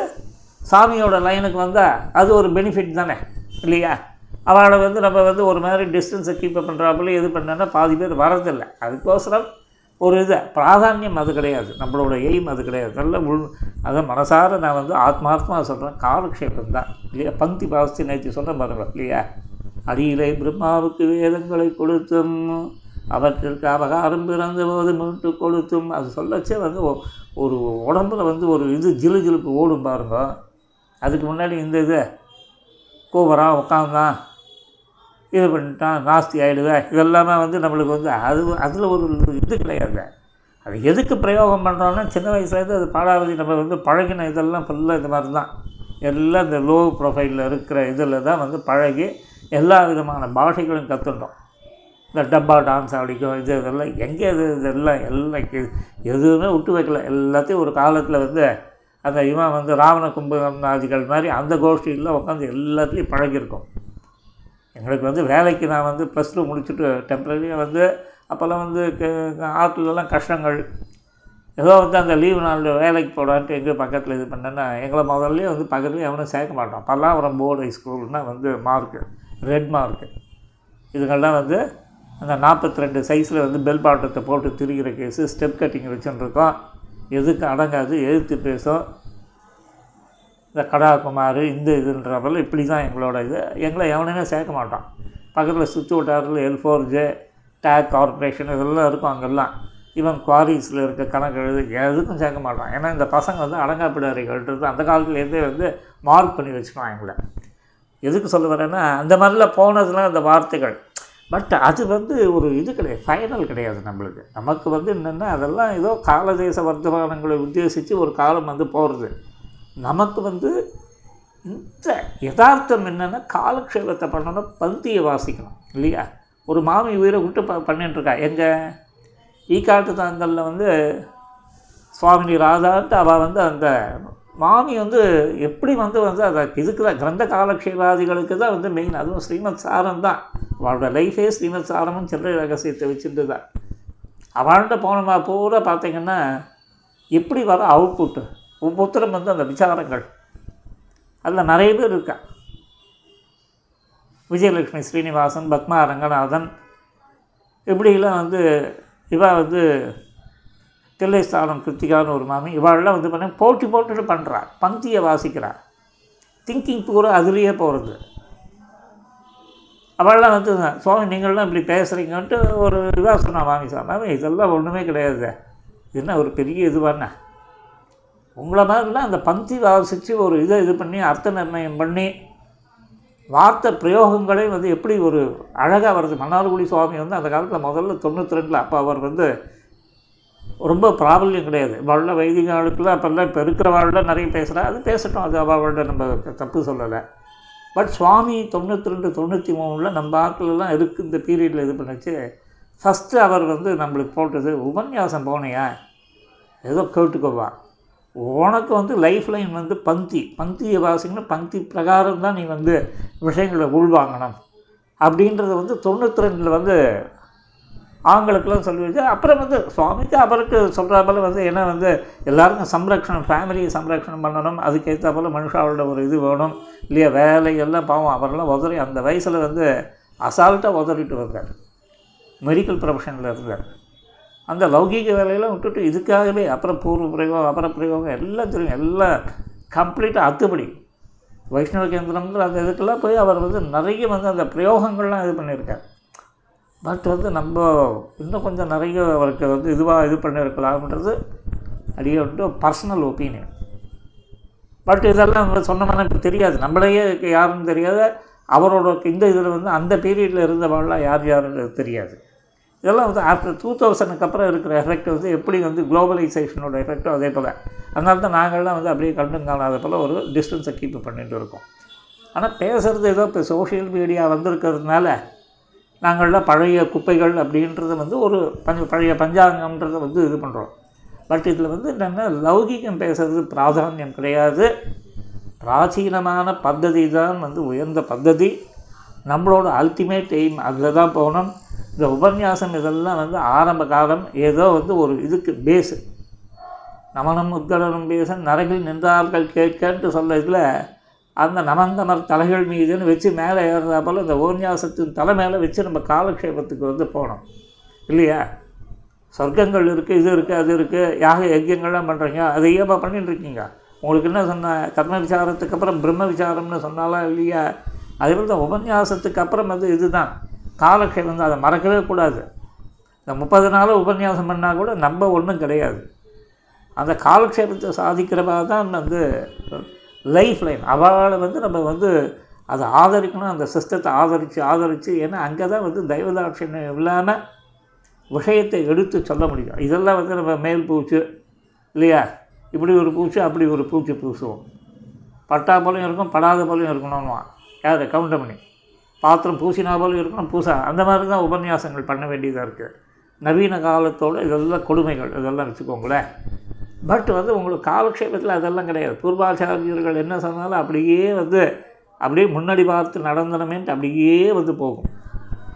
சாமியோட 0.61 1.16
லைனுக்கு 1.26 1.59
வந்தால் 1.64 1.99
அது 2.12 2.30
ஒரு 2.34 2.49
பெனிஃபிட் 2.49 2.93
தானே 2.93 3.16
இல்லையா? 3.62 3.93
அவளை 4.45 4.78
வந்து 4.78 5.01
நம்ம 5.01 5.22
வந்து 5.22 5.43
ஒரு 5.45 5.61
மாதிரி 5.61 5.84
டிஸ்டன்ஸை 5.95 6.34
கீப்பப் 6.41 6.68
பண்ணுறாப்புல 6.68 7.12
எது 7.12 7.28
பண்ணோன்னா 7.28 7.66
பாதி 7.70 7.95
பேர் 7.97 8.14
வரதில்லை 8.22 8.66
அதுக்கோசரம் 8.80 9.47
ஒரு 10.01 10.16
இது 10.22 10.37
பிராதானியம் 10.57 11.20
அது 11.20 11.30
கிடையாது 11.32 11.70
நம்மளோட 11.80 12.14
எய்ம் 12.30 12.51
அது 12.53 12.62
கிடையாது. 12.64 12.93
நல்ல 12.95 13.20
உள் 13.20 13.45
அதை 13.82 14.01
மனசார 14.03 14.59
நான் 14.59 14.78
வந்து 14.80 14.95
ஆத்மார்த்தமாக 15.07 15.62
சொல்கிறேன் 15.70 15.97
காலக்ஷேபம் 16.05 16.74
தான் 16.78 16.89
இல்லையா? 17.12 17.32
பங்கி 17.39 17.66
பாவஸ்தி 17.66 18.05
நேற்று 18.05 18.37
சொன்ன 18.39 18.53
பாருங்கள் 18.53 18.91
இல்லையா? 18.95 19.20
அடியிலே 19.84 20.28
பிரம்மாவுக்கு 20.32 21.05
வேதங்களை 21.12 21.68
கொடுத்தும் 21.74 22.37
அவற்றிற்கு 23.09 23.68
அபகாரம் 23.68 24.24
பிறந்த 24.24 24.64
போது 24.64 24.92
மீட்டு 24.92 25.36
கொடுத்தும். 25.36 25.90
அது 25.90 26.12
சொல்லச்சே 26.16 26.59
வந்து 26.59 26.82
ஒ- 26.82 27.02
ஒரு 27.34 27.57
உடம்புல 27.88 28.24
வந்து 28.24 28.48
ஒரு 28.48 28.74
இது 28.74 28.90
ஜிலு 28.90 29.18
ஜிலுப்பு 29.20 29.44
ஓடும் 29.44 29.82
பாருங்க. 29.82 30.36
அதுக்கு 31.00 31.34
முன்னாடி 31.34 31.50
இந்த 31.50 31.80
இது 31.80 32.11
கூவரான் 33.12 33.59
உட்காந்தான் 33.61 34.16
இது 35.30 35.46
பண்ணிட்டான் 35.46 36.02
நாஸ்தி 36.02 36.40
ஆகிடுதா 36.40 36.74
இதெல்லாமே 36.90 37.38
வந்து 37.38 37.59
நம்மளுக்கு 37.59 37.86
வந்து 37.86 38.11
அது 38.11 38.59
அதில் 38.59 38.82
ஒரு 38.82 39.20
இது 39.42 39.59
கிடையாது. 39.59 40.02
அது 40.62 40.82
எதுக்கு 40.82 41.18
பிரயோகம் 41.18 41.66
பண்ணுறோன்னா 41.66 42.07
சின்ன 42.07 42.30
வயசுலேருந்து 42.30 42.76
அது 42.76 42.90
பாடாவதி 42.92 43.34
நம்ம 43.34 43.54
வந்து 43.54 43.76
பழகின 43.76 44.28
இதெல்லாம் 44.28 44.64
ஃபுல்லாக 44.64 44.98
இது 44.98 45.09
மாதிரி 45.09 45.32
தான் 45.32 45.50
எல்லாம் 46.00 46.44
இந்த 46.44 46.59
லோ 46.59 46.96
ப்ரொஃபைலில் 47.00 47.46
இருக்கிற 47.46 47.88
இதில் 47.88 48.22
தான் 48.22 48.38
வந்து 48.38 48.61
பழகி 48.61 49.07
எல்லா 49.48 49.84
விதமான 49.84 50.26
பாஷைகளும் 50.26 50.86
கற்றுட்டோம் 50.86 51.34
இந்த 52.16 52.22
டப்பா 52.32 52.54
டான்ஸ் 52.66 52.92
ஆடிக்கும் 52.98 53.40
இது 53.40 53.52
இதெல்லாம் 53.60 53.90
எங்கே 54.04 54.28
இது 54.34 54.44
இதெல்லாம் 54.58 55.00
எல்லாம் 55.08 55.42
எதுவுமே 56.12 56.48
விட்டு 56.54 56.70
வைக்கல. 56.76 57.00
எல்லாத்தையும் 57.10 57.60
ஒரு 57.64 57.72
காலத்தில் 57.78 58.22
வந்து 58.22 58.44
அந்த 59.04 59.18
இவன் 59.30 59.52
வந்து 59.56 59.72
ராவண 59.80 60.06
கும்பகர்ணாதிகள் 60.14 61.04
மாதிரி 61.12 61.28
அந்த 61.40 61.54
கோஷ்டியில் 61.64 62.16
உட்காந்து 62.18 62.48
எல்லாத்துலேயும் 62.54 63.12
பழகியிருக்கோம். 63.12 63.66
எங்களுக்கு 64.76 65.08
வந்து 65.10 65.22
வேலைக்கு 65.32 65.66
நான் 65.74 65.88
வந்து 65.90 66.04
ப்ளஸ் 66.14 66.34
டூ 66.36 66.46
முடிச்சுட்டு 66.50 66.88
டெம்பரரியாக 67.12 67.62
வந்து 67.64 67.84
அப்போல்லாம் 68.32 68.64
வந்து 68.64 68.82
ஆற்றுலலாம் 69.60 70.12
கஷ்டங்கள். 70.16 70.58
ஏதோ 71.58 71.72
வந்து 71.84 71.96
அந்த 72.02 72.14
லீவு 72.24 72.40
நாளில் 72.48 72.80
வேலைக்கு 72.82 73.12
போடான்ட்டு 73.20 73.58
எங்கே 73.60 73.74
பக்கத்தில் 73.84 74.18
இது 74.18 74.26
பண்ணேன்னா 74.34 74.66
எங்களை 74.84 75.04
முதல்லையும் 75.14 75.52
வந்து 75.54 75.72
பக்கத்துலேயே 75.72 76.08
எவனும் 76.10 76.34
சேர்க்க 76.36 76.60
மாட்டோம் 76.60 76.86
பல்லாவரம் 76.90 77.40
போர்டு 77.42 77.74
ஸ்கூல்னால் 77.78 78.30
வந்து 78.32 78.50
மார்க்கு 78.68 79.00
ரெட் 79.50 79.70
மார்க்கு 79.76 80.08
இதுங்கள்லாம் 80.94 81.38
வந்து 81.40 81.58
அந்த 82.20 82.34
நாற்பத்தி 82.44 82.82
ரெண்டு 82.84 83.00
சைஸில் 83.08 83.42
வந்து 83.44 83.58
பெல் 83.66 83.82
பாட்டத்தை 83.86 84.22
போட்டு 84.28 84.48
திரிகிற 84.58 84.90
கேஸு 85.00 85.22
ஸ்டெப் 85.32 85.58
கட்டிங் 85.62 85.90
வச்சுருக்கோம். 85.92 86.54
எதுக்கு 87.18 87.44
அடங்காது 87.46 87.94
எதிர்த்து 88.08 88.36
பேசும். 88.46 88.84
இந்த 90.50 90.62
கடாகுமார் 90.72 91.40
இந்த 91.54 91.70
இதுன்றப்பெல்லாம் 91.80 92.44
இப்படி 92.44 92.64
தான் 92.66 92.84
எங்களோட 92.88 93.16
இது. 93.26 93.40
எங்களை 93.66 93.86
எவனையுமே 93.96 94.22
சேர்க்க 94.32 94.58
மாட்டான் 94.58 94.84
பக்கத்தில் 95.34 95.72
சுற்று 95.74 95.94
வட்டாரத்தில் 95.96 96.44
எல் 96.48 96.60
ஃபோர் 96.62 96.86
ஜே 96.94 97.04
டேக் 97.64 97.90
கார்பரேஷன் 97.94 98.52
இதெல்லாம் 98.54 98.88
இருக்கும் 98.90 99.12
அங்கெல்லாம். 99.12 99.52
ஈவன் 100.00 100.18
குவாரிஸில் 100.26 100.80
இருக்க 100.84 101.04
கணக்கு 101.12 101.38
எழுது 101.42 101.60
எதுக்கும் 101.82 102.20
சேர்க்க 102.22 102.40
மாட்டான் 102.46 102.72
ஏன்னா 102.76 102.88
இந்த 102.96 103.06
பசங்க 103.16 103.38
வந்து 103.44 103.58
அடங்காப்பிடாரிகள்ன்றது 103.64 104.66
அந்த 104.72 104.82
காலத்துலேருந்தே 104.90 105.42
வந்து 105.48 105.66
மார்க் 106.08 106.36
பண்ணி 106.36 106.52
வச்சுக்கலாம் 106.56 106.92
எங்களை. 106.94 107.14
எதுக்கு 108.02 108.28
சொல்ல 108.34 108.48
வரேன்னா 108.54 108.82
அந்த 109.02 109.14
மாதிரிலாம் 109.16 109.56
போனதுலாம் 109.60 110.10
அந்த 110.10 110.20
வார்த்தைகள் 110.30 110.76
பட் 111.30 111.54
அது 111.68 111.82
வந்து 111.86 112.14
ஒரு 112.34 112.48
இது 112.56 112.70
கிடையாது 112.74 113.02
ஃபைனல் 113.06 113.48
கிடையாது 113.50 113.78
நம்மளுக்கு. 113.86 114.22
நமக்கு 114.34 114.70
வந்து 114.70 114.90
என்னென்னா 114.94 115.28
அதெல்லாம் 115.36 115.72
ஏதோ 115.80 115.92
காலதேச 116.10 116.62
வர்த்தமானங்களை 116.68 117.36
உத்தேசித்து 117.46 117.94
ஒரு 118.02 118.12
காலம் 118.20 118.50
வந்து 118.52 118.66
போகிறது 118.66 119.08
நமக்கு 119.86 120.20
வந்து 120.20 120.50
இந்த 121.44 121.88
யதார்த்தம் 122.20 122.86
என்னென்னா 122.90 123.20
காலக்ஷேபத்தை 123.34 124.06
பண்ணணும் 124.14 124.52
பந்தியை 124.60 125.02
வாசிக்கணும் 125.08 125.58
இல்லையா? 125.74 126.04
ஒரு 126.48 126.60
மாமி 126.62 126.96
உயிரை 126.96 127.18
விட்டு 127.22 127.42
ப 127.44 127.54
பண்ணிட்டுருக்கா. 127.68 128.14
எங்கள் 128.26 128.72
ஈக்காட்டு 129.48 129.92
தாங்கலில் 129.94 130.48
வந்து 130.50 130.68
சுவாமினி 131.94 132.36
ராதான்ட்டு 132.36 132.96
அவள் 133.02 133.24
வந்து 133.24 133.40
அந்த 133.40 133.66
மாமி 134.41 134.72
வந்து 134.82 135.01
எப்படி 135.49 135.72
வந்து 135.82 135.99
வந்து 136.07 136.22
அதை 136.28 136.41
இதுக்கு 136.62 136.82
தான் 136.87 136.99
கிரந்த 137.03 137.24
காலக்ஷேபாதிகளுக்கு 137.34 138.34
தான் 138.43 138.55
வந்து 138.55 138.68
மெயின் 138.78 138.99
அதுவும் 139.01 139.24
ஸ்ரீமத் 139.26 139.62
சாரம் 139.64 140.03
தான். 140.07 140.20
அவளோட 140.59 140.89
லைஃபே 140.97 141.26
ஸ்ரீமத் 141.37 141.70
சாரமும் 141.70 142.11
சில்லறை 142.12 142.34
ரகசியத்தை 142.43 142.87
வச்சுட்டு 142.91 143.24
தான் 143.32 143.45
அவள்கிட்ட 144.41 144.76
போனமா 144.87 145.14
பூரா 145.28 145.61
பார்த்தீங்கன்னா 145.68 146.18
எப்படி 147.11 147.43
வர 147.51 147.64
அவுட்புட்டு 147.74 148.22
ஒவ்வொருத்தரும் 148.66 149.16
வந்து 149.16 149.32
அந்த 149.34 149.45
விசாரங்கள். 149.53 150.05
அதில் 151.24 151.51
நிறைய 151.53 151.70
பேர் 151.78 151.95
இருக்கா. 151.95 152.16
விஜயலட்சுமி 154.30 154.82
ஸ்ரீனிவாசன் 154.89 155.53
பத்மா 155.53 155.78
ரங்கநாதன் 155.91 156.47
இப்படிலாம் 157.66 158.20
வந்து 158.22 158.41
இவா 159.14 159.28
வந்து 159.41 159.62
தில்லைஸ்தானம் 161.01 161.62
கிருத்திகான்னு 161.64 162.14
ஒரு 162.14 162.24
மாமி 162.24 162.59
இவாளெல்லாம் 162.59 162.97
வந்து 162.99 163.11
பண்ண 163.11 163.28
போட்டி 163.28 163.66
போட்டுட்டு 163.66 164.05
பண்ணுறா 164.12 164.40
பங்கியை 164.61 165.01
வாசிக்கிறா 165.07 165.51
திங்கிங் 166.49 166.84
பூரா 166.84 167.11
அதுலேயே 167.18 167.57
போகிறது 167.57 167.94
அவள்லாம் 169.99 170.34
வந்து 170.36 170.53
சுவாமி 170.82 171.05
நீங்கள்லாம் 171.12 171.47
இப்படி 171.49 171.62
பேசுகிறீங்கன்ட்டு 171.72 172.38
ஒரு 172.57 172.78
இதாக 172.97 173.16
சொன்னா 173.16 173.42
மாமி 173.42 173.68
சார் 173.68 173.84
மாமி 173.84 174.09
இதெல்லாம் 174.12 174.53
ஒன்றுமே 174.53 174.84
கிடையாது 174.84 175.28
என்ன 175.92 176.16
ஒரு 176.18 176.30
பெரிய 176.30 176.68
இதுவான? 176.68 177.05
உங்களை 178.36 178.64
மாதிரிலாம் 178.64 179.07
அந்த 179.09 179.18
பந்தி 179.20 179.59
வாசித்து 179.59 180.18
ஒரு 180.18 180.42
இதை 180.42 180.62
இது 180.62 180.74
பண்ணி 180.74 180.99
அர்த்த 181.01 181.30
நிர்ணயம் 181.30 181.76
பண்ணி 181.76 182.07
வார்த்தை 183.30 183.72
பிரயோகங்களே 183.72 184.49
வந்து 184.49 184.68
எப்படி 184.68 184.99
ஒரு 184.99 185.20
அழகாக 185.53 186.01
வருது. 186.01 186.16
மன்னார்குடி 186.16 186.64
சுவாமி 186.64 186.99
வந்து 186.99 187.14
அந்த 187.14 187.28
காலத்தில் 187.28 187.64
முதல்ல 187.64 187.97
தொண்ணூற்றி 187.99 188.36
ரெண்டில் 188.38 188.62
அப்போ 188.62 188.78
அவர் 188.78 188.99
வந்து 188.99 189.26
ரொம்ப 190.61 190.90
ப்ராபல்யம் 191.00 191.46
கிடையாது. 191.48 191.74
வாழ 191.88 192.12
வைதிக 192.20 192.50
ஆளுக்கெல்லாம் 192.59 192.96
அப்போல்லாம் 192.96 193.26
இப்போ 193.28 193.40
இருக்கிற 193.40 193.70
வாழ்ல 193.76 194.02
நிறைய 194.11 194.26
பேசுகிறா 194.36 194.62
அது 194.70 194.78
பேசட்டும். 194.90 195.24
அது 195.26 195.36
அவளோட 195.42 195.84
நம்ம 195.90 196.04
தப்பு 196.42 196.61
சொல்லலை. 196.68 197.00
பட் 197.74 197.90
சுவாமி 197.96 198.36
தொண்ணூற்றி 198.54 198.92
ரெண்டு 198.92 199.09
தொண்ணூற்றி 199.18 199.52
மூணில் 199.59 199.96
நம்ம 199.98 200.12
ஆட்களெல்லாம் 200.24 200.72
இருக்குது 200.76 201.07
இந்த 201.09 201.18
பீரியடில் 201.26 201.64
இது 201.66 201.74
பண்ணிச்சு. 201.80 202.14
ஃபஸ்ட்டு 202.82 203.20
அவர் 203.26 203.44
வந்து 203.52 203.70
நம்மளுக்கு 203.82 204.12
போட்டது 204.14 204.50
உபன்யாசம் 204.68 205.28
போனையா? 205.28 205.66
ஏதோ 206.64 206.82
கேட்டுக்கோவா. 206.96 207.48
உனக்கு 208.44 208.72
வந்து 208.74 208.94
லைஃப் 209.04 209.28
லைன் 209.34 209.52
வந்து 209.52 209.76
பங்கி 209.76 210.34
பங்கியை 210.38 210.78
வாசிங்கன்னா 210.86 211.26
பங்கி 211.32 211.59
பிரகாரம் 211.72 212.20
தான் 212.20 212.34
நீ 212.34 212.44
வந்து 212.44 212.74
விஷயங்களை 213.20 213.66
உள்வாங்கணும். 213.78 214.36
அப்படின்றத 215.00 215.52
வந்து 215.61 215.74
தொண்ணூற்றி 215.86 216.24
ரெண்டில் 216.24 216.54
வந்து 216.57 216.76
ஆண்களுக்கெல்லாம் 218.12 218.66
சொல்லி 218.66 218.82
வச்சு 218.84 219.02
அப்புறம் 219.12 219.38
வந்து 219.42 219.59
சுவாமிக்கு 219.76 220.16
அவருக்கு 220.24 220.59
சொல்கிறா 220.78 220.98
போல் 221.07 221.24
வந்து 221.26 221.40
ஏன்னா 221.50 221.62
வந்து 221.70 221.90
எல்லாருக்கும் 222.30 222.70
சம்ரக்ஷணம் 222.74 223.26
ஃபேமிலியை 223.28 223.70
சம்ரக்ஷணம் 223.76 224.24
பண்ணணும் 224.26 224.61
அதுக்கேற்ற 224.66 225.12
போல் 225.16 225.34
மனுஷாவோட 225.36 225.84
ஒரு 225.92 226.00
இது 226.09 226.18
வேணும் 226.26 226.54
இல்லையா? 226.88 227.09
வேலையெல்லாம் 227.18 227.88
பாவம் 227.90 228.14
அவரெல்லாம் 228.16 228.52
உதறி 228.57 228.76
அந்த 228.84 229.00
வயசில் 229.09 229.44
வந்து 229.46 229.64
அசால்ட்டாக 230.20 230.80
உதறிட்டு 230.82 231.16
வந்தார் 231.22 231.50
மெடிக்கல் 232.42 232.80
ப்ரொஃபஷனில் 232.84 233.30
இருந்தார். 233.32 233.64
அந்த 234.48 234.64
லௌகீக 234.74 235.11
வேலையெல்லாம் 235.18 235.52
விட்டுட்டு 235.54 235.80
இதுக்காகவே 235.90 236.44
அப்புறம் 236.54 236.80
பூர்வ 236.84 237.07
பிரயோகம் 237.14 237.50
அப்புறம் 237.50 237.76
பிரயோகம் 237.78 238.14
எல்லாம் 238.18 238.52
தெரியும். 238.54 238.76
எல்லாம் 238.78 239.16
கம்ப்ளீட்டாக 239.76 240.28
அத்துப்படி. 240.28 240.66
வைஷ்ணவ 241.54 241.84
கேந்திரம்ன்ற 241.90 242.40
அந்த 242.48 242.61
இதுக்கெல்லாம் 242.64 243.02
போய் 243.02 243.22
அவர் 243.24 243.44
வந்து 243.44 243.61
நிறைய 243.74 244.07
வந்து 244.14 244.28
அந்த 244.34 244.44
பிரயோகங்கள்லாம் 244.54 245.24
இது 245.26 245.34
பண்ணியிருக்கார். 245.40 245.82
பட் 246.82 247.06
வந்து 247.12 247.28
நம்ம 247.30 247.56
இன்னும் 248.22 248.44
கொஞ்சம் 248.46 248.72
நிறைய 248.74 249.04
அவருக்கு 249.16 249.46
வந்து 249.54 249.68
இதுவாக 249.76 250.06
இது 250.08 250.16
பண்ணியிருக்கலாம்ன்றது 250.24 251.12
அடியே 251.98 252.24
பர்சனல் 252.64 253.04
ஒப்பீனியன் 253.10 253.50
பட் 254.86 255.04
இதெல்லாம் 255.10 255.44
நம்ம 255.44 255.62
சொன்னோம்னா 255.68 256.04
இப்போ 256.06 256.20
தெரியாது. 256.28 256.56
நம்மளையே 256.64 257.04
யாருன்னு 257.36 257.70
தெரியாது 257.72 258.04
அவரோட 258.56 258.90
இந்த 259.12 259.24
இதில் 259.32 259.54
வந்து 259.54 259.70
அந்த 259.78 259.94
பீரியடில் 260.04 260.44
இருந்தவாள்லாம் 260.46 261.02
யார் 261.06 261.24
யாருன்னு 261.30 261.64
தெரியாது. 261.80 262.14
இதெல்லாம் 262.82 263.08
வந்து 263.10 263.22
ஆஃப்டர் 263.30 263.56
டூ 263.62 263.70
தௌசண்ட்க்கு 263.80 264.26
அப்புறம் 264.26 264.48
இருக்கிற 264.50 264.72
எஃபெக்ட் 264.82 265.08
வந்து 265.14 265.28
எப்படி 265.36 265.58
வந்து 265.68 265.82
குளோபலைசேஷனோட 265.90 266.74
எஃபெக்டும் 266.82 267.16
அதே 267.16 267.30
போல். 267.36 267.50
அதனால 267.94 268.20
தான் 268.24 268.36
நாங்கள்லாம் 268.38 268.76
வந்து 268.78 268.92
அப்படியே 268.92 269.14
கண்டும் 269.20 269.48
காணாத 269.48 269.78
போல் 269.84 270.02
ஒரு 270.04 270.16
டிஸ்டன்ஸை 270.36 270.74
கீப் 270.80 270.98
பண்ணிட்டு 271.06 271.34
இருக்கோம். 271.40 271.64
ஆனால் 272.34 272.54
பேசுகிறது 272.60 273.08
ஏதோ 273.14 273.24
இப்போ 273.30 273.42
சோஷியல் 273.52 273.90
மீடியா 273.96 274.24
வந்திருக்கிறதுனால 274.34 275.16
நாங்கள்லாம் 276.03 276.49
பழைய 276.51 276.80
குப்பைகள் 276.94 277.34
அப்படின்றத 277.42 277.97
வந்து 278.03 278.16
ஒரு 278.26 278.38
பஞ்ச 278.66 278.82
பழைய 278.92 279.12
பஞ்சாங்கம்ன்றதை 279.22 279.99
வந்து 280.07 280.20
இது 280.28 280.36
பண்ணுறோம் 280.44 280.72
பட் 281.30 281.47
இதில் 281.53 281.72
வந்து 281.74 281.88
என்னென்னா 281.92 282.24
லௌகிகம் 282.47 283.01
பேசுறது 283.03 283.40
பிராதானியம் 283.53 284.16
கிடையாது. 284.16 284.66
பிராச்சீனமான 285.62 286.49
பद्धதி 286.66 287.05
தான் 287.11 287.38
வந்து 287.44 287.61
உயர்ந்த 287.70 288.01
பद्धதி 288.11 288.51
நம்மளோட 289.30 289.66
அல்டிமேட் 289.80 290.34
எய்ம் 290.40 290.59
அதில் 290.66 290.97
தான் 290.99 291.14
போகணும். 291.16 291.49
இந்த 291.92 292.07
உபன்யாசம் 292.16 292.76
இதெல்லாம் 292.78 293.20
வந்து 293.22 293.38
ஆரம்ப 293.57 293.86
காலம் 293.94 294.24
ஏதோ 294.49 294.64
வந்து 294.76 294.92
ஒரு 295.03 295.14
இதுக்கு 295.26 295.53
பேஸு 295.68 295.97
நமனம் 297.16 297.53
உத்கடனும் 297.59 298.09
பேச 298.12 298.36
நரகில் 298.49 298.86
நின்றார்கள் 298.88 299.47
கேட்கன்ட்டு 299.57 300.09
சொல்ல 300.16 300.36
இதில் 300.42 300.62
அந்த 301.45 301.61
நமந்தமர் 301.70 302.28
தலைகள் 302.30 302.64
மீதுன்னு 302.72 303.09
வச்சு 303.11 303.28
மேலே 303.41 303.62
ஏறுறா 303.72 303.99
போல் 304.05 304.22
இந்த 304.22 304.34
உபன்யாசத்தின் 304.43 305.16
தலை 305.18 305.32
மேலே 305.41 305.57
வச்சு 305.64 305.87
நம்ம 305.89 306.01
காலக்ஷேபத்துக்கு 306.12 306.84
வந்து 306.91 307.07
போனோம் 307.16 307.43
இல்லையா? 308.09 308.39
சொர்க்கங்கள் 309.39 309.89
இருக்குது 309.93 310.18
இது 310.20 310.30
இருக்குது 310.37 310.59
அது 310.62 310.70
இருக்குது 310.76 311.18
யாக 311.24 311.41
யஜ்யங்கள்லாம் 311.55 312.09
பண்ணுறீங்க 312.11 312.41
அதை 312.57 312.68
ஏப்பா 312.80 312.97
பண்ணிட்டு 313.03 313.30
இருக்கீங்க? 313.32 313.62
உங்களுக்கு 314.03 314.28
என்ன 314.30 314.41
சொன்ன 314.51 314.72
கர்ம 314.97 315.18
விசாரத்துக்கு 315.24 315.76
அப்புறம் 315.76 316.01
பிரம்ம 316.05 316.26
விசாரம்னு 316.32 316.78
சொன்னாலாம் 316.87 317.26
இல்லையா? 317.30 317.62
அதே 318.22 318.34
போல் 318.37 318.53
தான் 318.53 318.64
உபன்யாசத்துக்கு 318.66 319.43
அப்புறம் 319.45 319.72
வந்து 319.74 319.89
இதுதான். 319.97 320.30
காலக்ஷேபம் 320.84 321.41
தான் 321.41 321.49
அதை 321.51 321.59
மறக்கவே 321.66 321.99
கூடாது. 322.11 322.41
இந்த 323.20 323.34
முப்பது 323.43 323.68
நாள் 323.74 324.01
உபன்யாசம் 324.03 324.51
பண்ணால் 324.51 324.80
கூட 324.80 324.91
நம்ம 325.05 325.28
ஒன்றும் 325.37 325.62
கிடையாது. 325.64 326.01
அந்த 326.97 327.12
காலக்ஷேபத்தை 327.26 327.91
சாதிக்கிறவா 328.01 328.57
தான் 328.72 328.91
வந்து 328.99 329.20
லைஃப் 330.34 330.62
லைன் 330.66 330.84
அவளை 330.92 331.38
வந்து 331.38 331.58
நம்ம 331.60 331.78
வந்து 331.90 332.10
அதை 332.68 332.86
ஆதரிக்கணும் 333.00 333.52
அந்த 333.52 333.66
சிஸ்டத்தை 333.74 334.10
ஆதரித்து 334.20 334.62
ஆதரித்து 334.62 335.12
ஏன்னா 335.24 335.38
அங்கே 335.46 335.66
தான் 335.72 335.84
வந்து 335.86 336.00
தெய்வதாட்சியம் 336.12 336.96
இல்லாமல் 337.00 337.42
விஷயத்தை 338.30 338.78
எடுத்து 338.92 339.24
சொல்ல 339.24 339.46
முடியும். 339.46 339.78
இதெல்லாம் 339.86 340.18
வந்து 340.20 340.34
நம்ம 340.34 340.56
மேல் 340.56 340.86
பூச்சு 340.86 341.18
இல்லையா? 341.94 342.22
இப்படி 342.72 342.92
ஒரு 343.02 343.12
பூச்சி 343.12 343.40
அப்படி 343.40 343.66
ஒரு 343.66 343.84
பூச்சி 343.90 344.12
பூசுவோம். 344.12 344.62
பட்டா 345.50 345.74
போலையும் 345.80 346.08
இருக்கும் 346.08 346.32
படாத 346.34 346.64
போலையும் 346.64 346.92
இருக்கணும்னுவான். 346.94 347.46
யார்? 347.84 348.02
கவுண்டமணி. 348.14 348.56
பாத்திரம் 349.22 349.60
பூசினா 349.60 349.92
போலும் 350.00 350.20
இருக்கணும் 350.22 350.50
பூசா. 350.54 350.74
அந்த 350.90 351.04
மாதிரி 351.04 351.28
தான் 351.28 351.44
உபன்யாசங்கள் 351.48 352.08
பண்ண 352.10 352.26
வேண்டியதாக 352.26 352.66
இருக்குது 352.66 352.94
நவீன 353.40 353.78
காலத்தோட 353.86 354.42
இதெல்லாம் 354.46 354.84
கொடுமைகள் 354.88 355.30
இதெல்லாம் 355.38 355.68
வச்சுக்கோங்களேன். 355.70 356.28
பட் 357.11 357.30
வந்து 357.38 357.50
உங்களுக்கு 357.59 357.88
காலக்ஷேபத்தில் 357.92 358.57
அதெல்லாம் 358.57 358.88
கிடையாது. 358.90 359.14
பூர்வாச்சாரியர்கள் 359.22 360.22
என்ன 360.22 360.34
சொன்னாலும் 360.46 360.80
அப்படியே 360.82 361.20
வந்து 361.40 361.61
அப்படியே 362.20 362.46
முன்னாடி 362.57 362.82
பார்த்து 362.90 363.26
நடந்தனமேன்ட்டு 363.28 363.94
அப்படியே 363.94 364.36
வந்து 364.59 364.72
போகும். 364.82 365.09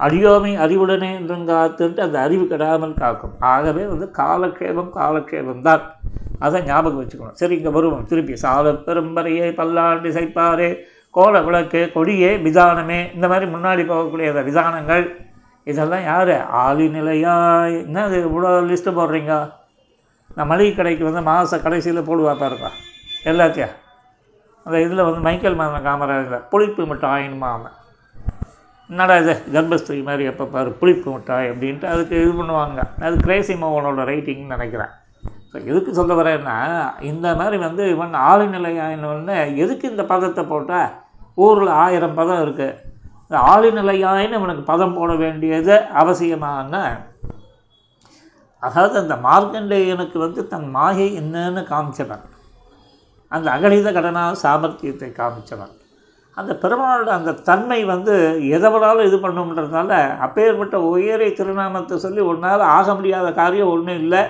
அடியோமை 0.05 0.53
அறிவுடனே 0.64 1.11
என்றுங்காத்துன்ட்டு 1.18 2.05
அந்த 2.07 2.18
அறிவு 2.26 2.45
கெடாமல் 2.53 3.01
காக்கும். 3.03 3.35
ஆகவே 3.53 3.83
வந்து 3.93 4.07
காலக்ஷேபம் 4.20 4.93
காலக்ஷேபம் 4.99 5.66
தான். 5.68 5.83
அதை 6.47 6.59
ஞாபகம் 6.68 7.01
வச்சுக்கணும். 7.01 7.39
சரி 7.41 7.55
இங்கே 7.59 7.72
வருவோம். 7.76 8.07
திருப்பி 8.11 8.37
சால 8.45 8.72
பெரும்பறையே 8.87 9.49
பல்லாண்டு 9.59 10.11
சைப்பாரே 10.16 10.70
கோல 11.16 11.35
விளக்கு 11.47 11.81
கொடியே 11.97 12.31
விதானமே 12.47 12.99
இந்த 13.16 13.26
மாதிரி 13.31 13.47
முன்னாடி 13.55 13.83
போகக்கூடிய 13.93 14.33
அந்த 14.33 14.43
விதானங்கள் 14.49 15.05
இதெல்லாம் 15.70 16.05
யார்? 16.11 16.37
ஆளிநிலையாய் 16.64 17.74
என்ன 17.87 18.05
இது 18.09 18.18
இவ்வளோ 18.28 18.51
லிஸ்ட்டு 18.68 18.99
போடுறீங்க? 18.99 19.35
நான் 20.37 20.51
மளிகை 20.53 20.72
கடைக்கு 20.74 21.05
வந்து 21.09 21.22
மாத 21.28 21.59
கடைசியில் 21.66 22.09
போடுவா 22.09 22.33
பாருப்பா. 22.43 22.70
எல்லாத்தையும் 23.31 23.74
அந்த 24.66 24.76
இதில் 24.85 25.07
வந்து 25.07 25.20
மைக்கேல் 25.26 25.61
மதன 25.61 25.83
காமராஜில் 25.87 26.45
புளிப்பு 26.53 26.83
மிட்டாயின்மா 26.91 27.51
அவன் 27.57 27.76
என்னடா 28.91 29.16
இது? 29.22 29.35
கர்ப்பஸ்திரி 29.55 29.99
மாதிரி 30.09 30.24
எப்போ 30.31 30.45
பாரு 30.55 30.70
புளிப்பு 30.81 31.09
மிட்டாய் 31.14 31.51
அப்படின்ட்டு 31.51 31.87
அதுக்கு 31.93 32.14
இது 32.22 32.33
பண்ணுவாங்க. 32.41 32.81
அது 33.07 33.16
கிரேசி 33.26 33.55
மோகனோட 33.62 34.05
ரைட்டிங்னு 34.11 34.55
நினைக்கிறேன். 34.55 34.93
ஸோ 35.51 35.57
எதுக்கு 35.70 35.93
சொல்ல 35.99 36.12
வரேன்னா 36.20 36.57
இந்த 37.11 37.26
மாதிரி 37.41 37.57
வந்து 37.66 37.83
இவன் 37.95 38.14
ஆளுநிலையாயின்னு 38.31 39.37
எதுக்கு 39.64 39.87
இந்த 39.91 40.05
பதத்தை 40.12 40.45
போட்டால் 40.53 40.91
ஊரில் 41.45 41.72
ஆயிரம் 41.85 42.18
பதம் 42.20 42.43
இருக்குது 42.45 42.76
இந்த 43.24 43.39
ஆளுநிலையாயின்னு 43.53 44.39
இவனுக்கு 44.41 44.64
பதம் 44.72 44.97
போட 44.99 45.12
வேண்டியது 45.24 45.74
அவசியமான 46.03 46.83
அதாவது 48.63 48.97
அந்த 49.03 49.15
மார்க்கண்டேயனுக்கு 49.29 50.19
வந்து 50.27 50.41
தன் 50.53 50.69
மாயை 50.77 51.09
என்னன்னு 51.21 51.63
காமிச்சவன். 51.73 52.25
அந்த 53.33 53.47
அகலித 53.57 53.89
கடனா 53.93 54.23
சாமர்த்தியத்தை 54.43 55.09
காமிச்சவன். 55.21 55.75
அந்த 56.37 56.53
பெருமாளோட 56.63 57.11
அந்த 57.19 57.33
தன்மை 57.49 57.79
வந்து 57.85 58.15
எதவனாலும் 58.57 59.09
இது 59.09 59.17
பண்ணுன்றதுனால 59.17 59.93
அப்பேற்பட்ட 60.27 60.77
உயரை 60.91 61.29
திருநாமத்தை 61.39 61.97
சொல்லி 62.05 62.23
ஒன்றால் 62.31 62.65
ஆக 62.77 62.95
முடியாத 62.95 63.29
காரியம் 63.41 63.73
ஒன்றும் 63.75 64.01
இல்லை. 64.03 64.23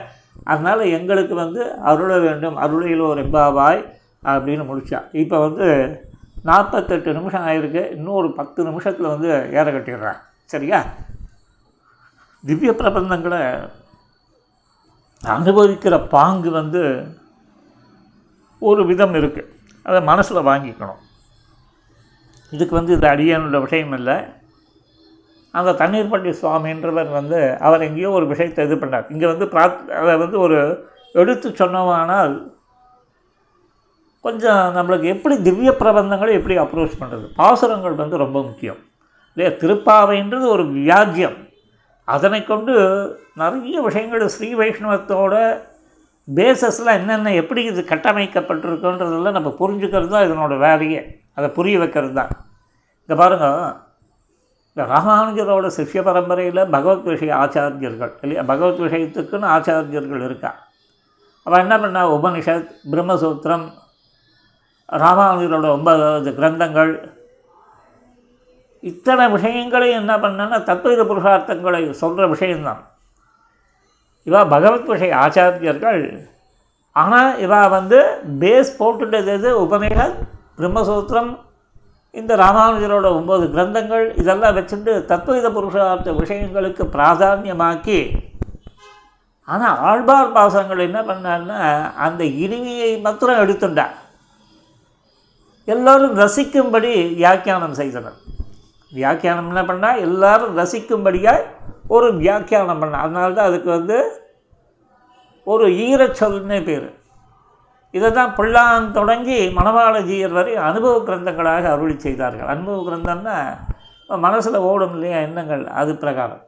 அதனால் 0.44 0.82
எங்களுக்கு 0.98 1.34
வந்து 1.34 1.62
அருள 1.90 2.12
வேண்டும். 2.26 2.56
அருளையில் 2.56 3.02
ஒரு 3.10 3.22
எம்பாவாய் 3.26 3.82
அப்படின்னு 4.30 4.64
முடித்தான் 4.70 5.08
இப்போ 5.22 5.36
வந்து 5.46 5.66
நாற்பத்தெட்டு 6.48 7.10
நிமிஷம் 7.18 7.46
ஆயிருக்கு. 7.48 7.82
இன்னும் 7.96 8.18
ஒரு 8.20 8.28
பத்து 8.38 8.60
நிமிஷத்தில் 8.68 9.12
வந்து 9.14 9.28
ஏற 9.58 9.66
கட்டிடுறேன். 9.70 10.20
சரியா? 10.52 10.78
திவ்ய 12.44 12.72
பிரபந்தங்களை 12.80 13.40
அனுபவிக்கிற 15.24 16.08
பாங்கு 16.08 16.50
வந்து 16.50 17.06
ஒரு 18.58 18.86
விதம் 18.86 19.14
இருக்குது 19.14 19.52
அதை 19.82 20.02
மனசில் 20.02 20.36
வாங்கிக்கணும். 20.36 21.00
இதுக்கு 22.50 22.74
வந்து 22.74 22.92
இது 22.92 23.08
அடியானோட 23.08 23.60
விஷயம் 23.60 23.92
இல்லை. 23.92 24.14
அந்த 25.50 25.72
தண்ணீர்பட்டி 25.72 26.34
சுவாமின்றவர் 26.42 27.12
வந்து 27.12 27.56
அவர் 27.60 27.82
எங்கேயோ 27.82 28.10
ஒரு 28.10 28.26
விஷயத்தை 28.26 28.64
இது 28.64 28.74
பண்ணார். 28.74 29.10
இங்கே 29.10 29.26
வந்து 29.26 29.48
பிரார்த் 29.48 29.90
அதை 29.90 30.16
வந்து 30.16 30.38
ஒரு 30.38 30.88
எடுத்து 31.12 31.50
சொன்னவானால் 31.50 32.52
கொஞ்சம் 34.20 34.76
நம்மளுக்கு 34.76 35.02
எப்படி 35.02 35.42
திவ்ய 35.42 35.70
பிரபந்தங்களை 35.70 36.32
எப்படி 36.32 36.58
அப்ரோச் 36.58 37.00
பண்ணுறது 37.00 37.26
பாசுரங்கள் 37.36 37.92
வந்து 37.92 38.16
ரொம்ப 38.16 38.42
முக்கியம். 38.42 38.76
இல்லையா? 39.34 39.58
திருப்பாவைன்றது 39.58 40.46
ஒரு 40.46 40.62
வியாஜ்யம் 40.62 41.49
அதனை 42.14 42.44
கொண்டு 42.44 42.74
நிறைய 43.34 43.80
விஷயங்கள் 43.86 44.32
ஸ்ரீ 44.34 44.48
வைஷ்ணவத்தோட 44.54 45.34
பேசஸில் 46.34 46.94
என்னென்ன 46.98 47.32
எப்படி 47.42 47.60
இது 47.70 47.80
கட்டமைக்கப்பட்டிருக்குன்றதெல்லாம் 47.88 49.36
நம்ம 49.38 49.50
புரிஞ்சுக்கிறது 49.60 50.08
தான் 50.08 50.26
இதனோட 50.26 50.54
வேலையே. 50.58 51.00
அதை 51.34 51.48
புரிய 51.58 51.78
வைக்கிறது 51.78 52.14
தான். 52.14 52.32
இந்த 53.06 53.14
பாருங்கள் 53.20 53.88
இந்த 54.72 54.82
ராமானுஜரோட 54.94 55.68
சிஷ்ய 55.76 56.02
பரம்பரையில் 56.02 56.70
பகவத் 56.74 57.08
விஷய 57.12 57.32
ஆச்சாரியர்கள் 57.34 58.12
இல்லையா? 58.20 58.42
பகவத் 58.42 58.80
விஷயத்துக்குன்னு 58.80 59.48
ஆச்சாரியர்கள் 59.56 60.24
இருக்கா? 60.24 60.50
அவன் 61.42 61.60
என்ன 61.60 61.74
பண்ணா? 61.80 62.02
உபனிஷத் 62.16 62.70
பிரம்மசூத்திரம் 62.92 63.66
ராமானுஜரோட 64.92 65.66
ஒன்பதாவது 65.72 66.30
கிரந்தங்கள் 66.30 66.92
இத்தனை 68.82 69.24
விஷயங்களையும் 69.36 70.00
என்ன 70.02 70.14
பண்ணேன்னா 70.16 70.58
தத்துவித 70.68 71.02
புருஷார்த்தங்களை 71.10 71.80
சொல்கிற 72.02 72.26
விஷயம்தான். 72.34 72.80
இவா 74.28 74.40
பகவத் 74.54 74.90
விஷய 74.92 75.12
ஆச்சாரியர்கள். 75.24 76.02
ஆனால் 76.96 77.30
இவா 77.44 77.60
வந்து 77.76 77.98
பேஸ் 78.42 78.70
போட்டுட்டது 78.78 79.30
எது? 79.36 79.50
உபநேகம் 79.66 80.14
பிரம்மசூத்திரம் 80.58 81.30
இந்த 82.20 82.32
ராமானுஜரோட 82.36 83.06
ஒம்பது 83.18 83.44
கிரந்தங்கள் 83.54 84.06
இதெல்லாம் 84.20 84.56
வச்சுட்டு 84.56 84.92
தத்துவித 85.10 85.48
புருஷார்த்த 85.56 86.14
விஷயங்களுக்கு 86.20 86.84
பிராதானியமாக்கி 86.96 87.98
ஆனால் 89.44 89.78
ஆழ்வார் 89.90 90.34
பாசங்கள் 90.34 90.86
என்ன 90.86 90.98
பண்ணார்னா 91.02 91.60
அந்த 92.06 92.22
இனிமையை 92.44 92.90
மாத்திரம் 93.04 93.40
எடுத்துட்டார். 93.42 93.94
எல்லோரும் 95.64 96.18
ரசிக்கும்படி 96.18 96.92
வியாக்கியானம் 97.14 97.78
செய்தனர். 97.80 98.18
வியாக்கியானம் 98.92 99.48
என்ன 99.48 99.62
பண்ணால் 99.62 100.00
எல்லாரும் 100.00 100.56
ரசிக்கும்படியாக 100.56 101.46
ஒரு 101.86 102.16
வியாக்கியானம் 102.16 102.78
பண்ண. 102.78 102.98
அதனால 102.98 103.32
தான் 103.32 103.48
அதுக்கு 103.48 103.70
வந்து 103.70 103.98
ஒரு 105.44 105.66
ஈரச்சொல்னே 105.66 106.64
பேர். 106.64 106.88
இதை 107.90 108.12
தான் 108.12 108.34
பிள்ளான் 108.36 108.90
தொடங்கி 108.90 109.48
மணவாளஜீயர் 109.48 110.32
வரை 110.32 110.54
அனுபவ 110.56 110.98
கிரந்தங்களாக 110.98 111.64
அருளி 111.74 111.98
செய்தார்கள். 111.98 112.46
அனுபவ 112.46 112.76
கிரந்தம்னா 112.88 113.36
மனசில் 114.08 114.64
ஓடும் 114.68 114.94
இல்லையா 114.94 115.18
எண்ணங்கள்? 115.18 115.66
அது 115.66 115.96
பிரகாரம். 115.96 116.42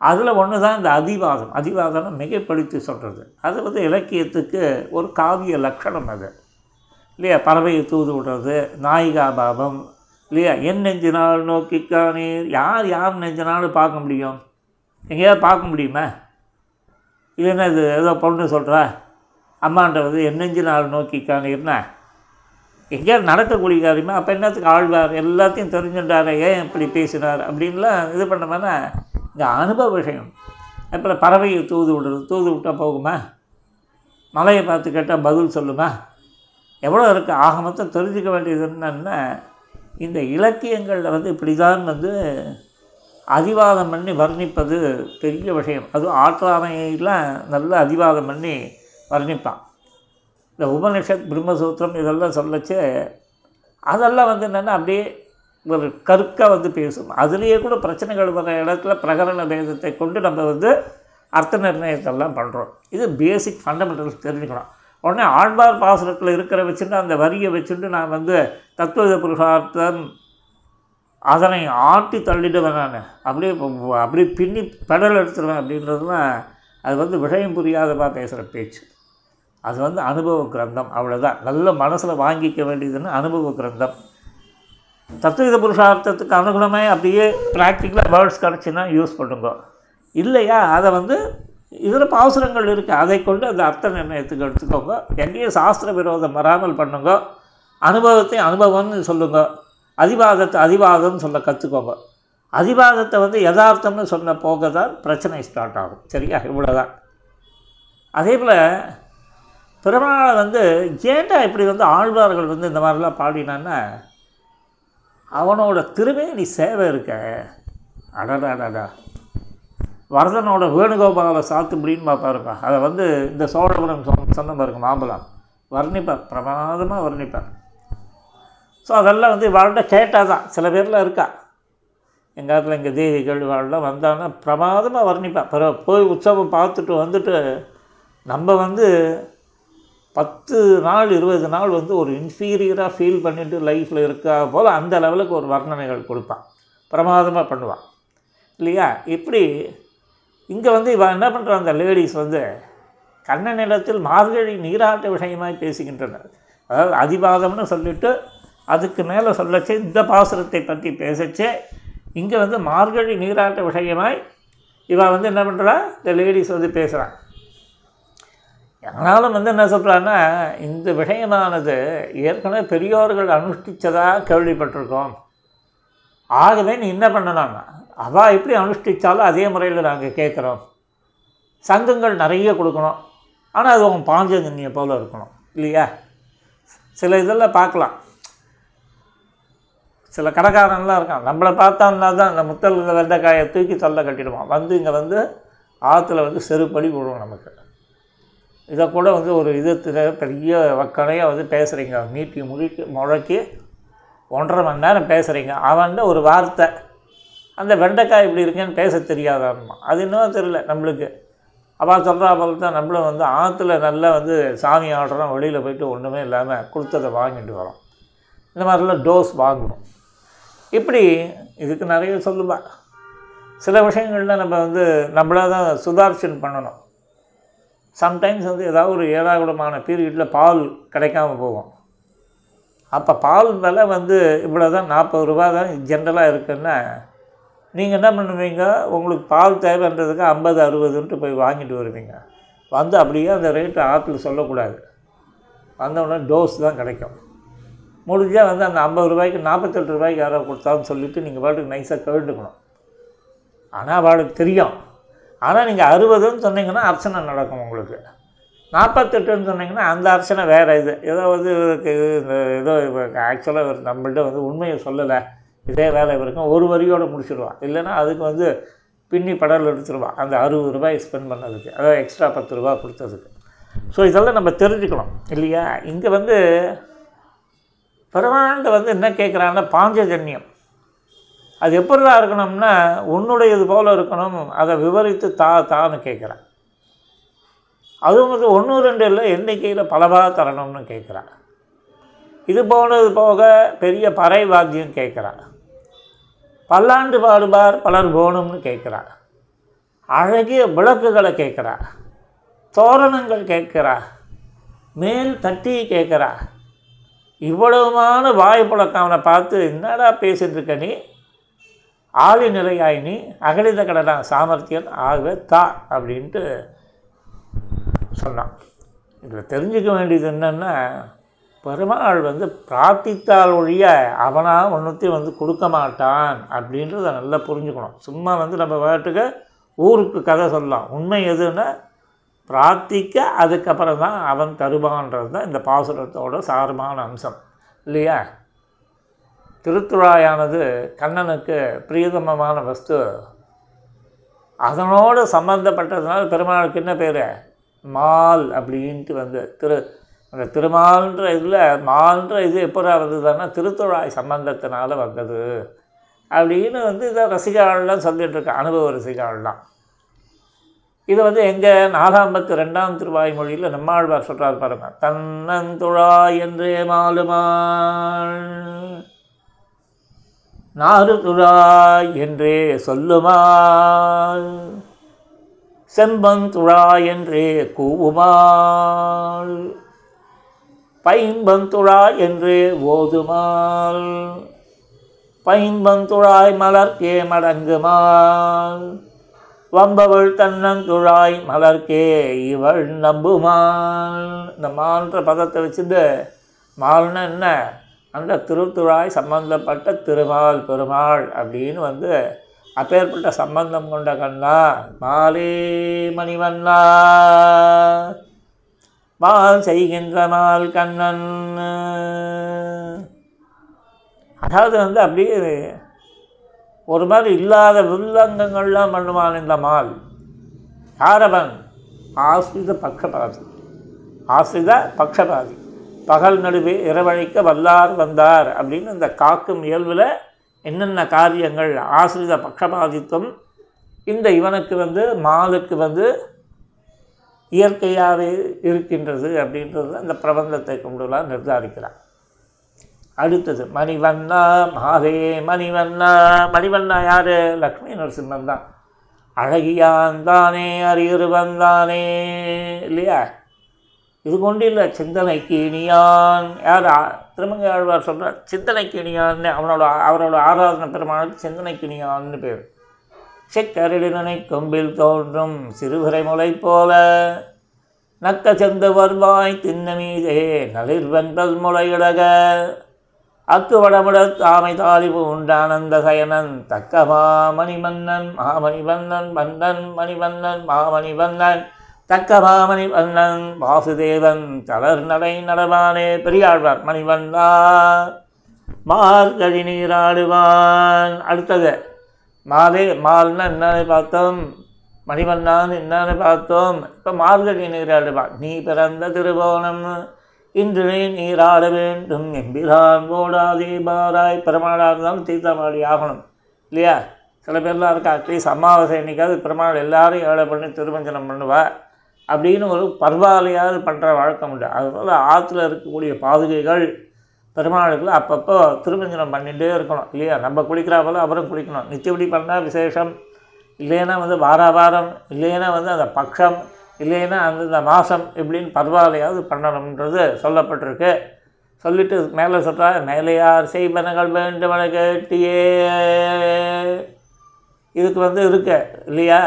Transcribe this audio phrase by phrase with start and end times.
[0.00, 1.52] அதில் ஒன்று தான் இந்த அதிவாதம்.
[1.52, 6.28] அதிவாதம் மிகைப்படுத்தி சொல்கிறது அது வந்து இலக்கியத்துக்கு ஒரு காவிய லட்சணம் அது.
[7.16, 7.36] இல்லையா?
[7.38, 9.78] பறவையை தூது விடுறது நாயிகா பாபம்
[10.28, 10.52] இல்லையா?
[10.52, 11.44] என் நெஞ்சு நாள்
[12.48, 14.42] யார் யார் நெஞ்சினாலும் பார்க்க முடியும்?
[15.08, 16.04] எங்கேயாவது பார்க்க முடியுமா?
[17.34, 17.96] இது என்ன இது?
[17.96, 18.94] ஏதோ பொண்ணு சொல்கிறா
[19.62, 20.90] அம்மான்றது என் நெஞ்சு நாள்
[22.88, 24.12] எங்கேயாவது நடக்கக்கூடிய காரியமா?
[24.12, 25.12] அப்போ என்னத்துக்கு ஆழ்வார்?
[25.12, 27.54] எல்லாத்தையும் தெரிஞ்சுட்டார் ஏன் இப்படி பேசினார்?
[27.54, 28.74] அப்படின்லாம் இது பண்ணோம்னா
[29.32, 30.32] இந்த அனுபவ விஷயம்.
[30.90, 32.26] அப்புறம் பறவையை தூது விடுறது.
[32.26, 33.20] தூது விட்டால் போகுமா?
[34.30, 35.90] மலையை பார்த்து கேட்டால் பதில் சொல்லுமா?
[36.80, 39.40] எவ்வளோ இருக்குது ஆக மொத்தம் தெரிஞ்சுக்க வேண்டியது என்னன்னா
[39.98, 42.10] இந்த இலக்கியங்களில் வந்து இப்படி தான் வந்து
[43.28, 44.76] அதிவாதம் பண்ணி வர்ணிப்பது
[45.20, 45.86] பெரிய விஷயம்.
[45.92, 48.54] அதுவும் ஆற்றாமையெல்லாம் நல்ல அதிவாதம் பண்ணி
[49.10, 49.60] வர்ணிப்பான்.
[50.58, 53.08] இந்த உபனிஷத் பிரம்மசூத்திரம் இதெல்லாம் சொல்லச்சு.
[53.80, 55.02] அதெல்லாம் வந்து என்னென்னா அப்படியே
[55.66, 57.10] ஒரு கருக்காக வந்து பேசும்.
[57.10, 60.70] அதுலேயே கூட பிரச்சனைகள் வர இடத்துல பிரகரண பேதத்தை கொண்டு நம்ம வந்து
[61.28, 64.70] அர்த்த நிர்ணயத்தெல்லாம் பண்ணுறோம் இது பேசிக் ஃபண்டமெண்டல்ஸ் தெரிஞ்சுக்கணும்.
[65.06, 68.36] உடனே ஆழ்வார் பாசுரத்தில் இருக்கிற வச்சுட்டு அந்த வரியை வச்சுட்டு நான் வந்து
[68.80, 70.00] தத்துவ புருஷார்த்தம்
[71.34, 73.06] அதனை ஆட்டி தள்ளிடுவேன் நான்.
[73.28, 73.52] அப்படியே
[74.02, 76.28] அப்படியே பின்னி பெடல் எடுத்துருவேன் அப்படின்றதுலாம்
[76.86, 78.82] அது வந்து விஷயம் புரியாதவா பேசுகிற பேச்சு.
[79.68, 83.96] அது வந்து அனுபவ கிரந்தம் அவ்வளோதான் நல்ல மனசில் வாங்கிக்க வேண்டியதுன்னு அனுபவ கிரந்தம்.
[85.24, 87.24] தத்துவ புருஷார்த்தத்துக்கு அனுகுணமே அப்படியே
[87.56, 89.50] ப்ராக்டிக்கலாக வேர்ட்ஸ் கிடச்சின்னா யூஸ் பண்ணுங்க.
[90.22, 90.58] இல்லையா?
[90.76, 91.16] அதை வந்து
[91.72, 94.94] இதில் பாசுரங்கள் இருக்குது அதை கொண்டு அந்த அர்த்த நிர்ணயத்துக்கு எடுத்துக்கோங்க.
[95.24, 97.12] எங்கேயும் சாஸ்திர விரோதம் வராமல் பண்ணுங்க.
[97.82, 99.40] அனுபவத்தை அனுபவம்னு சொல்லுங்க.
[99.98, 101.94] அதிவாதத்தை அதிவாதம்னு சொல்ல கற்றுக்கோங்க
[102.52, 106.02] அதிவாதத்தை வந்து யதார்த்தம்னு சொன்ன போக தான் பிரச்சனை ஸ்டார்ட் ஆகும்.
[106.12, 106.38] சரியா?
[106.50, 106.92] இவ்வளோதான்
[108.18, 108.58] அதே போல்
[109.84, 110.62] பெருமாளை வந்து
[111.14, 113.78] ஏன்டா இப்படி வந்து ஆழ்வார்கள் வந்து இந்த மாதிரிலாம் பாடினான்னா
[115.40, 117.12] அவனோட திருமேனி சேவை இருக்க.
[118.20, 118.84] அடடாடா
[120.10, 124.04] வரதனோட வேணுகோபால சாத்துப்படின்னு பார்ப்பாருப்பா அதை வந்து இந்த சோழபுரம்
[124.38, 125.24] சொன்ன பாருங்க மாம்பழம்.
[125.72, 127.48] வர்ணிப்பார் பிரமாதமாக வர்ணிப்பார்.
[128.88, 131.26] ஸோ அதெல்லாம் வந்து வாழ்கிட்ட கேட்டால் தான் சில பேர்லாம் இருக்கா.
[132.36, 137.36] எங்கள் காலத்தில் இங்கே தேவிகள் வாழ்லாம் வந்தாங்கன்னா பிரமாதமாக வர்ணிப்பாள் பிற போய் உற்சவம் பார்த்துட்டு வந்துட்டு
[138.26, 138.86] நம்ம வந்து
[140.16, 145.48] பத்து நாள் இருபது நாள் வந்து ஒரு இன்ஃபீரியராக ஃபீல் பண்ணிட்டு லைஃப்பில் இருக்கா போல் அந்த லெவலுக்கு ஒரு
[145.54, 146.44] வர்ணனைகள் கொடுப்பான்.
[146.92, 147.82] பிரமாதமாக பண்ணுவான்.
[148.60, 148.86] இல்லையா?
[149.16, 149.42] இப்படி
[150.48, 152.42] இங்கே வந்து இவன் என்ன பண்ணுறான் அந்த லேடிஸ் வந்து?
[153.28, 156.26] கண்ணனிடத்தில் மார்கழி நீராட்ட விஷயமாய் பேசுகின்றனர்.
[156.70, 158.10] அதாவது அதிவாதம்னு சொல்லிட்டு
[158.74, 161.48] அதுக்கு மேலே சொல்லச்சே இந்த பாசுரத்தை பற்றி பேசச்சே
[162.20, 164.18] இங்கே வந்து மார்கழி நீராட்ட விஷயமாய்
[164.86, 167.14] இவன் வந்து என்ன பண்ணுறா இந்த லேடிஸ் வந்து பேசுகிறான்
[168.84, 170.16] ஆனாலும் வந்து என்ன சொல்கிறான்னா
[170.66, 171.76] இந்த விஷயமானது
[172.26, 175.12] ஏற்கனவே பெரியோர்கள் அனுஷ்டித்ததாக கேள்விப்பட்டிருக்கோம்.
[176.30, 177.64] ஆகவே நீ என்ன பண்ணலாம்னா
[177.98, 180.60] அவள் எப்படி அனுஷ்டித்தாலும் அதே முறையில் நாங்கள் கேட்குறோம்
[181.68, 182.98] சங்கங்கள் நிறைய கொடுக்கணும்.
[183.54, 185.32] ஆனால் அது அவங்க பாஞ்சஜன்ய போல் இருக்கணும்.
[185.56, 185.84] இல்லையா?
[186.98, 187.94] சில இதெல்லாம் பார்க்கலாம்.
[190.16, 191.26] சில கடைக்காரன்லாம் இருக்கான்.
[191.28, 194.50] நம்மளை பார்த்தான்னா தான் இந்த முத்தல் வெண்டைக்காயை தூக்கி தொல்லை கட்டிடுவான்.
[194.54, 195.18] வந்து இங்கே வந்து
[195.82, 197.50] ஆற்றுல வந்து செருப்படி விடுவோம் நமக்கு.
[198.68, 199.72] இதை கூட வந்து ஒரு இது
[200.22, 203.38] பெரிய வக்கனையாக வந்து பேசுகிறீங்க நீட்டி முழுக்கி முழக்கி
[204.30, 206.66] ஒன்றரை மணி நேரம் பேசுகிறீங்க அவன்ட ஒரு வார்த்தை
[207.60, 209.74] அந்த வெண்டைக்காய் இப்படி இருக்கேன்னு பேச தெரியாதாம்மா.
[209.90, 211.08] அது இன்னும் தெரியல நம்மளுக்கு.
[211.82, 216.66] அவள் சொல்கிறா போல தான் நம்மளும் வந்து ஆற்றுல நல்லா வந்து சாமி ஆடுறோம் வெளியில் போயிட்டு ஒன்றுமே இல்லாமல்
[216.74, 217.78] கொடுத்ததை வாங்கிட்டு வரோம்.
[218.56, 219.82] இந்த மாதிரிலாம் டோஸ் வாங்கணும்.
[220.78, 221.02] இப்படி
[221.64, 222.58] இதுக்கு நிறைய சொல்லுவா.
[223.64, 224.84] சில விஷயங்கள்லாம் நம்ம வந்து
[225.18, 226.78] நம்மளாக தான் சுதார்சன் பண்ணணும்.
[228.02, 230.62] சம்டைம்ஸ் வந்து ஏதாவது ஒரு ஏழாகுடமான பீரியடில் பால்
[230.94, 231.70] கிடைக்காம போகும்.
[232.96, 236.74] அப்போ பால் விலை வந்து இவ்வளோ தான் நாற்பது ரூபா தான் ஜென்ரலாக இருக்குன்னா
[237.78, 238.64] நீங்கள் என்ன பண்ணுவீங்க?
[238.96, 242.14] உங்களுக்கு பால் தேவைன்றதுக்கு ஐம்பது அறுபதுன்ட்டு போய் வாங்கிட்டு வருவீங்க.
[242.72, 244.76] வந்து அப்படியே அந்த ரேட்டு ஆப்பிள் சொல்லக்கூடாது.
[245.82, 247.16] வந்தவுடனே டோஸ் தான் கிடைக்கும்.
[248.10, 252.56] முடிஞ்சால் வந்து அந்த ஐம்பது ரூபாய்க்கு நாற்பத்தெட்டு ரூபாய்க்கு யாரோ கொடுத்தான்னு சொல்லிவிட்டு நீங்கள் பாட்டுக்கு நைஸாக கேட்டுக்கணும்.
[253.78, 254.74] ஆனால் அவளுக்கு தெரியும்.
[255.46, 257.96] ஆனால் நீங்கள் அறுபதுன்னு சொன்னீங்கன்னா அர்ச்சனை நடக்கும் உங்களுக்கு.
[258.72, 260.92] நாற்பத்தெட்டுன்னு சொன்னீங்கன்னா அந்த அர்ச்சனை வேறு இது.
[261.10, 261.50] ஏதோ வந்து
[262.20, 262.72] இந்த ஏதோ
[263.30, 265.18] ஆக்சுவலாக நம்மள்கிட்ட வந்து உண்மையை சொல்லலை.
[265.72, 268.48] இதே வேலை இருக்கும் ஒரு வரியோடு முடிச்சிடுவான் இல்லைன்னா அதுக்கு வந்து
[269.12, 270.16] பின்னி படல் எடுத்துருவான்.
[270.22, 271.70] அந்த அறுபது ரூபாய் ஸ்பெண்ட் பண்ணதுக்கு.
[271.76, 273.28] அதாவது எக்ஸ்ட்ரா பத்து ரூபா கொடுத்ததுக்கு.
[273.94, 275.12] ஸோ இதெல்லாம் நம்ம தெரிஞ்சுக்கணும்.
[275.34, 275.64] இல்லையா?
[275.90, 276.36] இங்கே வந்து
[278.14, 280.46] பெருமாண்ட வந்து என்ன கேட்குறாங்கன்னா பாஞ்சஜன்யம்.
[281.62, 282.72] அது எப்படிதான் இருக்கணும்னா
[283.14, 284.50] உன்னுடையது போல் இருக்கணும்.
[284.60, 286.42] அதை விவரித்து தா தான்னு கேட்குறான்
[288.06, 291.30] அதுவும் வந்து ஒன்று ரெண்டு இல்லை எண்ணிக்கையில் பலவாக தரணும்னு கேட்குறான்
[292.48, 293.40] இது போனது போக
[293.82, 295.40] பெரிய பறை வாத்தியம் கேட்குறான்
[296.70, 299.00] பல்லாண்டு பாடுபார் பலர் போகணும்னு கேட்குறா
[300.08, 301.74] அழகிய விளக்குகளை கேட்குறா
[302.74, 303.96] தோரணங்கள் கேட்குறா
[304.94, 306.30] மேல் தட்டி கேட்குறா
[307.40, 310.90] இவ்வளவுமான வாய்ப்புழக்கம் அவனை பார்த்து என்னடா பேசிட்டு இருக்க நீ?
[312.14, 313.14] ஆளி நிலையாய் நீ?
[313.40, 316.42] அகலித கடலாம் சாமர்த்தியன் ஆகவே தா அப்படின்ட்டு
[318.12, 318.52] சொன்னான்.
[319.22, 320.72] இதில் தெரிஞ்சுக்க வேண்டியது என்னென்னா
[321.66, 323.84] பெருமாள் வந்து பிரார்த்தித்தால் ஒழிய
[324.26, 327.96] அவனாக ஒன்றுத்தையும் வந்து கொடுக்க மாட்டான் அப்படின்றத நல்லா புரிஞ்சுக்கணும்.
[328.06, 329.24] சும்மா வந்து நம்ம பாட்டுக்கு
[329.74, 330.86] ஊருக்கு கதை சொல்லலாம்.
[330.96, 331.66] உண்மை எதுன்னா
[332.50, 337.38] பிரார்த்திக்க அதுக்கப்புறம் தான் அவன் தருவான்றது தான் இந்த பாசுரத்தோட சாரமான அம்சம்.
[337.86, 338.18] இல்லையா?
[339.64, 340.62] திருத்துழாயானது
[341.00, 341.58] கண்ணனுக்கு
[341.88, 342.98] பிரியதமமான வஸ்து.
[344.60, 347.24] அதனோடு சம்பந்தப்பட்டதுனால பெருமாளுக்கு என்ன பேர்?
[347.96, 349.78] மால் அப்படின்ட்டு வந்து திரு
[350.32, 355.40] அந்த திருமால்ன்ற இதில் மால்ன்ற இது எப்போ வந்ததுன்னா திருத்துழாய் சம்பந்தத்தினால வந்தது.
[356.30, 359.60] அப்படின்னு வந்து இதை ரசிகாள்லாம் சொல்லிட்டு அனுபவ ரசிகாள்லாம்
[361.08, 368.40] இது வந்து எங்கள் நாலாம்பத்து ரெண்டாம் திருவாய்மொழியில் நம்மாழ்வார் சொல்கிறார் பாருங்க தன்னந்துழாய் என்றே மாலுமாள்
[370.76, 372.56] நாறு துழாய் என்றே
[372.86, 374.48] சொல்லுமாள்
[375.96, 377.46] செம்பந்துழாய் என்றே
[377.78, 379.54] கூவுமாள்.
[381.06, 384.04] பைம்பந்துழாய் என்று ஓதுமாள்
[385.46, 388.86] பைம்பந்துழாய் மலர்க்கே மடங்குமாள்
[389.72, 392.04] வம்பவள் தன்னந்துழாய் மலர்க்கே
[392.48, 396.28] இவள் நம்புமாள் இந்த மால்ன்ற பதத்தை வச்சுட்டு
[396.80, 397.72] மால்னா என்ன?
[398.10, 402.40] அந்த திருத்துழாய் சம்பந்தப்பட்ட திருமால் பெருமாள் அப்படின்னு வந்து
[402.74, 405.52] அப்பேற்பட்ட சம்பந்தம் கொண்ட கண்ணா மாலே
[406.16, 406.80] மணிவண்ணா.
[409.20, 411.26] மால் செய்கின்ற மால் கண்ணன்.
[414.42, 415.36] அதாவது வந்து அப்படியே
[416.84, 419.92] ஒரு மாதிரி இல்லாத வில்லங்கங்கள்லாம் பண்ணுவான் இந்த மால்.
[421.00, 421.50] யாரவன்?
[422.14, 423.40] ஆசிரித பக்ஷபாதி.
[424.26, 425.54] ஆசிரித பக்ஷபாதி.
[426.06, 430.06] பகல் நடுவே இரவழைக்க வல்லார் வந்தார் அப்படின்னு இந்த காக்கும் இயல்பில்
[430.62, 431.76] என்னென்ன காரியங்கள்?
[431.76, 433.28] ஆசிரித பக்ஷபாதித்துவம்.
[434.04, 436.06] இந்த இவனுக்கு வந்து மாலுக்கு வந்து
[437.48, 438.30] இயற்கையாகவே
[438.62, 441.96] இருக்கின்றது அப்படின்றது அந்த பிரபந்தத்தை கொண்டுலாம் நிர்தாரிக்கிறார்.
[443.14, 446.10] அடுத்தது மணிவண்ணா மாதே மணிவண்ணா.
[446.54, 447.58] மணிவண்ணா யார்?
[447.58, 448.64] லக்ஷ்மி நரசிம்மன் தான்.
[449.36, 452.04] அழகியான் தானே அறியுருவன் தானே
[452.80, 453.30] இல்லையா?
[454.22, 456.86] இது கொண்டு இல்லை சிந்தனைக்கு இனியான் யார்
[457.34, 462.75] திருமங்கை ஆழ்வார் சொல்கிறார் சிந்தனைக்கு இனியான்னு அவனோட அவரோட ஆராதனை பெருமாளுக்கு சிந்தனைக்கு இனியான்னு பேர்.
[463.54, 466.94] செக்கரிடனை கொம்பில் தோன்றும் சிறுவிரை முளை போல
[468.22, 471.60] நக்க செந்து வருவாய் தின்னமீதே நளிர்வெண்பல்
[473.48, 481.66] அக்கு வடமுட தாமை தாலிபு உண்டானந்த சயனன் தக்க மாமணிமன்னன் மாமணிவண்ணன் மன்னன் மணிவண்ணன் மாமணிவண்ணன்
[482.06, 488.12] தக்க மாமணி வண்ணன் வாசுதேவன் தளர் நடை நடவானே பெரியாழ்வார் மணிவண்ணா.
[488.84, 491.20] மார்கழி நீராடுவான்.
[491.20, 491.95] அடுத்தது
[492.50, 494.54] மாலே மால்னா என்னன்னு பார்த்தோம்?
[495.06, 496.82] மணிவண்ணான்னு என்னன்னு பார்த்தோம்?
[496.82, 500.08] இப்போ மார்கழி நீராடுவா நீ பிறந்த திருவோணம்
[500.52, 504.38] இன்று நீ நீராட வேண்டும் எம்பிதான் ஓடாதே பாராய்.
[504.38, 506.22] பெருமாளாக இருந்தாலும் தீர்த்தமாடி ஆகணும்.
[506.68, 507.02] இல்லையா?
[507.38, 511.72] சில பேர்லாம் இருக்கா அட்லீஸ்ட் அமாவாசை என்னைக்காவது பெருமாள் எல்லாரும் ஏழை பண்ணி திருமஞ்சனம் பண்ணுவா
[512.28, 514.66] அப்படின்னு ஒரு பர்வாலையாவது பண்ணுற வழக்கம் உண்டு.
[514.66, 517.05] அதுபோல் ஆற்றுல இருக்கக்கூடிய பாதுகைகள்
[517.56, 520.08] பெருமாளுக்குள்ள அப்பப்போ திருமஞ்சனம் பண்ணிகிட்டே இருக்கணும்.
[520.12, 520.36] இல்லையா?
[520.38, 521.86] நம்ம குளிக்கிறா போல் அவரும் குளிக்கணும்.
[521.90, 523.12] நித்தியபடி பண்ணால் விசேஷம்.
[523.78, 526.56] இல்லைன்னா வந்து வார வாரம் இல்லைன்னா வந்து அந்த பக்ஷம்
[527.00, 531.10] இல்லைன்னா அந்தந்த மாதம் இப்படின்னு பரவாயில்லையாவது பண்ணணுன்றது சொல்லப்பட்டிருக்கு.
[531.84, 535.58] சொல்லிட்டு மேலே சொல்கிறார் மேலையார் செய்வனங்கள் வேண்டுமென கேட்டியே.
[537.92, 539.40] இதுக்கு வந்து இருக்கு இல்லையா?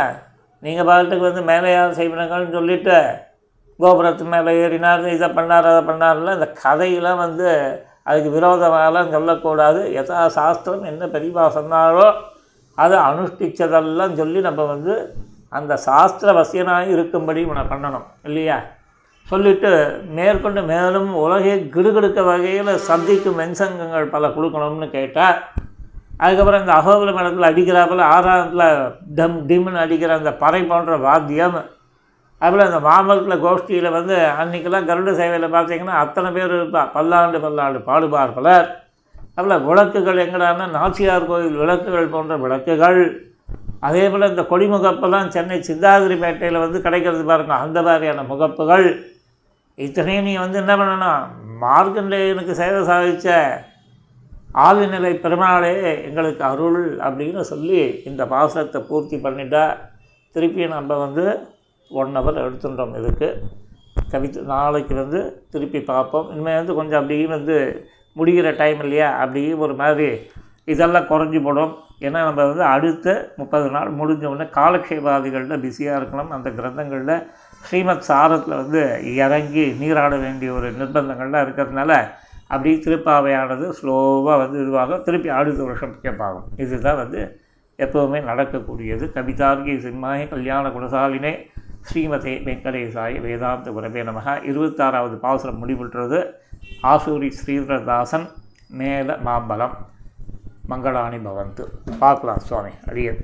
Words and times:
நீங்கள் 0.60 0.86
பாட்டுக்கு 0.86 1.26
வந்து 1.30 1.42
மேலையார் 1.52 1.98
செய்வனங்கள்னு 2.00 2.52
சொல்லிவிட்டு 2.52 2.98
கோபுரத்து 3.80 4.24
மேலே 4.24 4.52
ஏறினார் 4.66 5.08
இதை 5.08 5.28
பண்ணார் 5.30 5.70
அதை 5.72 5.82
பண்ணார்ல 5.90 6.34
இந்த 6.34 6.48
கதையெல்லாம் 6.64 7.18
வந்து 7.18 7.50
அதுக்கு 8.10 8.30
விரோதமாகலாம் 8.36 9.14
சொல்லக்கூடாது. 9.16 9.82
யதா 9.98 10.20
சாஸ்திரம் 10.38 10.90
என்ன 10.92 11.06
பெரியவா 11.16 11.46
சொன்னாலோ 11.58 12.06
அதை 12.78 12.98
அனுஷ்டிச்சதெல்லாம் 13.08 14.14
சொல்லி 14.20 14.40
நம்ம 14.48 14.66
வந்து 14.74 14.94
அந்த 15.58 15.74
சாஸ்திர 15.88 16.34
வசியனாக 16.40 16.94
இருக்கும்படி 16.96 17.42
உன 17.52 17.64
பண்ணணும். 17.72 18.06
இல்லையா? 18.28 18.58
சொல்லிட்டு 19.28 19.72
மேற்கொண்டு 20.18 20.62
மேலும் 20.70 21.10
உலகை 21.24 21.56
கிடுகிடுக்க 21.76 22.20
வகையில் 22.30 22.72
சந்திக்கும் 22.90 23.40
மென்சங்கங்கள் 23.40 24.14
பல 24.14 24.28
கொடுக்கணும்னு 24.28 24.88
கேட்டால் 24.98 25.38
அதுக்கப்புறம் 26.24 26.64
இந்த 26.64 26.74
அகோபல 26.80 27.12
மடத்தில் 27.18 27.50
அடிக்கிறாப்பில் 27.50 28.04
ஆறாந்தில் 28.16 28.66
டம் 29.20 29.38
டிம்னு 29.50 29.84
அடிக்கிற 29.84 30.14
அந்த 30.20 30.32
பறை 30.44 30.62
போன்ற 30.72 30.96
வாத்தியம் 31.06 31.58
அதுபோல் 32.42 32.68
அந்த 32.68 32.80
மாமல்லத்தில் 32.88 33.44
கோஷ்டியில் 33.46 33.96
வந்து 33.98 34.16
அன்றைக்கெல்லாம் 34.42 34.88
கருட 34.90 35.12
சேவையில் 35.22 35.54
பார்த்தீங்கன்னா 35.56 35.96
அத்தனை 36.04 36.30
பேர் 36.36 36.54
இருப்பா. 36.58 36.84
பல்லாண்டு 36.96 37.40
பல்லாண்டு 37.46 37.80
பாடுபார் 37.90 38.36
பலர் 38.38 38.68
அதில் 39.38 39.66
விளக்குகள் 39.68 40.22
எங்கடான்னா 40.26 40.66
நாச்சியார் 40.78 41.30
கோயில் 41.32 41.60
விளக்குகள் 41.64 42.14
போன்ற 42.14 42.34
விளக்குகள். 42.44 43.02
அதே 43.88 44.06
போல் 44.12 44.30
இந்த 44.32 44.44
கொடிமுகப்பெல்லாம் 44.52 45.32
சென்னை 45.36 45.58
சிந்தாதிரிப்பேட்டையில் 45.70 46.64
வந்து 46.64 46.80
கிடைக்கிறது 46.86 47.24
பாருங்க 47.32 47.54
அந்த 47.66 47.80
மாதிரியான 47.88 48.26
முகப்புகள். 48.32 48.88
இத்தனையும் 49.78 50.28
நீ 50.30 50.34
வந்து 50.44 50.58
என்ன 50.64 50.74
பண்ணணும்? 50.80 51.28
மார்க்கண்டேயனுக்கு 51.66 52.54
சேவை 52.62 52.82
சாதித்த 52.90 53.38
ஆளுநிலை 54.66 55.14
பெருமாளே 55.24 55.76
எங்களுக்கு 56.08 56.44
அருள் 56.52 56.82
அப்படின்னு 57.08 57.42
சொல்லி 57.52 57.82
இந்த 58.10 58.24
பாசத்தை 58.34 58.80
பூர்த்தி 58.90 59.18
பண்ணிட்டா. 59.26 59.64
திருப்பி 60.36 60.68
நம்ம 60.76 60.98
வந்து 61.06 61.26
ஒன் 61.90 62.18
ஹவர் 62.18 62.42
எடுத்துட்டோம் 62.46 62.98
இதுக்கு. 63.00 63.44
கவித்து 64.12 64.42
நாளைக்கு 64.42 64.96
வந்து 64.96 65.44
திருப்பி 65.52 65.82
பார்ப்போம். 65.82 66.30
இனிமேல் 66.32 66.56
வந்து 66.56 66.74
கொஞ்சம் 66.74 67.02
அப்படியே 67.02 67.26
வந்து 67.26 67.86
முடிகிற 68.16 68.58
டைம் 68.58 68.80
இல்லையா? 68.80 69.10
அப்படியே 69.12 69.54
ஒரு 69.54 69.74
மாதிரி 69.74 70.20
இதெல்லாம் 70.66 71.04
குறைஞ்சி 71.04 71.44
போடும். 71.44 71.76
ஏன்னா 72.00 72.20
நம்ம 72.28 72.46
வந்து 72.46 72.64
அடுத்த 72.64 73.34
முப்பது 73.36 73.70
நாள் 73.70 73.94
முடிஞ்ச 73.94 74.26
உடனே 74.26 74.50
காலக்ஷேபாதிகளில் 74.50 75.60
பிஸியாக 75.60 76.02
இருக்கணும். 76.02 76.28
அந்த 76.28 76.50
கிரந்தங்களில் 76.50 77.28
ஸ்ரீமத் 77.62 78.06
சாரத்தில் 78.08 78.60
வந்து 78.62 79.16
இறங்கி 79.16 79.76
நீராட 79.80 80.18
வேண்டிய 80.18 80.54
ஒரு 80.54 80.72
நிர்பந்தங்கள்லாம் 80.72 81.46
இருக்கிறதுனால 81.48 82.10
அப்படியே 82.48 82.76
திருப்பாவையானது 82.76 83.74
ஸ்லோவாக 83.82 84.38
வந்து 84.38 84.60
இதுவாக 84.66 85.02
திருப்பி 85.02 85.30
அடுத்த 85.30 85.64
வருஷம் 85.64 85.96
கேட்பாகும் 86.04 86.48
இதுதான் 86.58 86.96
வந்து 86.96 87.40
எப்போவுமே 87.78 88.20
நடக்கக்கூடியது. 88.30 89.06
கவிதார்கி 89.18 89.76
சிம்மாய் 89.86 90.30
கல்யாண 90.30 90.68
குணசாலினே 90.68 91.34
ஸ்ரீமதே 91.88 92.34
வெங்கடேசாய 92.48 93.22
வேதாந்த 93.22 93.72
குரவே 93.72 94.02
நமக. 94.10 94.28
இருபத்தாறாவது 94.52 95.16
பாசுரம் 95.16 95.68
முடிவுற்றது. 95.68 96.20
ஆசூரி 96.84 97.32
ஸ்ரீதரதாசன் 97.40 98.28
மேல 98.68 99.18
மாம்பலம் 99.26 99.76
மங்களாணி 100.68 101.18
பவந்து. 101.18 101.66
பார்க்கலாம் 102.00 102.40
சுவாமி 102.40 102.70
அடியன் 102.88 103.22